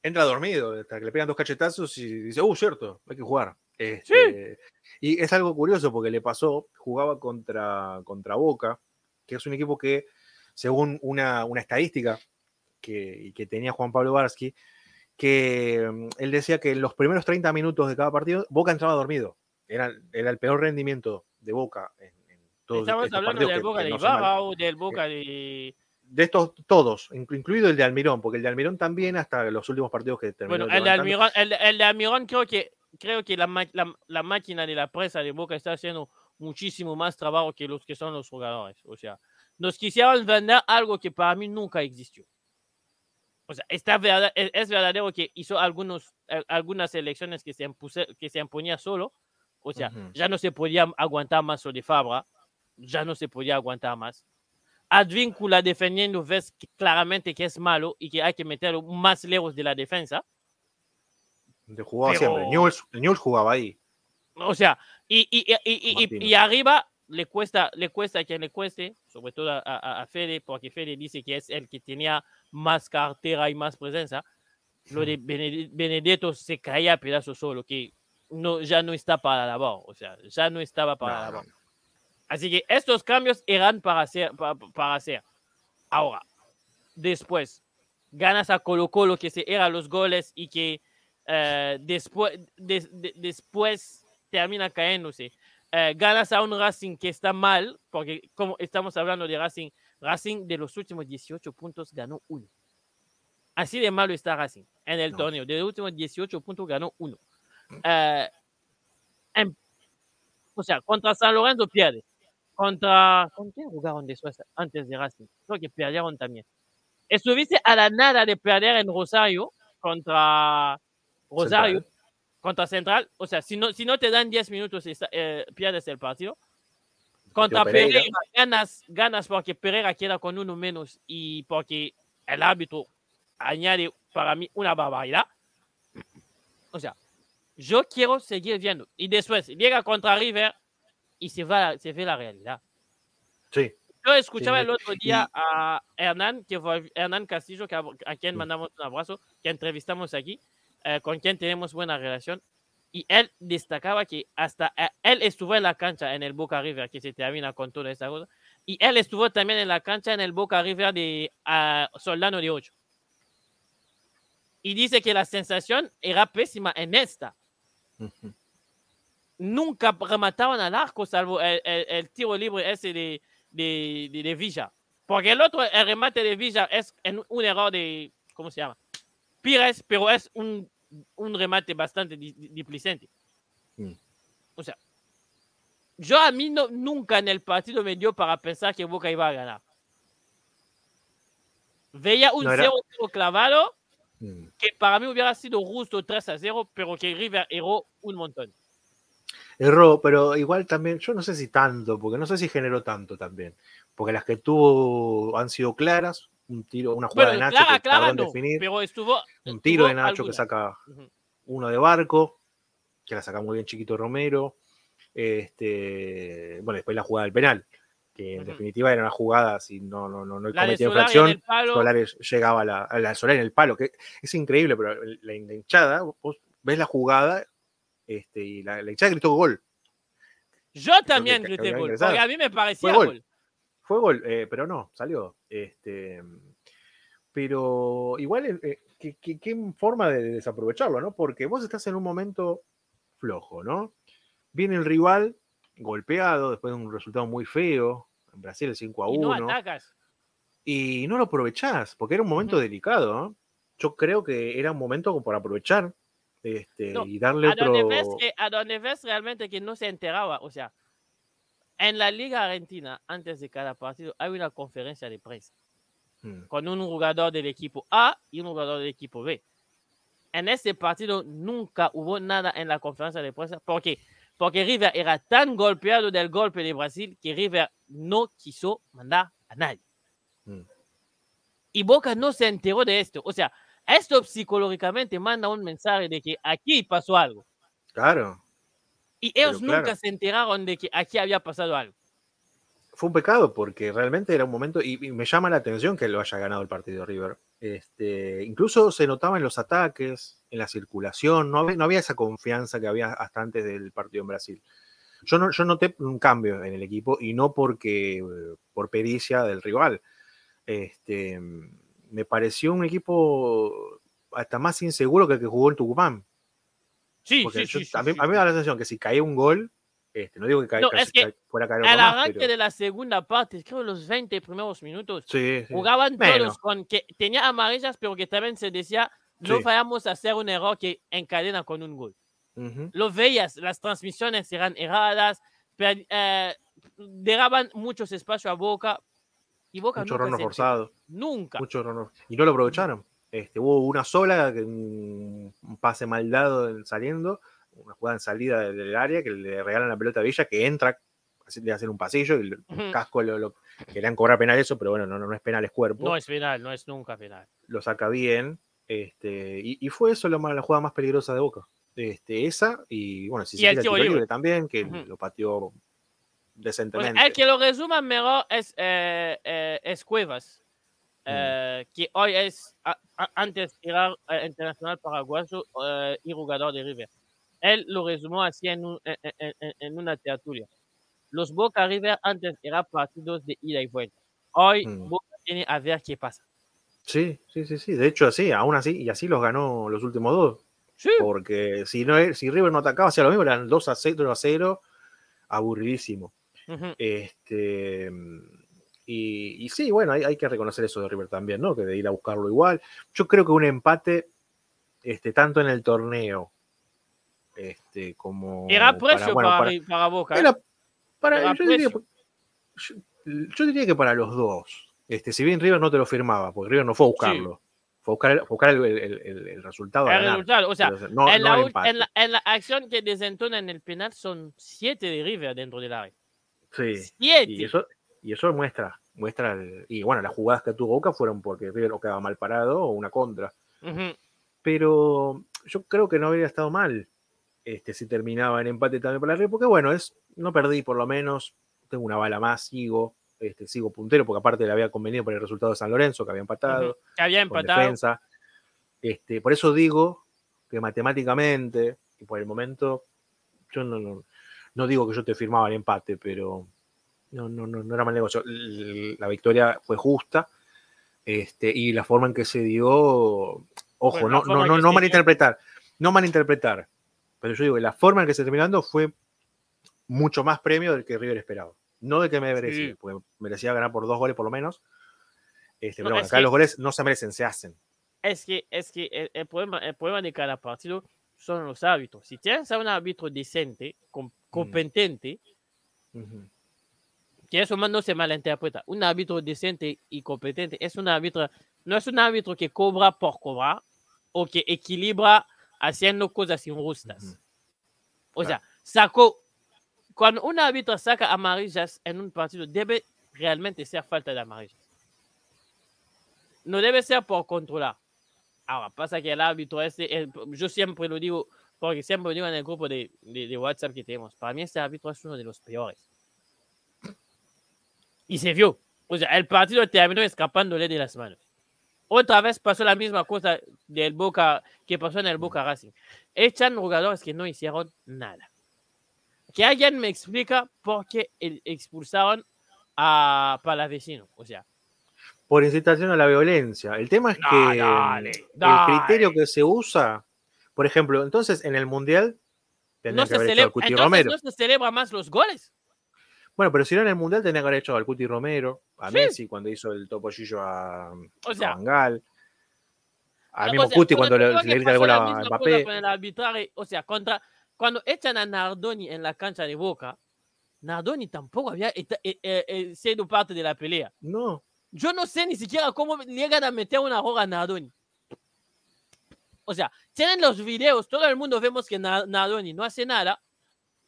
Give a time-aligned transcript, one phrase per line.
[0.04, 3.56] Entra dormido, hasta que le pegan dos cachetazos y dice, uh, cierto, hay que jugar.
[3.78, 4.60] Este,
[5.02, 8.80] Y es algo curioso porque le pasó, jugaba contra, contra Boca,
[9.26, 10.06] que es un equipo que,
[10.54, 12.20] según una, una estadística
[12.82, 14.54] que, que tenía Juan Pablo Barsky,
[15.16, 18.93] que mm, él decía que en los primeros 30 minutos de cada partido, Boca entraba
[18.93, 19.38] dormido.
[19.68, 23.80] Era, era el peor rendimiento de Boca en, en todos Estamos hablando del que- Boca
[23.80, 25.76] que de no Ibarra o del Boca de...
[26.12, 29.68] de estos todos, inclu- incluido el de Almirón, porque el de Almirón también hasta los
[29.70, 30.89] últimos partidos que terminó Bueno, el de.
[30.89, 34.88] Almirón, el, el de Almirón creo que, creo que la, la, la máquina de la
[34.88, 38.78] presa de Boca está haciendo muchísimo más trabajo que los que son los jugadores.
[38.86, 39.20] O sea,
[39.57, 42.26] nos quisieron vender algo que para mí nunca existió.
[43.45, 46.14] O sea, está verdad, es, es verdadero que hizo algunos,
[46.47, 49.14] algunas elecciones que se, impuse- que se imponía solo.
[49.62, 52.26] O sea, ya no se podía aguantar más sobre Fabra.
[52.78, 54.26] ya no se podía aguantar más.
[54.90, 59.56] Advíncula defendiendo, ves que claramente que es malo y que hay que meterlo más lejos
[59.56, 60.26] de la defensa.
[61.68, 62.50] De jugaba Pero- siempre.
[62.50, 63.78] Newell's, Newell's jugaba ahí.
[64.36, 68.96] O sea, y, y, y, y- arriba le cuesta, le cuesta a quien le cueste,
[69.08, 72.90] sobre todo a, a, a Fede, porque Fede dice que es el que tenía más
[72.90, 74.24] cartera y más presencia.
[74.92, 77.94] Lo de Bened- Benedetto se caía a pedazos solo, que
[78.30, 81.32] no, ya no está para la labor, o sea, ya no estaba para la No,
[81.34, 81.48] labor.
[81.48, 81.54] no.
[82.30, 84.32] Así que estos cambios eran para hacer.
[84.38, 85.24] Para, para hacer.
[85.90, 86.22] Ahora,
[86.96, 87.64] después,
[88.12, 90.82] ganas a Colo Colo que se eran los goles y que
[91.28, 95.32] eh, después, des- de- después termina cayéndose.
[95.72, 99.70] Eh, ganas a un Racing que está mal, porque como estamos hablando de Racing,
[100.02, 102.48] Racing de los últimos 18 puntos ganó uno.
[103.56, 105.18] Así de malo está Racing en el No.
[105.18, 105.46] torneo.
[105.46, 107.20] De los últimos 18 puntos ganó uno.
[107.84, 108.30] Eh,
[109.36, 109.56] en-
[110.56, 112.04] o sea, contra San Lorenzo pierde.
[112.60, 113.32] Contra.
[113.34, 115.28] ¿Con quién jugaron después antes de Racing?
[115.47, 116.45] Creo que perdieron también.
[117.07, 120.78] Estuviste a la nada de perder en Rosario contra
[121.30, 121.93] Rosario, Central.
[122.41, 123.10] contra Central.
[123.16, 126.38] O sea, si no, si no te dan 10 minutos, eh, pierdes el partido.
[127.32, 127.99] Contra Pereira.
[127.99, 131.93] Pereira, ganas, ganas porque Pereira queda con uno menos y porque
[132.28, 132.88] el árbitro
[133.38, 135.28] añade para mí una barbaridad.
[136.72, 136.93] O sea,
[137.55, 138.86] yo quiero seguir viendo.
[138.97, 140.53] Y después llega contra River
[141.20, 142.62] y se, va, se ve la realidad.
[143.52, 143.74] Sí.
[144.06, 148.16] Yo escuchaba Sí, el otro día a Hernán, que fue Hernán Castillo, que a, a
[148.16, 150.40] quien mandamos un abrazo, que entrevistamos aquí,
[150.84, 152.42] eh, con quien tenemos buena relación.
[152.92, 156.90] Y él destacaba que hasta eh, él estuvo en la cancha en el Boca River,
[156.90, 158.28] que se termina con toda esta cosa.
[158.66, 162.50] Y él estuvo también en la cancha en el Boca River de ah, Soldano de
[162.50, 162.74] 8.
[164.64, 167.36] Y dice que la sensación era pésima en esta.
[168.00, 168.34] Ujú.
[169.40, 174.36] Nunca remataban al arco, salvo el, el- el tiro libre ese de, de, de- de
[174.36, 174.72] Villa.
[175.06, 176.94] Porque el otro, el remate de Villa es
[177.30, 178.78] un error de, ¿cómo se llama?
[179.42, 180.70] Pires, pero es un,
[181.16, 183.08] un remate bastante di- di- displicente.
[183.78, 183.94] Mm.
[184.56, 184.78] O sea,
[185.98, 189.28] yo a mí no, nunca en el partido me dio para pensar que Boca iba
[189.28, 189.62] a ganar.
[191.94, 193.74] Veía un No era- 0-0 clavado
[194.20, 194.48] Mm.
[194.58, 198.54] que para mí hubiera sido justo 3 a 0, pero que River erró un montón.
[199.62, 203.18] Erró, pero igual también, yo no sé si tanto, porque no sé si generó tanto
[203.18, 203.53] también.
[203.93, 207.78] Porque las que tuvo han sido claras, un tiro, una jugada Bueno, de Nacho clara,
[207.78, 209.18] que clara no, definir, pero estuvo.
[209.45, 210.78] un tiro de Nacho que saca
[211.47, 212.39] uno de Barco,
[213.05, 214.55] que la saca muy bien Chiquito Romero.
[215.14, 217.66] Este, bueno, después la jugada del penal,
[218.14, 221.43] que en definitiva era una jugada, si no, no, no, no cometía infracción.
[221.66, 223.91] Solares llegaba a la, a la Solari en el palo, que
[224.22, 227.45] es increíble, pero la hinchada, vos ves la jugada
[228.10, 229.62] este, y la, la hinchada gritó gol.
[230.74, 233.05] Yo también que grité gol, porque a mí me parecía Fue gol.
[233.07, 233.24] gol.
[233.82, 235.36] Fue gol, eh, pero no, salió.
[235.49, 236.22] Este,
[237.32, 241.16] pero igual, eh, ¿qué, qué- qué forma de desaprovecharlo, ¿no?
[241.16, 242.62] Porque vos estás en un momento
[243.18, 243.93] flojo, ¿no?
[244.51, 245.36] Viene el rival
[245.78, 248.10] golpeado después de un resultado muy feo.
[248.34, 249.49] En Brasil el 5 a Y no 1.
[249.49, 249.95] atacas.
[250.66, 253.14] y no lo aprovechás, porque era un momento delicado.
[253.14, 253.36] ¿no?
[253.78, 255.93] Yo creo que era un momento para aprovechar
[256.44, 257.66] este, No, y darle A otro.
[257.66, 260.40] donde, ves que, a donde ves realmente que no se enteraba.
[260.42, 260.74] O sea,
[261.78, 265.54] en la Liga Argentina, antes de cada partido, hay una conferencia de prensa
[266.22, 269.42] Mm, con un jugador del equipo A y un jugador del equipo B.
[270.32, 273.60] En ese partido nunca hubo nada en la conferencia de prensa.
[273.60, 274.00] ¿Por qué?
[274.38, 279.56] Porque River era tan golpeado del golpe de Brasil que River no quiso mandar a
[279.56, 279.82] nadie.
[280.46, 280.62] mm.
[281.72, 283.22] Y Boca no se enteró de esto.
[283.24, 283.54] O sea,
[283.98, 287.46] esto psicológicamente manda un mensaje de que aquí pasó algo.
[287.94, 288.44] Claro,
[289.22, 289.78] Y ellos Pero claro.
[289.78, 291.96] nunca se enteraron de que aquí había pasado algo.
[292.94, 296.10] fue un pecado porque realmente era un momento, y, y me llama la atención que
[296.10, 297.38] lo haya ganado el partido River.
[297.62, 302.16] Este, incluso se notaba en los ataques, en la circulación, no había, no había esa
[302.16, 304.64] confianza que había hasta antes del partido en Brasil.
[305.24, 308.24] Yo, no, yo noté un cambio en el equipo y no porque eh,
[308.74, 310.02] por pericia del rival.
[310.66, 311.40] Este,
[312.12, 314.01] me pareció un equipo
[314.32, 316.26] hasta más inseguro que el que jugó en Tucumán.
[317.24, 318.18] Sí, sí, yo- sí, a, mí, sí.
[318.20, 319.72] a mí me da la sensación que si caía un gol,
[320.14, 322.47] este, no digo que, ca- No, casi es que fuera a caer Al arranque pero-
[322.47, 326.38] de la segunda parte, creo los 20 primeros minutos, Sí, jugaban Menos.
[326.38, 330.49] todos con que tenía amarillas, pero que también se decía, no vayamos a hacer un
[330.49, 332.16] error que encadena con un gol.
[332.55, 332.89] Ujú.
[332.93, 335.41] Lo veías, las transmisiones eran erradas,
[335.76, 336.55] per- eh,
[336.97, 338.99] dejaban muchos espacios a Boca.
[339.72, 340.92] Y Boca Mucho nunca se forzado.
[341.08, 341.60] Nunca.
[341.60, 341.84] Mucho
[342.28, 343.04] Y no lo aprovecharon.
[343.32, 347.40] Este, hubo una sola, un pase mal dado en- saliendo,
[347.76, 350.98] una jugada en salida del- área que le regalan la pelota a Villa que entra
[351.56, 352.92] de hacer un pasillo y el Ujú.
[352.92, 353.56] casco lo, lo-
[353.94, 356.04] querían cobrar penal eso, pero bueno, no, no, no es penal, es cuerpo.
[356.04, 357.48] No es penal, no es nunca penal.
[357.68, 358.60] Lo saca bien.
[358.88, 361.62] Este, y, y fue eso lo más- la jugada más peligrosa de Boca.
[361.96, 364.28] Este, esa, y bueno, si Y se el tiro libre libre.
[364.28, 365.72] también, que lo pateó
[366.62, 367.26] Pues, decentemente.
[367.26, 370.62] el que lo resuma mejor es, eh, eh, es Cuevas,
[371.26, 371.32] Mm.
[371.32, 376.84] eh, que hoy es, a- a- antes era eh, internacional paraguayo eh, y jugador de
[376.84, 377.10] River.
[377.62, 379.18] Él lo resumió así en, un- en,
[379.60, 380.68] en- en- una tertulia.
[381.32, 384.20] Los Boca River antes eran partidos de ida y vuelta.
[384.51, 385.10] Hoy Mm.
[385.10, 386.43] Boca tiene a ver qué pasa.
[387.03, 387.93] Sí, sí, sí, sí.
[387.93, 390.66] De hecho, así, aún así, y así los ganó los últimos dos.
[390.95, 391.10] Sí.
[391.20, 394.36] Porque si, no, si River no atacaba, hacía lo mismo, eran 2 a 0, a
[394.36, 394.82] 0
[395.47, 396.34] aburridísimo.
[396.98, 398.12] Este,
[399.06, 401.76] y, y sí, bueno, hay, hay que reconocer eso de River también, ¿no?
[401.76, 402.82] Que de ir a buscarlo igual.
[403.14, 404.30] Yo creo que un empate,
[405.02, 406.52] este, tanto en el torneo,
[407.56, 408.68] este, como.
[408.70, 410.36] Era precio bueno, para, para- Boca.
[410.36, 410.40] ¿eh?
[410.40, 410.58] era
[411.20, 412.06] para- Era yo, diría, precio.
[412.76, 412.96] yo-
[413.56, 414.94] yo diría que para los dos.
[415.08, 417.62] Este, si bien River no te lo firmaba, porque River no fue a buscarlo.
[418.02, 420.08] Fue a buscar el, buscar el, el- el- el resultado.
[420.08, 421.90] a el ganar, resultado, o sea, pero no, en, no la, el ul- empate.
[421.90, 425.80] en la- en la acción que desentona en el penal son siete de River dentro
[425.82, 426.14] del área.
[426.72, 426.96] Sí.
[426.98, 427.52] Siete.
[427.52, 427.88] Y eso,
[428.22, 431.94] y eso muestra, muestra el- y bueno, las jugadas que tuvo Boca fueron porque River
[431.94, 433.52] o quedaba mal parado o una contra.
[434.62, 437.08] Pero yo creo que no habría estado mal
[437.66, 441.06] este, si terminaba en empate también para River, porque bueno, es, no perdí por lo
[441.06, 441.54] menos,
[441.88, 445.40] tengo una bala más, sigo, este, sigo puntero, porque aparte le había convenido por el
[445.42, 446.98] resultado de San Lorenzo, que había empatado.
[447.16, 447.80] Que había con empatado.
[447.82, 448.22] defensa.
[449.02, 450.26] Este, por eso digo
[450.70, 453.06] que matemáticamente, y por el momento,
[453.72, 454.24] yo no, no,
[454.76, 456.68] no digo que yo te firmaba el empate, pero
[457.32, 458.44] no, no, no, no era mal negocio.
[458.46, 460.48] La victoria fue justa.
[461.26, 463.68] Este, y la forma en que se dio, ojo,
[464.00, 465.60] Bueno, no, no, no, no malinterpretar,
[466.00, 466.88] no malinterpretar.
[467.40, 469.12] Pero yo digo que la forma en que se terminó dando fue
[470.08, 471.72] mucho más premio del que River esperaba.
[472.02, 472.94] No de que me merecía, Sí.
[473.00, 474.82] porque merecía ganar por dos goles por lo menos.
[475.82, 477.76] Este, No, pero bueno, acá que- los goles no se merecen, se hacen.
[478.24, 481.04] Es que, es que el, el problema, el problema de cada partido
[481.38, 482.26] son los árbitros.
[482.28, 485.39] Si tienes a un árbitro decente, com- competente,
[486.14, 486.47] Ujú.
[487.50, 488.84] que eso más no se malinterpreta.
[488.86, 491.50] Un árbitro decente y competente es un árbitro,
[491.86, 493.82] no es un árbitro que cobra por cobrar
[494.32, 495.47] o que equilibra
[495.80, 497.38] haciendo cosas injustas.
[498.34, 498.62] O Claro.
[498.62, 499.38] sea, sacó,
[500.14, 504.78] cuando un árbitro saca amarillas en un partido, debe realmente ser falta de amarillas.
[506.66, 507.97] No debe ser por controlar.
[508.68, 511.47] Ahora, pasa que el árbitro el- yo siempre lo digo,
[511.80, 514.80] porque siempre digo en el grupo de, de- de WhatsApp que tenemos, para mí este
[514.80, 516.10] árbitro es uno de los peores.
[518.28, 518.78] Y se vio.
[519.08, 521.40] O sea, el partido terminó escapándole de las manos.
[522.08, 525.92] Otra vez pasó la misma cosa del Boca que pasó en el Boca Racing.
[526.36, 528.50] Echan jugadores que no hicieron nada.
[529.54, 532.46] Que alguien me explica por qué el- expulsaron
[532.96, 534.28] a Palavecino.
[534.36, 534.66] O sea,
[535.48, 536.94] Por incitación a la violencia.
[536.96, 538.98] El tema es No, que dale, el dale.
[539.00, 540.24] criterio que se usa,
[540.80, 542.40] por ejemplo, entonces en el Mundial
[543.04, 544.32] no que se, celebra, al Cuti entonces Romero.
[544.32, 545.74] no se celebra más los goles.
[546.56, 549.10] Bueno, pero si no en el Mundial tendrían que haber echado al Cuti Romero, a
[549.10, 549.16] Sí.
[549.16, 551.12] Messi cuando hizo el topollillo a,
[551.46, 552.22] O sea, a al
[553.52, 555.84] o mismo sea, Cuti cuando le, le grita el gol a Mbappé.
[555.84, 556.72] con el arbitraje.
[556.76, 557.42] O sea, contra,
[557.76, 560.18] cuando echan a Nardoni en la cancha de Boca,
[560.80, 564.14] Nardoni tampoco había eh, eh, eh, sido parte de la pelea.
[564.22, 567.92] No, Yo no sé ni siquiera cómo llegan a meter una roja a Nardoni.
[569.70, 573.40] O sea, tienen los videos, todo el mundo vemos que Na- Nardoni no hace nada,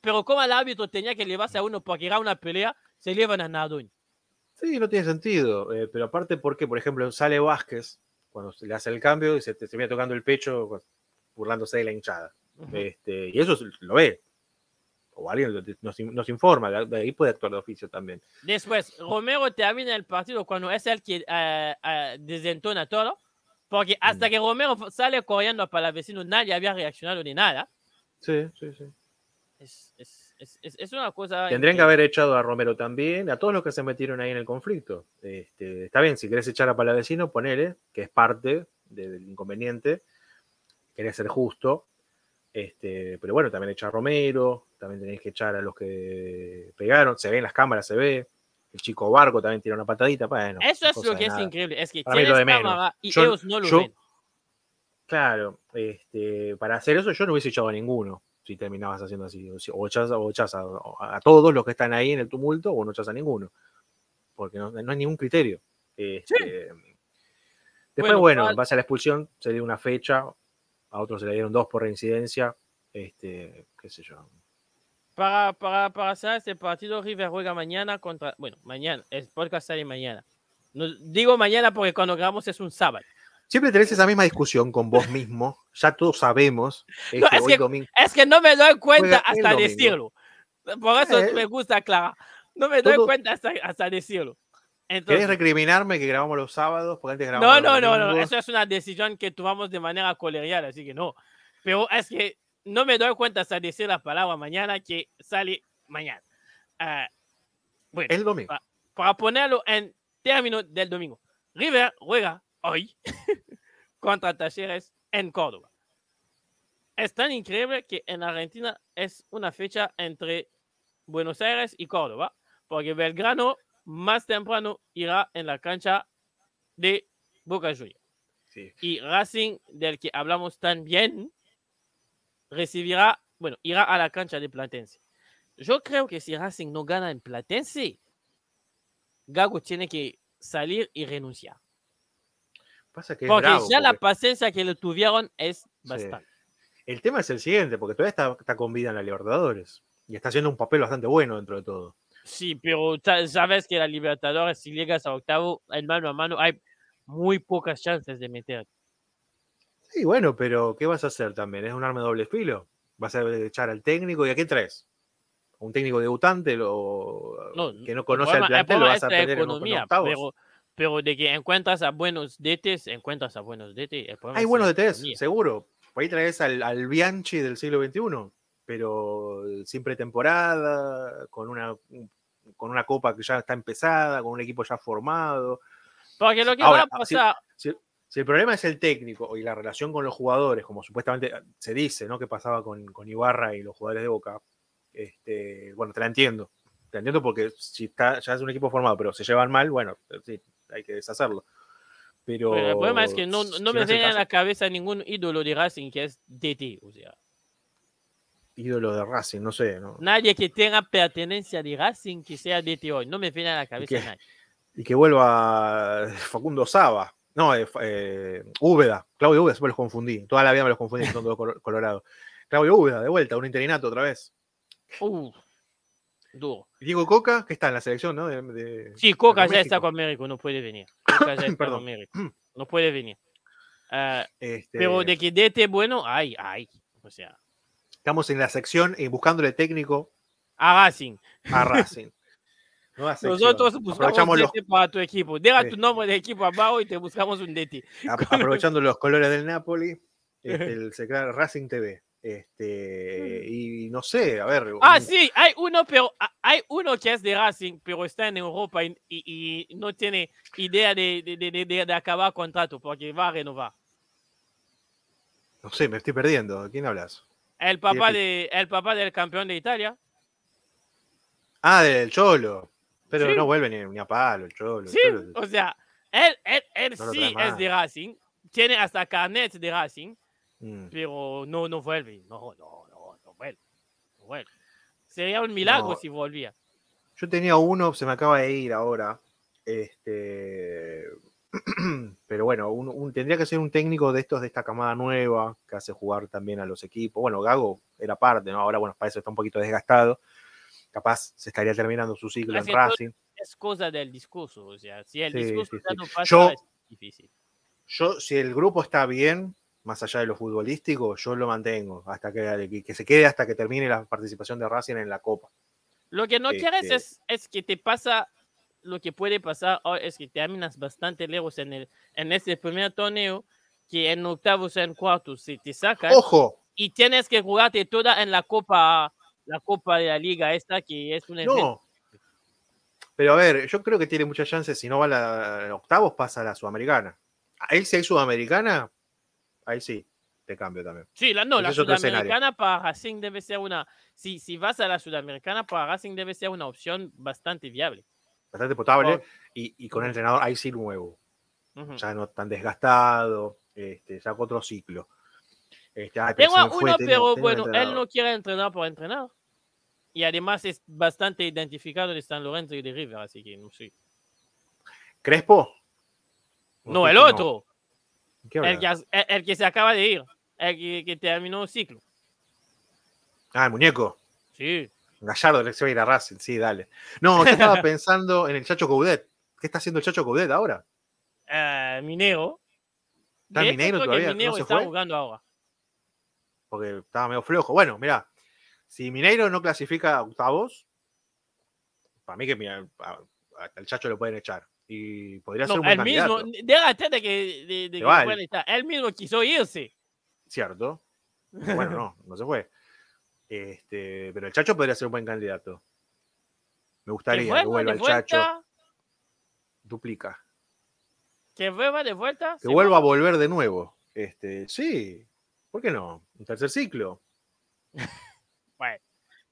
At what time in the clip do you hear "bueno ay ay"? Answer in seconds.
235.68-236.68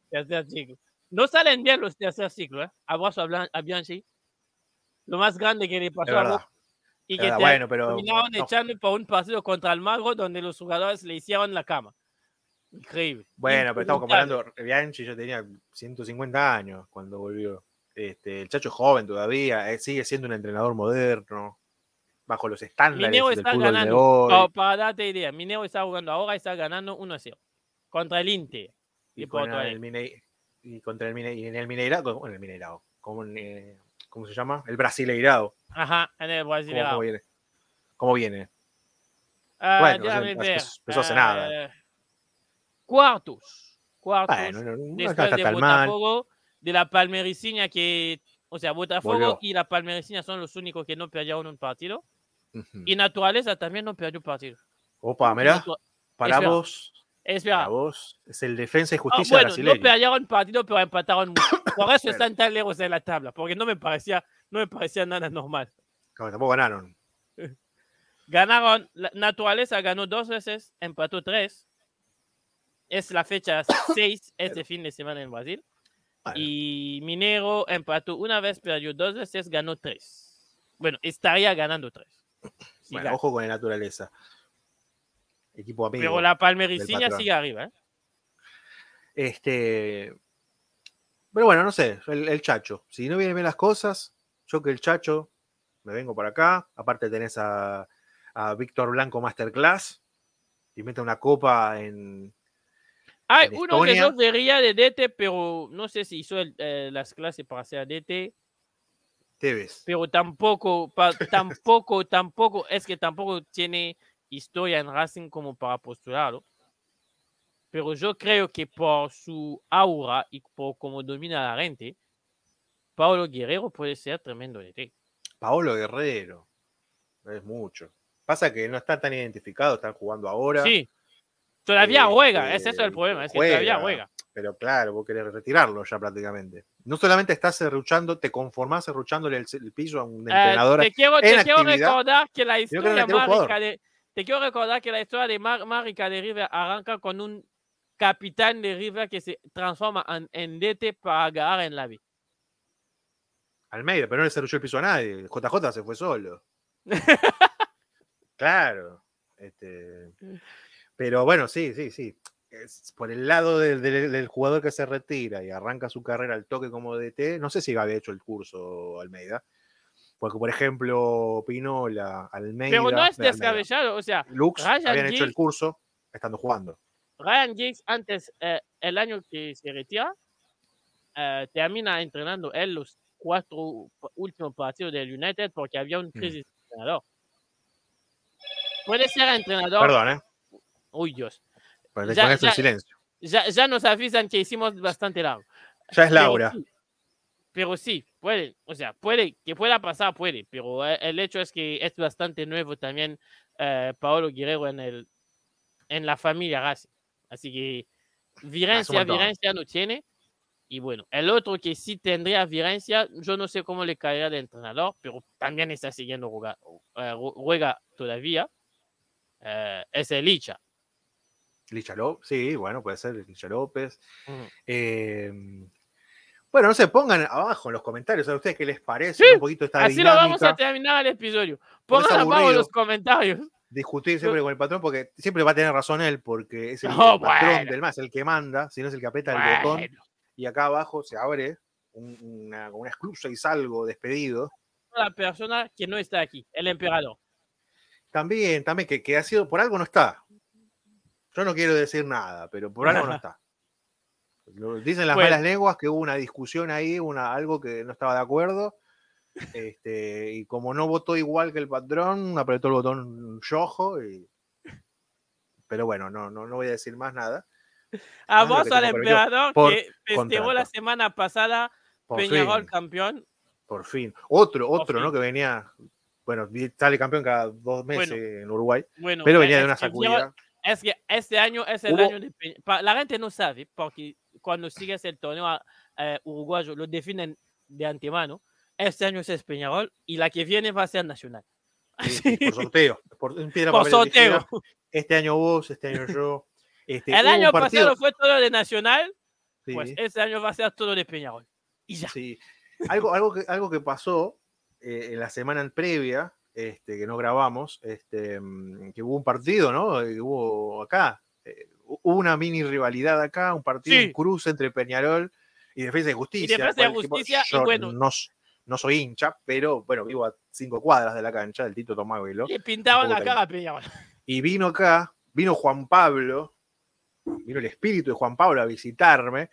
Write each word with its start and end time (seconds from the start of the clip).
tercer 0.10 0.48
ciclo. 0.50 0.76
No 1.12 1.28
salen 1.28 1.62
bien 1.64 1.80
los 1.82 1.96
tercer 1.96 2.32
ciclo, 2.32 2.64
¿eh? 2.64 2.70
Abrazo 2.88 3.22
a, 3.22 3.28
Blan- 3.28 3.50
a 3.54 3.62
Bianchi. 3.62 4.04
Lo 5.06 5.18
más 5.20 5.38
grande 5.38 5.70
que 5.70 5.80
le 5.80 5.92
pasó 5.92 6.18
a. 6.20 6.50
Y 7.08 7.14
es 7.16 7.20
que 7.20 7.26
verdad. 7.26 7.38
te- 7.38 7.44
Bueno, 7.44 7.68
pero. 7.68 7.88
terminaron 7.96 8.32
no, 8.32 8.44
echando 8.44 8.78
por 8.80 9.00
un 9.00 9.06
partido 9.06 9.42
contra 9.44 9.72
el 9.74 9.82
Magro 9.82 10.16
donde 10.16 10.42
los 10.42 10.58
jugadores 10.58 11.04
le 11.04 11.16
hicieron 11.16 11.54
la 11.54 11.64
cama. 11.64 11.94
Increíble. 12.72 13.26
Bueno, 13.36 13.72
pero 13.74 13.82
estamos 13.82 14.00
comparando. 14.02 14.46
Bianchi 14.58 15.06
yo 15.06 15.16
tenía 15.16 15.46
150 15.74 16.56
años 16.56 16.88
cuando 16.90 17.20
volvió. 17.20 17.64
Este, 17.94 18.42
el 18.44 18.50
Chacho 18.50 18.70
es 18.70 18.74
joven 18.76 19.06
todavía, 19.06 19.72
eh, 19.72 19.78
sigue 19.80 20.04
siendo 20.06 20.28
un 20.28 20.34
entrenador 20.34 20.74
moderno, 20.74 21.59
bajo 22.30 22.48
los 22.48 22.62
estándares 22.62 23.08
Mineo 23.10 23.30
del 23.30 23.40
está 23.40 23.52
fútbol 23.52 23.64
de 23.66 23.72
ganando. 23.72 23.98
hoy. 24.00 24.30
Pa- 24.32 24.50
para 24.50 24.78
darte 24.78 25.08
idea, 25.10 25.32
Mineo 25.32 25.66
está 25.66 25.84
jugando 25.84 26.12
ahora 26.12 26.36
y 26.36 26.38
está 26.38 26.54
ganando 26.54 26.96
1-0 26.98 27.36
contra 27.90 28.22
el 28.22 28.30
Inter. 28.30 28.72
y, 29.16 29.22
de 29.22 29.28
con 29.28 29.52
el. 29.52 29.80
Mine- 29.80 30.24
y 30.62 30.80
contra 30.82 31.08
el 31.08 31.16
Mine- 31.16 31.34
y 31.34 31.48
en 31.48 31.56
el 31.56 31.68
Mineirao, 31.68 32.26
en 32.28 32.34
el 32.34 32.40
Mineirao, 32.40 32.84
eh, 33.36 33.78
¿cómo 34.10 34.28
se 34.28 34.34
llama? 34.36 34.64
El 34.68 34.78
Brasileirao. 34.78 35.56
Ajá, 35.72 36.12
en 36.20 36.30
el 36.30 36.44
¿Cómo, 36.44 36.50
Brasil. 36.54 36.76
cómo 36.88 37.00
viene? 37.00 37.22
¿Cómo 37.98 38.14
viene? 38.14 38.50
Ah, 39.58 39.80
Bueno, 39.82 40.04
déjame 40.06 40.32
eso- 40.32 40.40
ver. 40.40 40.56
eso- 40.88 41.00
hace 41.02 41.16
nada. 41.16 41.66
Eh, 41.66 41.72
Cuartos. 42.86 43.80
Cuartos. 44.00 44.38
Bueno, 44.38 44.62
no, 44.64 44.78
no 44.78 44.96
después 44.96 45.32
de 45.32 45.44
tan 45.44 45.60
mal. 45.60 45.88
Botafogo, 45.88 46.28
de 46.62 46.74
la 46.74 46.90
Palmericiña 46.90 47.68
que, 47.70 48.22
o 48.50 48.58
sea, 48.60 48.72
Botafogo 48.72 49.14
Volvió. 49.16 49.40
y 49.42 49.54
la 49.54 49.66
Palmericiña 49.66 50.24
son 50.24 50.40
los 50.40 50.56
únicos 50.56 50.86
que 50.86 50.96
no 50.96 51.10
perdieron 51.10 51.46
un 51.48 51.58
partido. 51.58 52.04
Y 52.86 52.96
Naturaleza 52.96 53.56
también 53.56 53.86
no 53.86 53.94
perdió 53.96 54.22
partido. 54.22 54.58
Opa, 55.00 55.34
mirá, 55.36 55.64
Natu- 55.64 55.78
para 56.16 56.36
espera, 56.36 56.50
vos, 56.50 56.94
Espera. 57.24 57.58
para 57.58 57.68
vos, 57.70 58.20
es 58.26 58.44
el 58.44 58.56
defensa 58.56 58.96
y 58.96 58.98
Ah, 58.98 59.02
justicia 59.02 59.38
no 59.38 59.44
brasileño. 59.44 59.82
perdieron 59.82 60.26
partido, 60.28 60.66
pero 60.66 60.80
empataron 60.80 61.30
mucho. 61.30 61.64
Por 61.76 61.90
eso 61.96 62.10
están 62.10 62.36
tan 62.36 62.54
lejos 62.54 62.80
en 62.80 62.92
la 62.92 63.00
tabla, 63.00 63.32
porque 63.32 63.56
no 63.56 63.66
me 63.66 63.76
parecía, 63.76 64.24
no 64.50 64.60
me 64.60 64.68
parecía 64.68 65.06
nada 65.06 65.30
normal. 65.30 65.72
Como 66.16 66.30
tampoco 66.32 66.50
ganaron. 66.52 66.96
Ganaron, 68.28 68.88
la 68.94 69.10
Naturaleza 69.16 69.82
ganó 69.82 70.06
dos 70.06 70.28
veces, 70.28 70.74
empató 70.80 71.24
tres. 71.24 71.68
Es 72.88 73.10
la 73.12 73.24
fecha 73.24 73.64
6 73.96 74.34
este 74.38 74.64
fin 74.64 74.84
de 74.84 74.92
semana 74.92 75.22
en 75.22 75.32
Brasil. 75.32 75.64
Y 76.36 77.00
Minero 77.02 77.66
empató 77.68 78.18
una 78.18 78.40
vez, 78.40 78.60
perdió 78.60 78.94
dos 78.94 79.16
veces, 79.16 79.50
ganó 79.50 79.78
tres. 79.78 80.56
Bueno, 80.78 81.00
estaría 81.02 81.54
ganando 81.56 81.90
tres. 81.90 82.19
Bueno, 82.92 83.14
ojo 83.14 83.32
con 83.32 83.42
la 83.44 83.50
naturaleza. 83.50 84.12
Equipo 85.54 85.86
amigo. 85.86 86.02
Pero 86.02 86.22
la 86.22 86.38
Palmericiña 86.38 87.02
patrón. 87.02 87.20
sigue 87.20 87.32
arriba. 87.32 87.64
¿eh? 87.66 87.72
Este. 89.16 90.14
Pero 91.34 91.46
bueno, 91.46 91.64
no 91.64 91.72
sé, 91.72 92.00
el, 92.08 92.28
el 92.28 92.42
Chacho. 92.42 92.86
Si 92.90 93.08
no 93.08 93.18
vienen 93.18 93.36
bien 93.36 93.46
las 93.46 93.56
cosas, 93.56 94.14
yo 94.48 94.62
que 94.62 94.72
el 94.72 94.80
Chacho, 94.80 95.30
me 95.84 95.94
vengo 95.94 96.16
para 96.16 96.30
acá. 96.30 96.68
Aparte 96.76 97.10
tenés 97.10 97.38
a, 97.38 97.88
a 98.34 98.56
Víctor 98.56 98.90
Blanco 98.92 99.22
Masterclass. 99.22 100.02
Y 100.76 100.84
mete 100.84 101.02
una 101.02 101.20
copa 101.20 101.80
en. 101.82 102.34
Hay 103.28 103.48
En 103.48 103.56
uno 103.58 103.84
que 103.84 103.92
Estonia. 103.92 104.02
yo 104.10 104.16
vería 104.16 104.62
de 104.62 104.74
DT, 104.74 105.10
pero 105.10 105.68
no 105.72 105.88
sé 105.88 106.04
si 106.06 106.20
hizo 106.20 106.40
el- 106.40 106.56
eh, 106.58 106.90
las 106.92 107.14
clases 107.14 107.46
para 107.46 107.64
ser 107.64 107.86
DT. 107.88 108.34
Tevez. 109.40 109.82
pero 109.86 110.08
tampoco, 110.08 110.90
pa- 110.94 111.14
tampoco, 111.32 112.06
tampoco, 112.06 112.68
es 112.70 112.86
que 112.86 112.98
tampoco 112.98 113.42
tiene 113.44 113.98
historia 114.30 114.80
en 114.80 114.88
Racing 114.94 115.30
como 115.30 115.56
para 115.56 115.78
postularlo. 115.80 116.44
Pero 117.72 117.94
yo 117.94 118.18
creo 118.18 118.50
que 118.52 118.66
por 118.68 119.12
su 119.12 119.62
aura 119.70 120.26
y 120.32 120.42
por 120.56 120.78
cómo 120.78 121.02
domina 121.04 121.56
la 121.56 121.62
gente, 121.64 121.96
Paulo 122.96 123.28
Guerrero 123.28 123.70
puede 123.70 123.96
ser 123.96 124.20
tremendo 124.20 124.60
DT. 124.60 124.92
Paolo 125.38 125.76
Guerrero. 125.76 126.48
Es 127.26 127.44
mucho. 127.44 127.92
Pasa 128.26 128.52
que 128.54 128.68
no 128.68 128.78
están 128.78 129.00
tan 129.00 129.14
identificados, 129.14 129.76
están 129.76 129.94
jugando 129.94 130.28
ahora. 130.28 130.64
Sí, 130.64 130.90
todavía 131.64 132.02
Este, 132.04 132.14
juega, 132.14 132.56
ese 132.56 132.70
es 132.72 132.80
el 132.80 132.92
problema, 132.92 133.26
es 133.26 133.32
que 133.32 133.38
todavía 133.38 133.80
juega. 133.80 133.82
juega. 134.08 134.12
Pero 134.34 134.58
claro, 134.58 134.94
vos 134.94 135.06
querés 135.06 135.32
retirarlo 135.32 135.84
ya 135.84 136.00
prácticamente. 136.00 136.66
No 136.90 136.98
solamente 136.98 137.34
estás 137.34 137.56
serruchando, 137.56 138.18
te 138.18 138.32
conformás 138.32 138.86
serruchándole 138.86 139.38
el, 139.38 139.46
el 139.54 139.72
piso 139.74 140.00
a 140.00 140.04
un 140.04 140.28
Eh, 140.28 140.34
entrenador. 140.34 140.82
te 140.82 140.92
quiero, 140.92 141.18
en 141.18 141.22
te 141.22 141.44
quiero 141.44 141.60
actividad, 141.60 141.88
recordar 141.90 142.30
que 142.32 142.46
la 142.46 142.60
historia 142.60 143.06
de, 143.60 143.82
te 144.16 144.26
quiero 144.26 144.40
recordar 144.42 144.82
que 144.82 144.92
la 144.92 145.00
historia 145.00 145.28
de 145.28 145.38
Mar- 145.38 145.68
más 145.68 145.84
rica 145.84 146.10
de 146.10 146.20
River 146.20 146.48
arranca 146.50 146.98
con 146.98 147.22
un 147.22 147.48
capitán 147.96 148.64
de 148.64 148.74
River 148.74 149.08
que 149.08 149.22
se 149.22 149.40
transforma 149.54 150.04
en, 150.08 150.28
en 150.32 150.60
DT 150.60 150.94
para 151.00 151.30
ganar 151.30 151.62
en 151.62 151.76
la 151.76 151.86
vida. 151.86 152.02
Almeida, 153.70 154.08
pero 154.08 154.18
no 154.18 154.24
le 154.24 154.32
serruchó 154.32 154.56
el 154.56 154.62
piso 154.64 154.80
a 154.80 154.82
nadie. 154.82 155.28
JJ 155.28 155.72
se 155.72 155.84
fue 155.84 155.96
solo. 155.96 156.44
claro. 158.36 159.04
Este, 159.38 160.12
pero 160.96 161.24
bueno, 161.24 161.48
sí, 161.48 161.72
sí, 161.76 161.92
sí. 161.92 162.18
Es 162.52 162.94
por 162.98 163.12
el 163.12 163.28
lado 163.28 163.60
del, 163.60 163.82
del- 163.82 164.12
del 164.12 164.28
jugador 164.28 164.62
que 164.62 164.72
se 164.72 164.86
retira 164.86 165.44
y 165.44 165.52
arranca 165.52 165.88
su 165.90 166.02
carrera 166.02 166.34
al 166.34 166.46
toque 166.46 166.72
como 166.72 166.98
DT, 166.98 167.40
no 167.40 167.50
sé 167.50 167.62
si 167.62 167.76
había 167.76 167.96
hecho 167.98 168.12
el 168.12 168.20
curso 168.24 169.00
Almeida. 169.00 169.44
Porque, 170.18 170.38
por 170.38 170.50
ejemplo, 170.50 171.44
Pinola, 171.48 172.28
Almeida. 172.32 172.72
Pero 172.78 172.92
no 172.92 173.06
es 173.06 173.16
de 173.18 173.28
descabellado, 173.28 173.96
o 173.96 174.02
sea, 174.02 174.26
Lux 174.30 174.64
Ryan 174.64 174.88
habían 174.88 175.06
hecho 175.08 175.24
el 175.24 175.34
curso 175.34 175.80
estando 176.12 176.38
jugando. 176.38 176.78
Ryan 177.20 177.56
Giggs 177.56 177.84
antes, 177.86 178.34
eh, 178.40 178.60
el 178.82 178.98
año 178.98 179.22
que 179.30 179.54
se 179.56 179.72
retira, 179.72 180.14
eh, 181.16 181.48
termina 181.54 182.02
entrenando 182.02 182.52
él 182.54 182.74
los 182.74 182.98
cuatro 183.18 183.90
últimos 184.16 184.56
partidos 184.56 184.92
del 184.94 185.14
United 185.14 185.52
porque 185.54 185.78
había 185.78 186.00
un 186.00 186.12
crisis 186.12 186.44
de 186.44 186.50
entrenador. 186.70 187.04
Puede 188.86 189.08
ser 189.08 189.30
entrenador. 189.30 189.82
Perdón, 189.82 190.10
¿eh? 190.10 190.20
Uy, 190.92 191.14
Dios. 191.14 191.42
Ya- 192.08 192.24
con 192.24 192.42
ya- 192.42 192.48
en 192.48 192.54
silencio. 192.54 192.98
Ya, 193.22 193.48
ya 193.50 193.68
nos 193.68 193.84
avisan 193.86 194.30
que 194.30 194.38
hicimos 194.40 194.80
bastante 194.80 195.22
largo. 195.22 195.44
Ya 195.92 196.04
es 196.04 196.10
Pero 196.10 196.22
Laura. 196.22 196.52
sí, 196.52 196.66
Pero 197.52 197.78
sí, 197.78 198.06
puede, 198.20 198.56
o 198.66 198.76
sea, 198.76 198.94
puede, 198.94 199.36
que 199.44 199.56
pueda 199.56 199.80
pasar, 199.80 200.14
puede, 200.14 200.46
pero 200.50 200.86
el 200.86 201.20
hecho 201.20 201.40
es 201.42 201.52
que 201.52 201.80
es 201.82 201.96
bastante 201.96 202.46
nuevo 202.46 202.78
también 202.78 203.20
eh, 203.58 203.94
Paolo 204.00 204.30
Guerrero 204.30 204.68
en, 204.68 204.80
el, 204.80 205.08
en 205.90 206.06
la 206.06 206.16
familia 206.16 206.62
Racing. 206.62 206.90
Así 207.30 207.52
que 207.52 207.88
virencia, 208.44 209.04
virencia 209.04 209.52
no 209.52 209.66
tiene. 209.66 210.06
Y 210.72 210.80
bueno, 210.80 211.06
el 211.10 211.30
otro 211.32 211.58
que 211.58 211.74
sí 211.74 211.98
tendría 211.98 212.46
virencia, 212.46 213.10
yo 213.22 213.36
no 213.36 213.48
sé 213.48 213.64
cómo 213.64 213.84
le 213.84 213.98
caería 213.98 214.30
de 214.30 214.38
entrenador, 214.38 214.96
pero 215.02 215.24
también 215.40 215.72
está 215.72 215.92
siguiendo 215.92 216.30
Ruega, 216.30 216.58
eh, 216.96 217.14
Ruega 217.14 217.82
todavía, 217.98 218.48
eh, 219.42 219.84
es 219.92 220.12
el 220.12 220.26
Licha. 220.26 220.60
Licha 221.72 221.96
López, 221.96 222.28
sí, 222.28 222.56
bueno, 222.56 222.82
puede 222.84 222.98
ser 222.98 223.16
Licha 223.28 223.48
López. 223.48 224.00
Ujú. 224.28 224.44
Eh, 224.68 225.32
bueno, 226.52 226.70
no 226.70 226.74
se 226.74 226.88
pongan 226.88 227.28
abajo 227.30 227.70
en 227.70 227.74
los 227.74 227.84
comentarios 227.84 228.28
a 228.28 228.36
ustedes 228.36 228.56
qué 228.58 228.66
les 228.66 228.82
parece 228.82 229.24
Sí, 229.24 229.34
un 229.36 229.40
poquito 229.40 229.66
esta 229.66 229.84
Así 229.86 230.02
lo 230.02 230.16
vamos 230.16 230.42
a 230.42 230.56
terminar 230.56 231.06
el 231.06 231.12
episodio. 231.14 231.60
Pongan 231.86 232.22
abajo 232.22 232.52
los 232.52 232.70
comentarios. 232.70 233.40
Discutir 233.70 234.20
siempre 234.20 234.42
con 234.42 234.50
el 234.50 234.58
patrón 234.58 234.82
porque 234.82 235.12
siempre 235.16 235.44
va 235.44 235.52
a 235.52 235.56
tener 235.56 235.72
razón 235.72 236.02
él 236.02 236.22
porque 236.22 236.72
es 236.72 236.84
el, 236.84 236.90
No, 236.90 237.16
el 237.16 237.22
patrón 237.22 237.52
bueno. 237.56 237.72
del 237.72 237.82
más, 237.82 237.98
el 238.00 238.10
que 238.10 238.24
manda, 238.24 238.68
si 238.72 238.82
no 238.82 238.88
es 238.88 238.96
el 238.96 239.00
que 239.00 239.06
aprieta 239.06 239.32
el 239.34 239.64
botón 239.64 239.86
y 240.36 240.46
acá 240.48 240.66
abajo 240.66 241.04
se 241.04 241.18
abre 241.18 241.58
un- 241.92 242.18
una, 242.48 242.72
una 242.72 242.90
esclusa 242.90 243.30
y 243.30 243.36
salgo 243.36 243.86
despedido. 243.86 244.50
la 244.96 245.12
persona 245.12 245.70
que 245.76 245.86
no 245.86 245.98
está 246.00 246.20
aquí, 246.20 246.48
el 246.52 246.66
emperador. 246.66 247.18
También, 248.10 248.64
también, 248.64 248.88
que, 248.90 249.04
que 249.04 249.18
ha 249.18 249.22
sido, 249.24 249.48
por 249.48 249.60
algo 249.60 249.78
no 249.78 249.84
está. 249.84 250.24
Yo 251.40 251.46
no 251.46 251.56
quiero 251.56 251.74
decir 251.74 252.04
nada, 252.04 252.50
pero 252.50 252.74
por 252.74 252.90
algo 252.90 253.08
no 253.08 253.16
está. 253.24 253.40
Dicen 254.84 255.08
las 255.08 255.16
malas 255.16 255.42
lenguas 255.42 255.78
que 255.78 255.88
hubo 255.88 256.00
una 256.00 256.16
discusión 256.16 256.70
ahí, 256.70 257.00
una, 257.00 257.32
algo 257.32 257.62
que 257.62 257.86
no 257.86 257.94
estaba 257.94 258.14
de 258.14 258.20
acuerdo. 258.20 258.76
Este, 259.54 260.34
y 260.34 260.46
como 260.46 260.74
no 260.74 260.86
votó 260.86 261.16
igual 261.16 261.54
que 261.54 261.60
el 261.60 261.70
patrón, 261.70 262.38
apretó 262.38 262.68
el 262.68 262.74
botón 262.74 263.40
rojo. 263.42 264.04
Y... 264.04 264.30
Pero 265.66 265.86
bueno, 265.86 266.10
no, 266.10 266.30
no, 266.30 266.46
no 266.46 266.58
voy 266.58 266.68
a 266.68 266.72
decir 266.72 266.98
más 266.98 267.14
nada. 267.14 267.46
A 268.28 268.44
vos 268.44 268.70
al 268.70 268.84
emperador 268.84 269.54
que 269.54 269.88
festejó 270.04 270.52
la 270.52 270.66
semana 270.66 271.16
pasada 271.16 271.72
Peñarol 272.14 272.66
campeón. 272.66 273.26
Por 273.66 273.86
fin. 273.86 274.14
Otro, 274.28 274.70
otro, 274.70 275.00
¿no? 275.00 275.10
Que 275.14 275.20
venía, 275.20 275.72
bueno, 276.26 276.50
sale 276.78 277.00
campeón 277.00 277.24
cada 277.24 277.48
dos 277.48 277.86
meses 277.86 278.12
en 278.12 278.52
Uruguay. 278.52 278.84
pero 279.24 279.40
venía 279.40 279.60
de 279.60 279.64
una 279.64 279.78
sacudida. 279.78 280.34
Es 280.64 280.82
que 280.82 280.94
este 281.08 281.40
año 281.40 281.66
es 281.66 281.84
el 281.84 282.00
año 282.00 282.20
de 282.20 282.32
Peñarol. 282.32 282.86
La 282.86 282.96
gente 282.98 283.18
no 283.18 283.30
sabe, 283.30 283.68
porque 283.76 284.18
cuando 284.42 284.70
sigues 284.70 285.04
el 285.06 285.18
torneo 285.18 285.60
eh, 285.98 286.20
uruguayo 286.24 286.76
lo 286.76 286.88
definen 286.88 287.38
de 287.68 287.86
antemano. 287.86 288.42
Este 288.78 289.06
año 289.06 289.20
es 289.20 289.44
Peñarol 289.44 289.92
y 290.06 290.18
la 290.18 290.30
que 290.30 290.46
viene 290.46 290.72
va 290.72 290.84
a 290.84 290.88
ser 290.88 291.06
Nacional. 291.06 291.44
por 292.40 292.54
sorteo. 292.54 293.02
Por, 293.20 293.90
sorteo. 293.90 294.48
Este 294.92 295.16
año 295.16 295.36
vos, 295.36 295.70
este 295.70 295.88
año 295.90 296.08
yo. 296.08 296.48
Este, 296.88 297.12
el 297.12 297.28
año 297.28 297.52
pasado 297.52 297.96
fue 297.96 298.12
todo 298.14 298.40
de 298.40 298.50
Nacional, 298.50 299.14
pues 299.66 299.94
este 299.96 300.22
año 300.22 300.42
va 300.42 300.50
a 300.50 300.54
ser 300.54 300.72
todo 300.72 300.96
de 300.96 301.06
Peñarol. 301.06 301.46
Y 301.86 301.96
ya. 301.96 302.10
Sí. 302.10 302.40
Algo, 302.88 303.14
algo, 303.14 303.34
que, 303.34 303.44
algo 303.48 303.70
que 303.70 303.82
pasó 303.82 304.40
eh, 304.80 305.10
en 305.12 305.20
la 305.20 305.30
semana 305.30 305.70
previa, 305.70 306.34
este, 306.54 306.98
que 306.98 307.08
no 307.08 307.18
grabamos, 307.18 307.80
este, 307.84 308.40
mm, 308.40 308.92
que 308.94 309.04
hubo 309.04 309.16
un 309.16 309.24
partido, 309.24 309.72
¿no? 309.72 310.00
Que 310.02 310.20
hubo 310.20 310.82
acá, 310.82 311.22
eh, 311.46 311.70
hubo 311.86 312.18
una 312.18 312.38
mini 312.38 312.64
rivalidad 312.64 313.22
acá, 313.22 313.54
un 313.54 313.64
partido 313.64 314.00
en 314.00 314.12
cruz 314.12 314.48
entre 314.48 314.72
Peñarol 314.72 315.32
y 315.76 315.84
Defensa 315.84 316.10
de 316.10 316.14
Justicia. 316.14 316.56
Y 316.56 316.58
Defensa 316.58 316.82
de 316.82 316.90
Justicia, 316.90 317.44
y 317.52 317.58
bueno. 317.58 317.92
No, 317.92 318.10
no, 318.66 318.78
soy 318.78 318.96
hincha, 318.98 319.38
pero 319.46 319.84
bueno, 319.84 320.06
vivo 320.06 320.26
a 320.26 320.36
cinco 320.52 320.82
cuadras 320.82 321.16
de 321.16 321.22
la 321.22 321.32
cancha 321.32 321.64
del 321.64 321.76
Tito 321.76 321.96
Tomaguelo. 321.96 322.46
Y 322.50 322.60
pintaban 322.60 323.10
la 323.10 323.24
cara 323.24 323.42
a 323.42 323.48
Peñarol. 323.48 323.84
Y 324.26 324.42
vino 324.42 324.68
acá, 324.68 325.14
vino 325.34 325.56
Juan 325.56 325.88
Pablo, 325.88 326.56
vino 327.26 327.60
el 327.60 327.66
espíritu 327.66 328.12
de 328.12 328.16
Juan 328.16 328.36
Pablo 328.36 328.62
a 328.62 328.66
visitarme, 328.66 329.50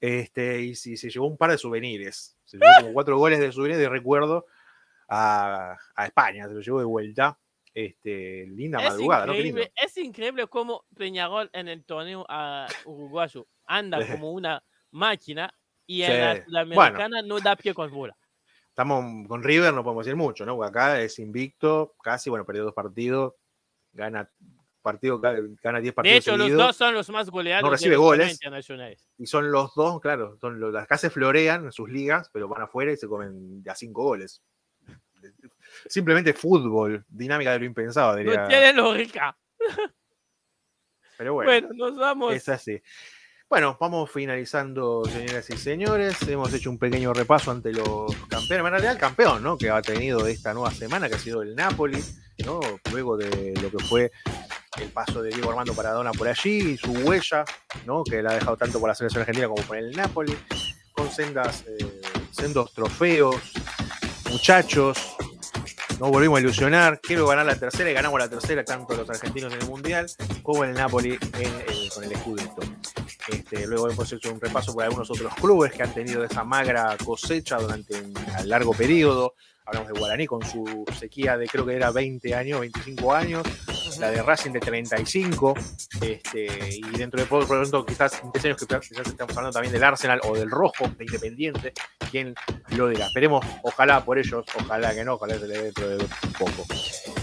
este, 0.00 0.60
y, 0.62 0.74
se 0.74 1.10
llevó 1.10 1.26
un 1.26 1.36
par 1.36 1.50
de 1.50 1.58
souvenirs. 1.58 2.36
Se 2.44 2.58
llevó 2.58 2.70
como 2.80 2.92
cuatro 2.92 3.18
goles 3.18 3.38
de 3.38 3.52
souvenirs 3.52 3.78
de 3.78 3.88
recuerdo 3.88 4.46
a, 5.08 5.76
España, 6.04 6.48
se 6.48 6.54
lo 6.54 6.60
llevó 6.60 6.78
de 6.80 6.84
vuelta. 6.84 7.38
Este, 7.74 8.46
linda 8.46 8.78
madrugada, 8.78 9.26
Es 9.74 9.98
increíble 9.98 10.46
cómo 10.46 10.86
Peñarol 10.96 11.50
en 11.52 11.68
el 11.68 11.84
torneo 11.84 12.24
a 12.26 12.66
uruguayo 12.86 13.46
anda 13.66 13.98
como 14.24 14.32
una 14.32 14.64
máquina 14.92 15.52
y 15.86 16.02
en 16.02 16.42
la 16.46 16.60
americana 16.60 17.20
no 17.22 17.38
da 17.38 17.54
pie 17.54 17.74
con 17.74 17.90
bola. 17.90 18.16
Estamos 18.70 19.28
con 19.28 19.42
River, 19.42 19.72
no 19.72 19.84
podemos 19.84 20.04
decir 20.04 20.16
mucho, 20.16 20.44
¿no? 20.44 20.62
acá 20.62 21.00
es 21.00 21.18
invicto, 21.18 21.94
casi, 22.02 22.28
bueno, 22.28 22.44
perdió 22.44 22.64
dos 22.64 22.74
partidos, 22.74 23.34
gana 23.92 24.30
partido 24.86 25.18
gana 25.18 25.80
10 25.80 25.94
partidos. 25.94 26.14
De 26.14 26.18
hecho, 26.18 26.36
los 26.36 26.52
dos 26.52 26.76
son 26.76 26.94
los 26.94 27.10
más 27.10 27.28
goleados. 27.28 27.64
No 27.64 27.70
recibe 27.70 27.96
goles. 27.96 28.38
Y 29.18 29.26
son 29.26 29.50
los 29.50 29.74
dos, 29.74 30.00
claro, 30.00 30.38
son 30.40 30.60
los, 30.60 30.72
las 30.72 31.00
se 31.00 31.10
florean 31.10 31.64
en 31.64 31.72
sus 31.72 31.88
ligas, 31.90 32.30
pero 32.32 32.46
van 32.46 32.62
afuera 32.62 32.92
y 32.92 32.96
se 32.96 33.08
comen 33.08 33.64
ya 33.64 33.74
5 33.74 34.00
goles. 34.00 34.42
Simplemente 35.86 36.32
fútbol, 36.32 37.04
dinámica 37.08 37.52
de 37.52 37.58
lo 37.60 37.64
impensado. 37.64 38.16
Diría. 38.16 38.42
No 38.42 38.48
tiene 38.48 38.72
lógica. 38.72 39.36
Pero 41.18 41.34
bueno, 41.34 41.50
bueno, 41.50 41.68
nos 41.74 41.96
vamos. 41.96 42.34
Es 42.34 42.48
así. 42.48 42.80
Bueno, 43.48 43.76
vamos 43.80 44.10
finalizando, 44.10 45.04
señoras 45.04 45.48
y 45.50 45.56
señores. 45.56 46.20
Hemos 46.22 46.52
hecho 46.52 46.68
un 46.68 46.78
pequeño 46.78 47.14
repaso 47.14 47.52
ante 47.52 47.72
los 47.72 48.12
campeones. 48.28 48.50
En 48.50 48.70
realidad, 48.70 48.92
el 48.92 48.98
campeón, 48.98 49.42
¿no? 49.42 49.56
Que 49.56 49.70
ha 49.70 49.80
tenido 49.80 50.26
esta 50.26 50.52
nueva 50.52 50.72
semana, 50.72 51.08
que 51.08 51.14
ha 51.14 51.18
sido 51.18 51.42
el 51.42 51.54
Napoli, 51.54 52.02
¿no? 52.44 52.58
Luego 52.90 53.16
de 53.16 53.54
lo 53.62 53.70
que 53.70 53.84
fue 53.84 54.10
el 54.80 54.90
paso 54.90 55.22
de 55.22 55.30
Diego 55.30 55.50
Armando 55.50 55.74
Paradona 55.74 56.10
por 56.10 56.26
allí, 56.26 56.72
y 56.72 56.76
su 56.76 56.90
huella, 56.90 57.44
¿no? 57.86 58.02
Que 58.02 58.20
la 58.20 58.32
ha 58.32 58.34
dejado 58.34 58.56
tanto 58.56 58.80
por 58.80 58.88
la 58.88 58.96
selección 58.96 59.20
argentina 59.20 59.46
como 59.46 59.62
por 59.62 59.76
el 59.76 59.92
Napoli, 59.92 60.36
con 60.92 61.08
sendas, 61.10 61.64
eh, 61.68 62.00
sendos 62.32 62.74
trofeos, 62.74 63.36
muchachos, 64.28 65.15
nos 65.98 66.10
volvimos 66.10 66.38
a 66.38 66.40
ilusionar. 66.40 67.00
Quiero 67.00 67.26
ganar 67.26 67.46
la 67.46 67.56
tercera 67.56 67.90
y 67.90 67.94
ganamos 67.94 68.18
la 68.18 68.28
tercera, 68.28 68.64
tanto 68.64 68.94
los 68.94 69.08
argentinos 69.08 69.52
en 69.52 69.62
el 69.62 69.68
Mundial 69.68 70.06
como 70.42 70.64
el 70.64 70.74
Napoli 70.74 71.18
con 71.18 72.04
el 72.04 72.16
Scudetto. 72.16 72.62
Este, 73.28 73.66
luego 73.66 73.90
hemos 73.90 74.12
hecho 74.12 74.32
un 74.32 74.40
repaso 74.40 74.72
por 74.72 74.84
algunos 74.84 75.10
otros 75.10 75.34
clubes 75.34 75.72
que 75.72 75.82
han 75.82 75.92
tenido 75.92 76.24
esa 76.24 76.44
magra 76.44 76.96
cosecha 77.04 77.58
durante 77.58 78.00
un 78.00 78.14
largo 78.44 78.72
periodo. 78.72 79.34
Hablamos 79.66 79.92
de 79.92 79.98
Guaraní 79.98 80.26
con 80.26 80.42
su 80.44 80.84
sequía 80.98 81.36
de 81.36 81.46
creo 81.46 81.66
que 81.66 81.74
era 81.74 81.90
20 81.90 82.34
años, 82.34 82.60
25 82.60 83.12
años 83.12 83.42
la 83.98 84.10
de 84.10 84.22
Racing 84.22 84.50
de 84.50 84.60
35, 84.60 85.54
este, 86.00 86.76
y 86.76 86.98
dentro 86.98 87.20
de 87.20 87.26
poco, 87.26 87.46
por 87.46 87.58
ejemplo, 87.58 87.86
quizás 87.86 88.20
en 88.22 88.30
años 88.44 88.56
que 88.56 88.66
quizás 88.66 89.06
estamos 89.06 89.36
hablando 89.36 89.52
también 89.52 89.72
del 89.72 89.84
Arsenal 89.84 90.20
o 90.24 90.36
del 90.36 90.50
Rojo, 90.50 90.88
de 90.96 91.04
Independiente, 91.04 91.72
quién 92.10 92.34
lo 92.70 92.88
dirá. 92.88 93.06
Esperemos, 93.06 93.44
ojalá 93.62 94.04
por 94.04 94.18
ellos, 94.18 94.44
ojalá 94.60 94.94
que 94.94 95.04
no, 95.04 95.14
ojalá 95.14 95.38
se 95.38 95.46
le 95.46 95.54
dé 95.54 95.62
dentro 95.64 95.88
de 95.88 96.04
poco. 96.38 96.66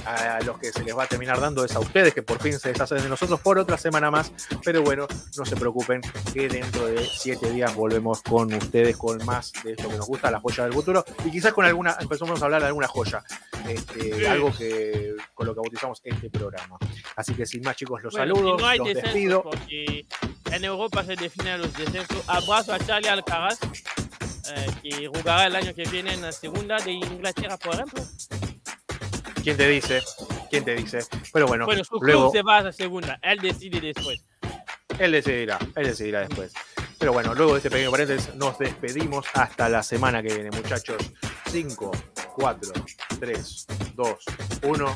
A 0.05 0.39
los 0.41 0.59
que 0.59 0.71
se 0.71 0.83
les 0.83 0.97
va 0.97 1.03
a 1.03 1.07
terminar 1.07 1.39
dando 1.39 1.63
es 1.63 1.75
a 1.75 1.79
ustedes, 1.79 2.13
que 2.13 2.23
por 2.23 2.39
fin 2.39 2.59
se 2.59 2.69
deshacen 2.69 2.97
de 2.97 3.09
nosotros 3.09 3.39
por 3.39 3.57
otra 3.57 3.77
semana 3.77 4.11
más, 4.11 4.31
pero 4.63 4.81
bueno, 4.81 5.07
no 5.37 5.45
se 5.45 5.55
preocupen, 5.55 6.01
que 6.33 6.49
dentro 6.49 6.87
de 6.87 7.05
siete 7.05 7.49
días 7.51 7.73
volvemos 7.73 8.21
con 8.21 8.53
ustedes 8.53 8.97
con 8.97 9.23
más 9.25 9.53
de 9.63 9.71
esto 9.71 9.89
que 9.89 9.97
nos 9.97 10.07
gusta, 10.07 10.29
la 10.29 10.39
joya 10.39 10.65
del 10.65 10.73
futuro, 10.73 11.05
y 11.23 11.31
quizás 11.31 11.53
con 11.53 11.65
alguna, 11.65 11.95
empezamos 11.99 12.41
a 12.41 12.45
hablar 12.45 12.61
de 12.61 12.67
alguna 12.67 12.87
joya, 12.87 13.23
este, 13.67 14.27
algo 14.27 14.51
que 14.55 15.15
con 15.33 15.47
lo 15.47 15.53
que 15.53 15.61
bautizamos 15.61 16.01
este 16.03 16.29
programa. 16.29 16.77
Así 17.15 17.33
que 17.33 17.45
sin 17.45 17.61
más, 17.63 17.75
chicos, 17.75 18.03
los 18.03 18.13
saludos, 18.13 18.61
no 18.61 18.67
hay 18.67 18.79
los 18.79 18.93
despido. 18.93 19.43
Porque 19.43 20.05
en 20.51 20.63
Europa 20.63 21.03
se 21.03 21.15
definen 21.15 21.61
los 21.61 21.73
descensos. 21.73 22.23
Abrazo 22.27 22.73
a 22.73 22.79
Charlie 22.79 23.09
Alcaraz, 23.09 23.59
eh, 24.53 24.67
que 24.81 25.07
jugará 25.07 25.47
el 25.47 25.55
año 25.55 25.73
que 25.73 25.83
viene 25.89 26.13
en 26.13 26.21
la 26.21 26.31
segunda 26.31 26.77
de 26.77 26.91
Inglaterra, 26.91 27.57
por 27.57 27.73
ejemplo. 27.73 28.03
¿Quién 29.43 29.57
te 29.57 29.67
dice? 29.67 30.01
¿Quién 30.49 30.63
te 30.63 30.73
dice? 30.73 30.99
Pero 31.33 31.47
bueno, 31.47 31.65
bueno 31.65 31.83
su 31.83 31.99
luego, 31.99 32.31
club 32.31 32.31
se 32.31 32.41
va 32.43 32.57
a 32.59 32.61
la 32.61 32.71
segunda. 32.71 33.19
Él 33.21 33.39
decide 33.39 33.81
después. 33.81 34.23
Él 34.97 35.11
decidirá, 35.11 35.59
él 35.75 35.87
decidirá 35.87 36.21
después. 36.21 36.53
Pero 36.97 37.11
bueno, 37.11 37.35
luego 37.35 37.51
de 37.51 37.57
este 37.57 37.69
pequeño 37.69 37.91
paréntesis, 37.91 38.33
nos 38.35 38.57
despedimos 38.57 39.25
hasta 39.33 39.67
la 39.67 39.83
semana 39.83 40.23
que 40.23 40.33
viene, 40.33 40.49
muchachos. 40.51 41.11
5, 41.49 41.91
4, 42.37 42.71
3, 43.19 43.67
2, 43.95 44.17
1. 44.63 44.95